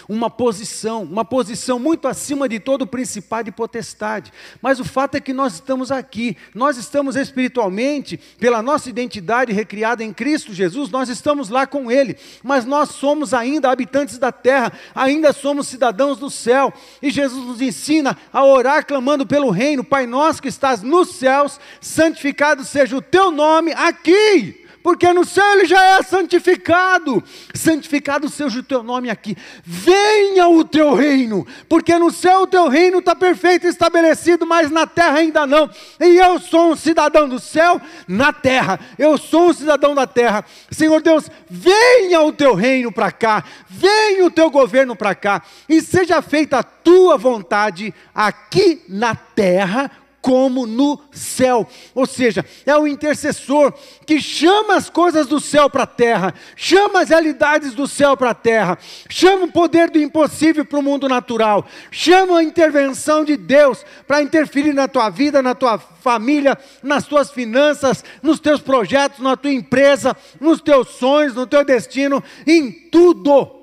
uma 0.08 0.30
posição, 0.30 1.04
uma 1.04 1.26
posição 1.26 1.80
muito 1.80 2.08
acima 2.08 2.48
de 2.50 2.60
todo 2.60 2.88
principado 2.88 3.50
e 3.50 3.52
potestade. 3.52 4.32
Mas 4.62 4.80
o 4.80 4.86
fato 4.86 5.16
é 5.16 5.22
que 5.22 5.34
nós 5.34 5.56
estamos 5.56 5.92
aqui, 5.92 6.38
nós 6.54 6.78
estamos 6.78 7.16
espiritualmente, 7.16 8.18
pela 8.40 8.62
nossa 8.62 8.90
identidade 8.90 9.54
recriada 9.54 10.04
em 10.04 10.14
Cristo 10.14 10.54
Jesus, 10.54 10.90
nós 10.90 11.10
estamos 11.10 11.50
lá 11.50 11.66
com 11.68 11.92
Ele, 11.92 12.18
mas 12.44 12.66
nós 12.66 12.90
somos 12.90 13.34
ainda 13.34 13.70
habitantes 13.70 14.18
da 14.18 14.32
terra, 14.32 14.74
ainda 14.94 15.34
somos 15.34 15.68
cidadãos 15.68 16.18
do 16.18 16.30
céu, 16.30 16.74
e 17.02 17.10
Jesus 17.10 17.46
nos 17.46 17.62
ensina 17.62 18.18
a 18.32 18.44
orar 18.44 18.86
clamando 18.86 19.26
pelo 19.26 19.50
reino, 19.50 19.84
Pai 19.84 20.06
nosso 20.06 20.42
que 20.42 20.48
estás 20.48 20.82
nos 20.82 21.16
céus, 21.16 21.60
santificado 21.80 22.64
seja 22.64 22.98
o 22.98 23.02
teu 23.02 23.32
nome 23.32 23.72
aqui 23.74 24.63
porque 24.84 25.12
no 25.14 25.24
céu 25.24 25.46
ele 25.54 25.66
já 25.66 25.82
é 25.82 26.04
santificado. 26.04 27.24
Santificado 27.54 28.30
seja 28.30 28.60
o 28.60 28.64
teu 28.64 28.84
nome 28.84 29.10
aqui. 29.10 29.36
Venha 29.64 30.48
o 30.50 30.66
teu 30.66 30.94
reino, 30.94 31.48
porque 31.70 31.98
no 31.98 32.12
céu 32.12 32.42
o 32.42 32.48
teu 32.48 32.68
reino 32.68 33.00
está 33.00 33.16
perfeito 33.16 33.66
estabelecido, 33.66 34.46
mas 34.46 34.70
na 34.70 34.86
terra 34.86 35.20
ainda 35.20 35.48
não. 35.48 35.70
E 36.00 36.18
eu 36.18 36.38
sou 36.40 36.74
um 36.74 36.76
cidadão 36.76 37.28
do 37.28 37.40
céu 37.40 37.82
na 38.08 38.34
terra. 38.34 38.80
Eu 39.00 39.18
sou 39.18 39.50
um 39.50 39.54
cidadão 39.54 39.96
da 39.96 40.06
terra. 40.06 40.44
Senhor 40.70 41.02
Deus, 41.02 41.30
venha 41.50 42.22
o 42.22 42.34
teu 42.34 42.54
reino 42.54 42.92
para 42.92 43.12
cá, 43.12 43.44
venha 43.70 44.26
o 44.26 44.32
teu 44.32 44.52
governo 44.52 44.96
para 44.96 45.16
cá, 45.16 45.42
e 45.70 45.82
seja 45.82 46.22
feita 46.22 46.60
a 46.60 46.64
tua 46.64 47.18
vontade 47.18 47.94
aqui 48.14 48.82
na 48.90 49.16
terra 49.16 49.90
como 50.24 50.66
no 50.66 50.98
céu. 51.12 51.68
Ou 51.94 52.06
seja, 52.06 52.46
é 52.66 52.76
o 52.78 52.88
intercessor 52.88 53.74
que 54.08 54.22
chama 54.22 54.76
as 54.76 54.90
coisas 54.90 55.28
do 55.28 55.38
céu 55.38 55.70
para 55.70 55.84
a 55.84 55.88
terra, 55.88 56.34
chama 56.56 57.02
as 57.02 57.10
realidades 57.10 57.74
do 57.74 57.86
céu 57.86 58.16
para 58.16 58.30
a 58.30 58.34
terra, 58.34 58.80
chama 59.10 59.46
o 59.46 59.52
poder 59.52 59.90
do 59.90 60.00
impossível 60.00 60.64
para 60.64 60.80
o 60.80 60.82
mundo 60.82 61.10
natural, 61.10 61.66
chama 61.92 62.40
a 62.40 62.44
intervenção 62.44 63.26
de 63.26 63.36
Deus 63.36 63.86
para 64.08 64.22
interferir 64.22 64.74
na 64.74 64.88
tua 64.88 65.10
vida, 65.10 65.42
na 65.42 65.54
tua 65.54 65.78
família, 65.78 66.58
nas 66.82 67.06
tuas 67.06 67.30
finanças, 67.30 68.02
nos 68.22 68.40
teus 68.40 68.62
projetos, 68.62 69.20
na 69.20 69.36
tua 69.36 69.52
empresa, 69.52 70.16
nos 70.40 70.62
teus 70.62 70.88
sonhos, 70.92 71.36
no 71.36 71.46
teu 71.46 71.66
destino, 71.66 72.24
em 72.48 72.72
tudo 72.72 73.63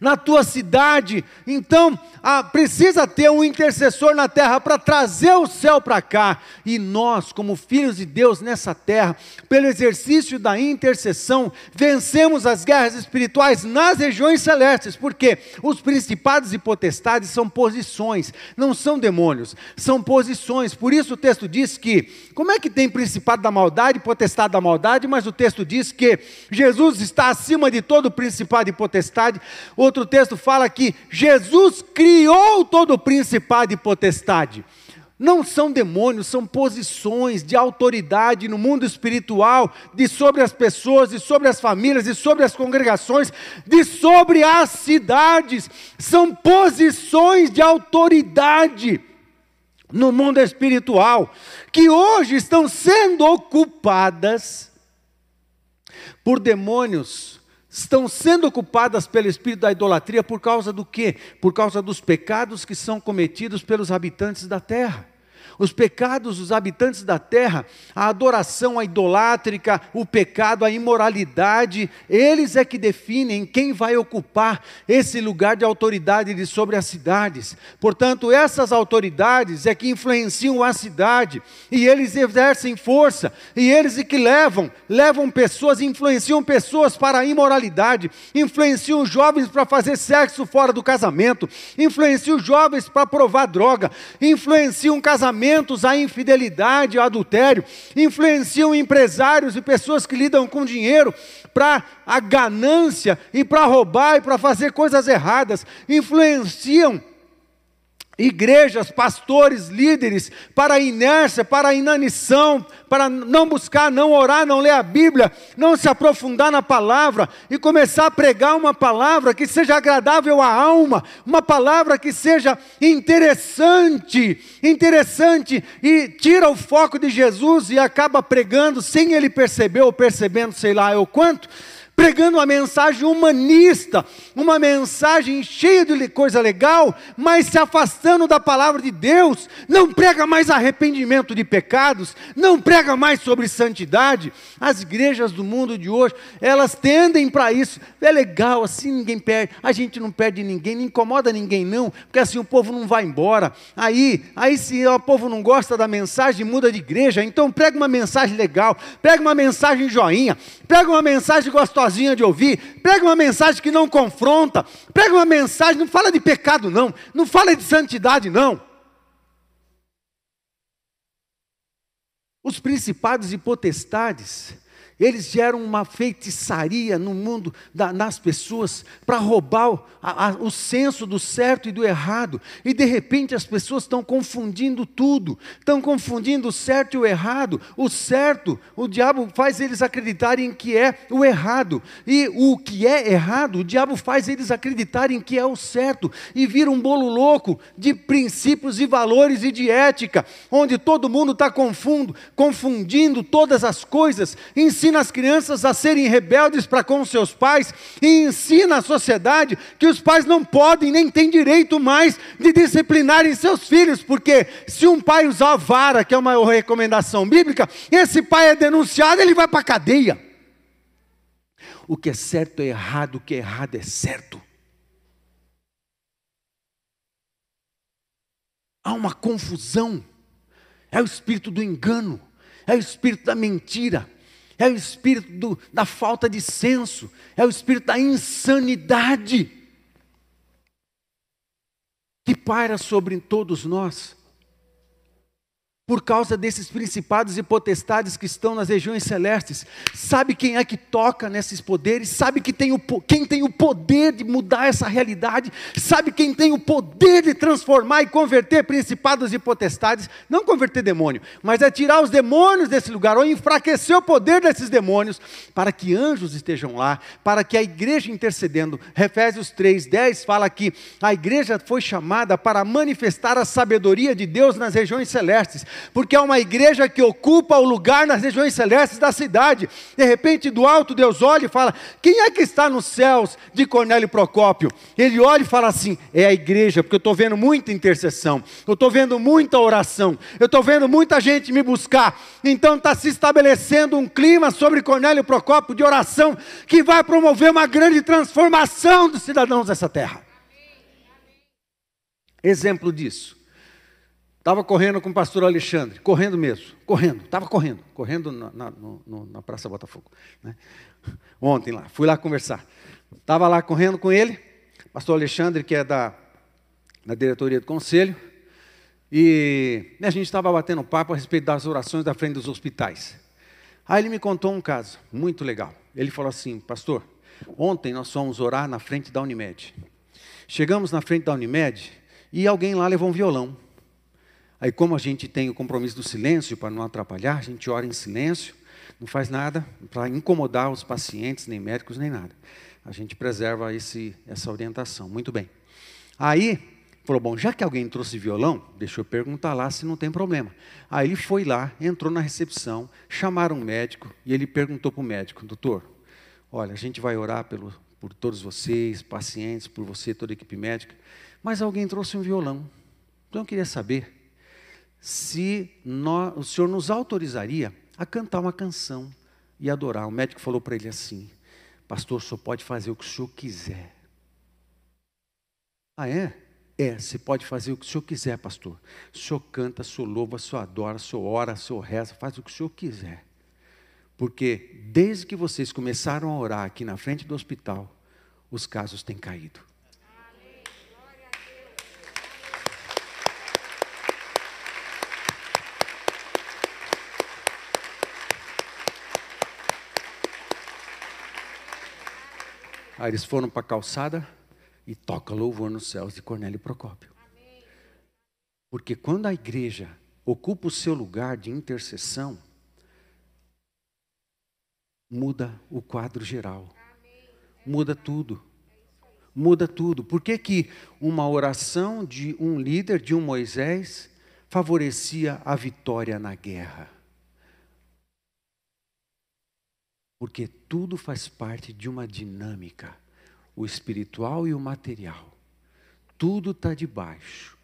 na 0.00 0.16
tua 0.16 0.44
cidade. 0.44 1.24
Então, 1.46 1.98
ah, 2.22 2.42
precisa 2.42 3.06
ter 3.06 3.30
um 3.30 3.42
intercessor 3.42 4.14
na 4.14 4.28
terra 4.28 4.60
para 4.60 4.78
trazer 4.78 5.32
o 5.32 5.46
céu 5.46 5.80
para 5.80 6.00
cá. 6.00 6.40
E 6.64 6.78
nós, 6.78 7.32
como 7.32 7.56
filhos 7.56 7.96
de 7.96 8.06
Deus 8.06 8.40
nessa 8.40 8.74
terra, 8.74 9.16
pelo 9.48 9.66
exercício 9.66 10.38
da 10.38 10.58
intercessão, 10.58 11.52
vencemos 11.74 12.46
as 12.46 12.64
guerras 12.64 12.94
espirituais 12.94 13.64
nas 13.64 13.98
regiões 13.98 14.42
celestes, 14.42 14.96
porque 14.96 15.38
os 15.62 15.80
principados 15.80 16.52
e 16.52 16.58
potestades 16.58 17.30
são 17.30 17.48
posições, 17.48 18.32
não 18.56 18.74
são 18.74 18.98
demônios, 18.98 19.56
são 19.76 20.02
posições. 20.02 20.74
Por 20.74 20.92
isso 20.92 21.14
o 21.14 21.16
texto 21.16 21.48
diz 21.48 21.76
que, 21.76 22.02
como 22.34 22.52
é 22.52 22.58
que 22.58 22.70
tem 22.70 22.88
principado 22.88 23.42
da 23.42 23.50
maldade, 23.50 24.00
potestade 24.00 24.52
da 24.52 24.60
maldade, 24.60 25.06
mas 25.06 25.26
o 25.26 25.32
texto 25.32 25.64
diz 25.64 25.92
que 25.92 26.18
Jesus 26.50 27.00
está 27.00 27.28
acima 27.28 27.70
de 27.70 27.82
todo 27.82 28.10
principado 28.10 28.70
e 28.70 28.72
potestade. 28.72 29.40
O 29.76 29.87
outro 29.88 30.06
texto 30.06 30.36
fala 30.36 30.68
que 30.68 30.94
Jesus 31.10 31.82
criou 31.94 32.64
todo 32.64 32.94
o 32.94 32.98
principado 32.98 33.72
e 33.72 33.76
potestade. 33.76 34.64
Não 35.18 35.42
são 35.42 35.72
demônios, 35.72 36.28
são 36.28 36.46
posições 36.46 37.42
de 37.42 37.56
autoridade 37.56 38.46
no 38.46 38.56
mundo 38.56 38.86
espiritual, 38.86 39.72
de 39.92 40.06
sobre 40.06 40.42
as 40.42 40.52
pessoas, 40.52 41.10
de 41.10 41.18
sobre 41.18 41.48
as 41.48 41.60
famílias, 41.60 42.04
de 42.04 42.14
sobre 42.14 42.44
as 42.44 42.54
congregações, 42.54 43.32
de 43.66 43.82
sobre 43.82 44.44
as 44.44 44.70
cidades. 44.70 45.68
São 45.98 46.32
posições 46.32 47.50
de 47.50 47.60
autoridade 47.60 49.00
no 49.92 50.12
mundo 50.12 50.38
espiritual 50.38 51.32
que 51.72 51.88
hoje 51.88 52.36
estão 52.36 52.68
sendo 52.68 53.24
ocupadas 53.24 54.70
por 56.22 56.38
demônios 56.38 57.37
estão 57.80 58.08
sendo 58.08 58.46
ocupadas 58.46 59.06
pelo 59.06 59.28
espírito 59.28 59.60
da 59.60 59.72
idolatria 59.72 60.22
por 60.22 60.40
causa 60.40 60.72
do 60.72 60.84
quê? 60.84 61.16
Por 61.40 61.52
causa 61.52 61.80
dos 61.82 62.00
pecados 62.00 62.64
que 62.64 62.74
são 62.74 63.00
cometidos 63.00 63.62
pelos 63.62 63.90
habitantes 63.90 64.46
da 64.46 64.60
terra 64.60 65.06
os 65.58 65.72
pecados 65.72 66.38
dos 66.38 66.52
habitantes 66.52 67.02
da 67.02 67.18
terra, 67.18 67.66
a 67.94 68.06
adoração 68.06 68.78
a 68.78 68.84
idolátrica, 68.84 69.80
o 69.92 70.06
pecado, 70.06 70.64
a 70.64 70.70
imoralidade, 70.70 71.90
eles 72.08 72.54
é 72.54 72.64
que 72.64 72.78
definem 72.78 73.44
quem 73.44 73.72
vai 73.72 73.96
ocupar 73.96 74.62
esse 74.86 75.20
lugar 75.20 75.56
de 75.56 75.64
autoridade 75.64 76.32
de 76.32 76.46
sobre 76.46 76.76
as 76.76 76.86
cidades. 76.86 77.56
Portanto, 77.80 78.30
essas 78.30 78.70
autoridades 78.70 79.66
é 79.66 79.74
que 79.74 79.88
influenciam 79.88 80.62
a 80.62 80.72
cidade 80.72 81.42
e 81.70 81.86
eles 81.86 82.14
exercem 82.14 82.76
força 82.76 83.32
e 83.56 83.70
eles 83.70 83.98
é 83.98 84.04
que 84.04 84.16
levam, 84.16 84.70
levam 84.88 85.30
pessoas, 85.30 85.80
influenciam 85.80 86.42
pessoas 86.42 86.96
para 86.96 87.18
a 87.18 87.26
imoralidade, 87.26 88.10
influenciam 88.34 89.04
jovens 89.04 89.48
para 89.48 89.64
fazer 89.64 89.96
sexo 89.96 90.46
fora 90.46 90.72
do 90.72 90.82
casamento, 90.82 91.48
influenciam 91.76 92.38
jovens 92.38 92.88
para 92.88 93.06
provar 93.06 93.46
droga, 93.46 93.90
influenciam 94.20 95.00
casamento 95.00 95.47
casamentos 95.48 95.84
à 95.84 95.96
infidelidade, 95.96 96.98
ao 96.98 97.06
adultério, 97.06 97.64
influenciam 97.96 98.74
empresários 98.74 99.56
e 99.56 99.62
pessoas 99.62 100.06
que 100.06 100.14
lidam 100.16 100.46
com 100.46 100.64
dinheiro 100.64 101.14
para 101.54 101.82
a 102.06 102.20
ganância 102.20 103.18
e 103.32 103.44
para 103.44 103.64
roubar 103.64 104.16
e 104.16 104.20
para 104.20 104.36
fazer 104.36 104.72
coisas 104.72 105.08
erradas, 105.08 105.64
influenciam 105.88 107.00
igrejas, 108.18 108.90
pastores, 108.90 109.68
líderes, 109.68 110.32
para 110.52 110.74
a 110.74 110.80
inércia, 110.80 111.44
para 111.44 111.68
a 111.68 111.74
inanição, 111.74 112.66
para 112.88 113.08
não 113.08 113.48
buscar, 113.48 113.92
não 113.92 114.12
orar, 114.12 114.44
não 114.44 114.58
ler 114.58 114.72
a 114.72 114.82
Bíblia, 114.82 115.30
não 115.56 115.76
se 115.76 115.88
aprofundar 115.88 116.50
na 116.50 116.60
palavra 116.60 117.28
e 117.48 117.56
começar 117.56 118.06
a 118.06 118.10
pregar 118.10 118.56
uma 118.56 118.74
palavra 118.74 119.32
que 119.32 119.46
seja 119.46 119.76
agradável 119.76 120.42
à 120.42 120.52
alma, 120.52 121.04
uma 121.24 121.40
palavra 121.40 121.96
que 121.96 122.12
seja 122.12 122.58
interessante, 122.80 124.42
interessante 124.62 125.62
e 125.80 126.08
tira 126.08 126.50
o 126.50 126.56
foco 126.56 126.98
de 126.98 127.08
Jesus 127.08 127.70
e 127.70 127.78
acaba 127.78 128.20
pregando 128.20 128.82
sem 128.82 129.12
ele 129.12 129.30
perceber 129.30 129.82
ou 129.82 129.92
percebendo, 129.92 130.52
sei 130.52 130.74
lá, 130.74 130.92
eu 130.92 131.06
quanto 131.06 131.48
pregando 131.98 132.36
uma 132.36 132.46
mensagem 132.46 133.02
humanista, 133.02 134.06
uma 134.36 134.56
mensagem 134.56 135.42
cheia 135.42 135.84
de 135.84 136.08
coisa 136.08 136.40
legal, 136.40 136.96
mas 137.16 137.46
se 137.46 137.58
afastando 137.58 138.28
da 138.28 138.38
palavra 138.38 138.80
de 138.80 138.92
Deus, 138.92 139.48
não 139.68 139.92
prega 139.92 140.24
mais 140.24 140.48
arrependimento 140.48 141.34
de 141.34 141.42
pecados, 141.42 142.14
não 142.36 142.60
prega 142.60 142.96
mais 142.96 143.20
sobre 143.20 143.48
santidade. 143.48 144.32
As 144.60 144.80
igrejas 144.80 145.32
do 145.32 145.42
mundo 145.42 145.76
de 145.76 145.90
hoje, 145.90 146.14
elas 146.40 146.72
tendem 146.72 147.28
para 147.28 147.52
isso. 147.52 147.80
É 148.00 148.12
legal, 148.12 148.62
assim 148.62 148.92
ninguém 148.92 149.18
perde, 149.18 149.54
a 149.60 149.72
gente 149.72 149.98
não 149.98 150.12
perde 150.12 150.44
ninguém, 150.44 150.76
não 150.76 150.84
incomoda 150.84 151.32
ninguém 151.32 151.64
não, 151.64 151.90
porque 151.90 152.20
assim 152.20 152.38
o 152.38 152.44
povo 152.44 152.72
não 152.72 152.86
vai 152.86 153.02
embora. 153.02 153.52
Aí, 153.76 154.24
aí 154.36 154.56
se 154.56 154.86
o 154.86 155.00
povo 155.00 155.28
não 155.28 155.42
gosta 155.42 155.76
da 155.76 155.88
mensagem, 155.88 156.46
muda 156.46 156.70
de 156.70 156.78
igreja, 156.78 157.24
então 157.24 157.50
prega 157.50 157.76
uma 157.76 157.88
mensagem 157.88 158.36
legal, 158.36 158.76
prega 159.02 159.20
uma 159.20 159.34
mensagem 159.34 159.88
joinha, 159.88 160.38
prega 160.68 160.88
uma 160.88 161.02
mensagem 161.02 161.50
gostosa 161.50 161.87
gostosinha 161.88 162.14
de 162.14 162.22
ouvir, 162.22 162.80
prega 162.82 163.04
uma 163.04 163.16
mensagem 163.16 163.62
que 163.62 163.70
não 163.70 163.88
confronta, 163.88 164.64
prega 164.92 165.14
uma 165.14 165.24
mensagem, 165.24 165.78
não 165.78 165.88
fala 165.88 166.12
de 166.12 166.20
pecado, 166.20 166.70
não, 166.70 166.94
não 167.14 167.26
fala 167.26 167.56
de 167.56 167.62
santidade, 167.62 168.30
não. 168.30 168.60
Os 172.42 172.60
principados 172.60 173.32
e 173.32 173.38
potestades 173.38 174.54
eles 174.98 175.30
geram 175.30 175.62
uma 175.62 175.84
feitiçaria 175.84 176.98
no 176.98 177.14
mundo 177.14 177.54
da, 177.72 177.92
nas 177.92 178.18
pessoas 178.18 178.84
para 179.06 179.16
roubar 179.16 179.70
o, 179.70 179.80
a, 180.02 180.36
o 180.40 180.50
senso 180.50 181.06
do 181.06 181.18
certo 181.18 181.68
e 181.68 181.72
do 181.72 181.84
errado. 181.84 182.40
E 182.64 182.74
de 182.74 182.84
repente 182.84 183.34
as 183.34 183.44
pessoas 183.44 183.84
estão 183.84 184.02
confundindo 184.02 184.84
tudo, 184.84 185.38
estão 185.58 185.80
confundindo 185.80 186.48
o 186.48 186.52
certo 186.52 186.94
e 186.94 186.98
o 186.98 187.06
errado. 187.06 187.60
O 187.76 187.88
certo, 187.88 188.58
o 188.74 188.88
diabo 188.88 189.28
faz 189.34 189.60
eles 189.60 189.82
acreditarem 189.82 190.52
que 190.52 190.76
é 190.76 190.98
o 191.10 191.24
errado, 191.24 191.82
e 192.06 192.28
o 192.34 192.56
que 192.58 192.86
é 192.86 193.12
errado, 193.12 193.60
o 193.60 193.64
diabo 193.64 193.96
faz 193.96 194.28
eles 194.28 194.50
acreditarem 194.50 195.20
que 195.20 195.38
é 195.38 195.44
o 195.44 195.56
certo, 195.56 196.10
e 196.34 196.46
vira 196.46 196.70
um 196.70 196.80
bolo 196.80 197.08
louco 197.08 197.58
de 197.76 197.94
princípios 197.94 198.80
e 198.80 198.86
valores 198.86 199.42
e 199.42 199.52
de 199.52 199.70
ética, 199.70 200.26
onde 200.50 200.78
todo 200.78 201.08
mundo 201.08 201.32
está 201.32 201.52
confundindo 202.34 203.22
todas 203.22 203.62
as 203.62 203.84
coisas, 203.84 204.36
ensina 204.56 204.87
ensina 204.88 205.00
as 205.00 205.10
crianças 205.10 205.64
a 205.64 205.74
serem 205.74 206.08
rebeldes 206.08 206.66
para 206.66 206.82
com 206.82 207.04
seus 207.04 207.32
pais 207.34 207.72
e 208.00 208.24
ensina 208.24 208.78
a 208.78 208.82
sociedade 208.82 209.58
que 209.78 209.86
os 209.86 210.00
pais 210.00 210.24
não 210.24 210.42
podem 210.42 210.90
nem 210.90 211.10
têm 211.10 211.28
direito 211.28 211.78
mais 211.78 212.18
de 212.38 212.52
disciplinarem 212.52 213.34
seus 213.34 213.68
filhos, 213.68 214.02
porque 214.02 214.46
se 214.66 214.86
um 214.86 215.00
pai 215.00 215.26
usar 215.26 215.56
vara, 215.56 216.04
que 216.04 216.14
é 216.14 216.18
uma 216.18 216.44
recomendação 216.50 217.28
bíblica, 217.28 217.68
esse 217.90 218.22
pai 218.22 218.50
é 218.50 218.56
denunciado, 218.56 219.20
ele 219.20 219.34
vai 219.34 219.46
para 219.46 219.60
a 219.60 219.64
cadeia. 219.64 220.18
O 221.86 221.96
que 221.96 222.10
é 222.10 222.14
certo 222.14 222.60
é 222.60 222.66
errado, 222.66 223.16
o 223.16 223.20
que 223.20 223.34
é 223.34 223.38
errado 223.38 223.74
é 223.74 223.82
certo. 223.82 224.40
Há 228.82 228.94
uma 228.94 229.12
confusão, 229.12 230.02
é 230.90 231.02
o 231.02 231.04
espírito 231.04 231.50
do 231.50 231.62
engano, 231.62 232.18
é 232.66 232.74
o 232.74 232.78
espírito 232.78 233.24
da 233.24 233.34
mentira, 233.34 234.08
é 234.58 234.68
o 234.68 234.74
espírito 234.74 235.32
do, 235.32 235.58
da 235.72 235.86
falta 235.86 236.28
de 236.28 236.40
senso, 236.40 237.10
é 237.36 237.44
o 237.46 237.48
espírito 237.48 237.86
da 237.86 237.98
insanidade 237.98 239.50
que 242.24 242.36
paira 242.36 242.76
sobre 242.76 243.18
todos 243.20 243.64
nós 243.64 244.17
por 245.88 246.02
causa 246.02 246.36
desses 246.36 246.68
principados 246.68 247.38
e 247.38 247.42
potestades 247.42 248.14
que 248.14 248.26
estão 248.26 248.54
nas 248.54 248.68
regiões 248.68 249.02
celestes. 249.04 249.64
Sabe 249.94 250.34
quem 250.34 250.58
é 250.58 250.62
que 250.62 250.76
toca 250.76 251.30
nesses 251.30 251.62
poderes? 251.62 252.10
Sabe 252.10 252.42
que 252.42 252.52
tem 252.52 252.72
o, 252.72 252.78
quem 252.78 253.24
tem 253.24 253.42
o 253.42 253.48
poder 253.48 254.12
de 254.12 254.22
mudar 254.22 254.68
essa 254.68 254.86
realidade? 254.86 255.50
Sabe 255.78 256.12
quem 256.12 256.34
tem 256.34 256.52
o 256.52 256.58
poder 256.58 257.22
de 257.22 257.32
transformar 257.32 258.02
e 258.02 258.06
converter 258.06 258.64
principados 258.64 259.32
e 259.32 259.38
potestades? 259.38 260.10
Não 260.28 260.44
converter 260.44 260.82
demônio, 260.82 261.22
mas 261.42 261.62
é 261.62 261.70
tirar 261.70 262.02
os 262.02 262.10
demônios 262.10 262.68
desse 262.68 262.90
lugar, 262.90 263.16
ou 263.16 263.24
enfraquecer 263.24 263.96
o 263.96 264.02
poder 264.02 264.42
desses 264.42 264.68
demônios, 264.68 265.18
para 265.54 265.72
que 265.72 265.94
anjos 265.94 266.34
estejam 266.34 266.76
lá, 266.76 267.00
para 267.24 267.42
que 267.42 267.56
a 267.56 267.62
igreja 267.62 268.12
intercedendo. 268.12 268.78
Efésios 268.94 269.50
3,10 269.50 270.26
fala 270.26 270.50
que 270.50 270.70
a 271.00 271.14
igreja 271.14 271.58
foi 271.58 271.80
chamada 271.80 272.36
para 272.36 272.62
manifestar 272.62 273.38
a 273.38 273.46
sabedoria 273.46 274.14
de 274.14 274.26
Deus 274.26 274.54
nas 274.54 274.74
regiões 274.74 275.08
celestes 275.08 275.64
porque 275.92 276.16
é 276.16 276.20
uma 276.20 276.38
igreja 276.38 276.88
que 276.88 277.02
ocupa 277.02 277.56
o 277.56 277.64
lugar 277.64 278.06
nas 278.06 278.22
regiões 278.22 278.54
celestes 278.54 278.98
da 278.98 279.12
cidade. 279.12 279.68
De 279.96 280.04
repente, 280.04 280.50
do 280.50 280.66
alto, 280.66 280.94
Deus 280.94 281.22
olha 281.22 281.46
e 281.46 281.48
fala: 281.48 281.74
Quem 282.02 282.20
é 282.20 282.30
que 282.30 282.42
está 282.42 282.68
nos 282.68 282.84
céus 282.86 283.38
de 283.52 283.66
Cornélio 283.66 284.08
Procópio? 284.08 284.70
Ele 284.96 285.20
olha 285.20 285.42
e 285.42 285.46
fala 285.46 285.68
assim: 285.68 285.96
É 286.12 286.26
a 286.26 286.32
igreja, 286.32 286.82
porque 286.82 286.96
eu 286.96 286.98
estou 286.98 287.14
vendo 287.14 287.36
muita 287.36 287.72
intercessão, 287.72 288.42
eu 288.66 288.74
estou 288.74 288.90
vendo 288.90 289.18
muita 289.18 289.58
oração, 289.58 290.18
eu 290.38 290.46
estou 290.46 290.62
vendo 290.62 290.88
muita 290.88 291.20
gente 291.20 291.52
me 291.52 291.62
buscar. 291.62 292.20
Então 292.42 292.76
está 292.76 292.94
se 292.94 293.08
estabelecendo 293.08 293.96
um 293.96 294.08
clima 294.08 294.50
sobre 294.50 294.82
Cornélio 294.82 295.24
Procópio 295.24 295.74
de 295.74 295.82
oração 295.82 296.36
que 296.66 296.82
vai 296.82 297.04
promover 297.04 297.50
uma 297.50 297.66
grande 297.66 298.02
transformação 298.02 299.08
dos 299.08 299.22
cidadãos 299.22 299.66
dessa 299.68 299.88
terra. 299.88 300.22
Exemplo 302.42 302.92
disso. 302.92 303.37
Estava 304.48 304.64
correndo 304.64 304.98
com 304.98 305.10
o 305.10 305.12
pastor 305.12 305.44
Alexandre, 305.44 306.00
correndo 306.00 306.38
mesmo, 306.38 306.74
correndo, 306.86 307.22
estava 307.22 307.46
correndo, 307.46 307.84
correndo 307.92 308.32
na, 308.32 308.50
na, 308.50 308.70
no, 308.70 309.28
na 309.30 309.42
Praça 309.42 309.68
Botafogo. 309.68 310.10
Né? 310.42 310.56
Ontem 311.38 311.70
lá, 311.70 311.86
fui 311.90 312.06
lá 312.06 312.16
conversar. 312.16 312.64
Estava 313.14 313.46
lá 313.46 313.60
correndo 313.60 313.98
com 313.98 314.10
ele, 314.10 314.40
pastor 314.90 315.16
Alexandre, 315.16 315.62
que 315.62 315.74
é 315.74 315.84
da, 315.84 316.14
da 317.04 317.14
diretoria 317.14 317.60
do 317.60 317.66
conselho, 317.66 318.16
e 319.12 319.98
a 320.02 320.08
gente 320.08 320.24
estava 320.24 320.50
batendo 320.50 320.82
papo 320.82 321.12
a 321.12 321.16
respeito 321.16 321.44
das 321.44 321.66
orações 321.66 322.02
da 322.02 322.14
frente 322.14 322.32
dos 322.32 322.48
hospitais. 322.48 323.20
Aí 323.86 324.00
ele 324.00 324.08
me 324.08 324.18
contou 324.18 324.54
um 324.54 324.62
caso 324.62 324.98
muito 325.12 325.44
legal. 325.44 325.74
Ele 325.94 326.10
falou 326.10 326.30
assim, 326.30 326.58
pastor, 326.58 327.04
ontem 327.58 327.92
nós 327.92 328.10
fomos 328.10 328.40
orar 328.40 328.66
na 328.66 328.78
frente 328.78 329.12
da 329.12 329.20
Unimed. 329.20 329.74
Chegamos 330.46 330.90
na 330.90 331.02
frente 331.02 331.24
da 331.24 331.34
Unimed 331.34 331.92
e 332.32 332.46
alguém 332.46 332.74
lá 332.74 332.88
levou 332.88 333.10
um 333.10 333.12
violão. 333.12 333.67
Aí, 334.60 334.72
como 334.72 334.96
a 334.96 334.98
gente 334.98 335.28
tem 335.28 335.48
o 335.48 335.54
compromisso 335.54 335.94
do 335.94 336.02
silêncio 336.02 336.56
para 336.56 336.70
não 336.70 336.82
atrapalhar, 336.82 337.38
a 337.38 337.40
gente 337.40 337.70
ora 337.70 337.86
em 337.86 337.92
silêncio, 337.92 338.54
não 338.98 339.06
faz 339.06 339.28
nada 339.28 339.64
para 339.90 340.08
incomodar 340.08 340.70
os 340.70 340.82
pacientes, 340.82 341.46
nem 341.46 341.60
médicos, 341.60 341.96
nem 341.96 342.10
nada. 342.10 342.34
A 342.84 342.90
gente 342.90 343.14
preserva 343.14 343.72
esse, 343.72 344.16
essa 344.26 344.50
orientação. 344.50 345.08
Muito 345.08 345.30
bem. 345.30 345.48
Aí, 346.18 346.58
falou: 347.04 347.20
bom, 347.20 347.36
já 347.36 347.52
que 347.52 347.62
alguém 347.62 347.88
trouxe 347.88 348.18
violão, 348.18 348.64
deixa 348.76 349.00
eu 349.00 349.04
perguntar 349.04 349.54
lá 349.54 349.70
se 349.70 349.86
não 349.86 349.96
tem 349.96 350.10
problema. 350.10 350.52
Aí 350.90 351.06
ele 351.06 351.16
foi 351.16 351.44
lá, 351.44 351.72
entrou 351.80 352.10
na 352.10 352.20
recepção, 352.20 352.90
chamaram 353.08 353.56
um 353.56 353.64
médico 353.64 354.12
e 354.26 354.34
ele 354.34 354.46
perguntou 354.46 354.90
para 354.90 355.00
o 355.00 355.04
médico: 355.04 355.46
doutor, 355.46 355.84
olha, 356.50 356.72
a 356.72 356.76
gente 356.76 357.00
vai 357.00 357.16
orar 357.16 357.44
pelo, 357.44 357.72
por 358.00 358.12
todos 358.12 358.42
vocês, 358.42 359.02
pacientes, 359.02 359.68
por 359.68 359.84
você, 359.84 360.12
toda 360.12 360.32
a 360.32 360.34
equipe 360.34 360.56
médica, 360.56 360.94
mas 361.42 361.62
alguém 361.62 361.86
trouxe 361.86 362.16
um 362.16 362.22
violão. 362.22 362.68
Então 363.28 363.42
eu 363.42 363.46
queria 363.46 363.64
saber 363.64 364.17
se 365.08 365.70
nós, 365.82 366.36
o 366.36 366.44
senhor 366.44 366.68
nos 366.68 366.90
autorizaria 366.90 367.74
a 367.96 368.04
cantar 368.04 368.40
uma 368.40 368.52
canção 368.52 369.10
e 369.58 369.70
adorar. 369.70 370.06
O 370.06 370.10
médico 370.10 370.38
falou 370.38 370.60
para 370.60 370.74
ele 370.74 370.86
assim: 370.86 371.30
Pastor, 371.88 372.20
senhor 372.20 372.36
pode 372.36 372.62
fazer 372.62 372.90
o 372.90 372.96
que 372.96 373.06
o 373.06 373.08
senhor 373.08 373.28
quiser. 373.28 373.96
Ah, 375.96 376.06
é? 376.06 376.36
É, 376.76 376.98
você 376.98 377.18
pode 377.18 377.46
fazer 377.46 377.72
o 377.72 377.76
que 377.78 377.86
o 377.86 377.88
senhor 377.88 378.02
quiser, 378.02 378.36
pastor. 378.36 378.78
O 379.12 379.16
senhor 379.16 379.40
canta, 379.50 379.80
o 379.80 379.84
senhor 379.84 380.06
louva, 380.06 380.36
o 380.36 380.38
senhor 380.38 380.60
adora, 380.60 380.98
o 380.98 381.00
senhor 381.00 381.24
ora, 381.24 381.54
o 381.54 381.56
senhor 381.56 381.80
reza, 381.80 382.12
faz 382.12 382.36
o 382.36 382.42
que 382.42 382.50
o 382.50 382.54
senhor 382.54 382.68
quiser. 382.68 383.24
Porque 384.14 384.84
desde 384.92 385.24
que 385.24 385.34
vocês 385.34 385.72
começaram 385.72 386.28
a 386.28 386.38
orar 386.38 386.66
aqui 386.66 386.84
na 386.84 386.98
frente 386.98 387.26
do 387.26 387.34
hospital, 387.34 387.96
os 388.50 388.66
casos 388.66 389.02
têm 389.02 389.16
caído. 389.16 389.67
Aí 402.98 403.10
eles 403.10 403.22
foram 403.22 403.48
para 403.48 403.60
a 403.60 403.64
calçada 403.64 404.26
e 404.84 404.92
toca 404.92 405.32
louvor 405.32 405.70
nos 405.70 405.88
céus 405.88 406.14
de 406.14 406.20
Cornélio 406.20 406.58
Procópio. 406.58 407.14
Porque 408.68 408.96
quando 408.96 409.26
a 409.26 409.32
igreja 409.32 409.88
ocupa 410.24 410.66
o 410.66 410.70
seu 410.70 410.94
lugar 410.94 411.36
de 411.36 411.48
intercessão, 411.48 412.36
muda 415.08 415.60
o 415.70 415.80
quadro 415.80 416.24
geral. 416.24 416.74
Muda 417.64 417.94
tudo. 417.94 418.42
Muda 419.32 419.68
tudo. 419.68 420.02
Por 420.02 420.20
que, 420.20 420.36
que 420.36 420.70
uma 421.00 421.28
oração 421.28 422.04
de 422.04 422.34
um 422.40 422.58
líder, 422.58 423.00
de 423.00 423.14
um 423.14 423.20
Moisés, 423.20 424.10
favorecia 424.48 425.40
a 425.44 425.54
vitória 425.54 426.18
na 426.18 426.34
guerra? 426.34 426.97
Porque 430.18 430.48
tudo 430.68 430.96
faz 430.96 431.28
parte 431.28 431.72
de 431.72 431.88
uma 431.88 432.06
dinâmica, 432.06 432.96
o 433.54 433.64
espiritual 433.64 434.48
e 434.48 434.52
o 434.52 434.58
material. 434.58 435.36
Tudo 436.16 436.50
está 436.50 436.74
debaixo 436.74 437.56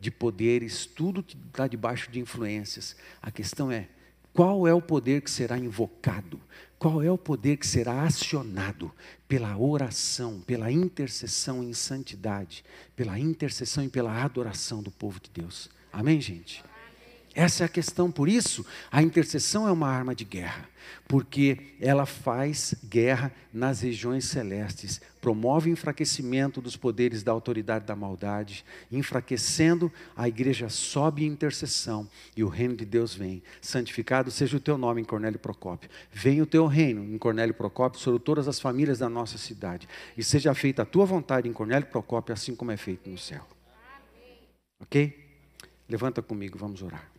de 0.00 0.10
poderes, 0.10 0.86
tudo 0.86 1.24
está 1.46 1.66
debaixo 1.66 2.10
de 2.10 2.18
influências. 2.18 2.96
A 3.20 3.30
questão 3.30 3.70
é 3.70 3.88
qual 4.32 4.66
é 4.66 4.72
o 4.72 4.80
poder 4.80 5.20
que 5.20 5.30
será 5.30 5.58
invocado, 5.58 6.40
qual 6.78 7.02
é 7.02 7.10
o 7.10 7.18
poder 7.18 7.56
que 7.58 7.66
será 7.66 8.04
acionado 8.04 8.90
pela 9.26 9.58
oração, 9.58 10.40
pela 10.40 10.70
intercessão 10.70 11.62
em 11.62 11.74
santidade, 11.74 12.64
pela 12.94 13.18
intercessão 13.18 13.84
e 13.84 13.88
pela 13.88 14.22
adoração 14.22 14.82
do 14.82 14.90
povo 14.90 15.20
de 15.20 15.28
Deus. 15.30 15.68
Amém, 15.92 16.20
gente? 16.20 16.62
Essa 17.38 17.62
é 17.62 17.66
a 17.66 17.68
questão. 17.68 18.10
Por 18.10 18.28
isso, 18.28 18.66
a 18.90 19.00
intercessão 19.00 19.68
é 19.68 19.70
uma 19.70 19.86
arma 19.86 20.12
de 20.12 20.24
guerra, 20.24 20.68
porque 21.06 21.76
ela 21.80 22.04
faz 22.04 22.74
guerra 22.90 23.32
nas 23.52 23.80
regiões 23.80 24.24
celestes, 24.24 25.00
promove 25.20 25.70
o 25.70 25.72
enfraquecimento 25.72 26.60
dos 26.60 26.76
poderes 26.76 27.22
da 27.22 27.30
autoridade 27.30 27.86
da 27.86 27.94
maldade, 27.94 28.64
enfraquecendo, 28.90 29.92
a 30.16 30.26
igreja 30.26 30.68
sobe 30.68 31.24
em 31.24 31.28
intercessão 31.28 32.08
e 32.36 32.42
o 32.42 32.48
reino 32.48 32.74
de 32.74 32.84
Deus 32.84 33.14
vem. 33.14 33.40
Santificado 33.60 34.32
seja 34.32 34.56
o 34.56 34.60
teu 34.60 34.76
nome 34.76 35.00
em 35.00 35.04
Cornélio 35.04 35.38
Procópio. 35.38 35.88
Venha 36.12 36.42
o 36.42 36.46
teu 36.46 36.66
reino 36.66 37.04
em 37.04 37.18
Cornélio 37.18 37.54
Procópio 37.54 38.00
sobre 38.00 38.18
todas 38.18 38.48
as 38.48 38.58
famílias 38.58 38.98
da 38.98 39.08
nossa 39.08 39.38
cidade 39.38 39.88
e 40.16 40.24
seja 40.24 40.52
feita 40.54 40.82
a 40.82 40.84
tua 40.84 41.06
vontade 41.06 41.48
em 41.48 41.52
Cornélio 41.52 41.86
Procópio, 41.86 42.32
assim 42.32 42.56
como 42.56 42.72
é 42.72 42.76
feito 42.76 43.08
no 43.08 43.16
céu. 43.16 43.46
Ok? 44.80 45.16
Levanta 45.88 46.20
comigo, 46.20 46.58
vamos 46.58 46.82
orar. 46.82 47.17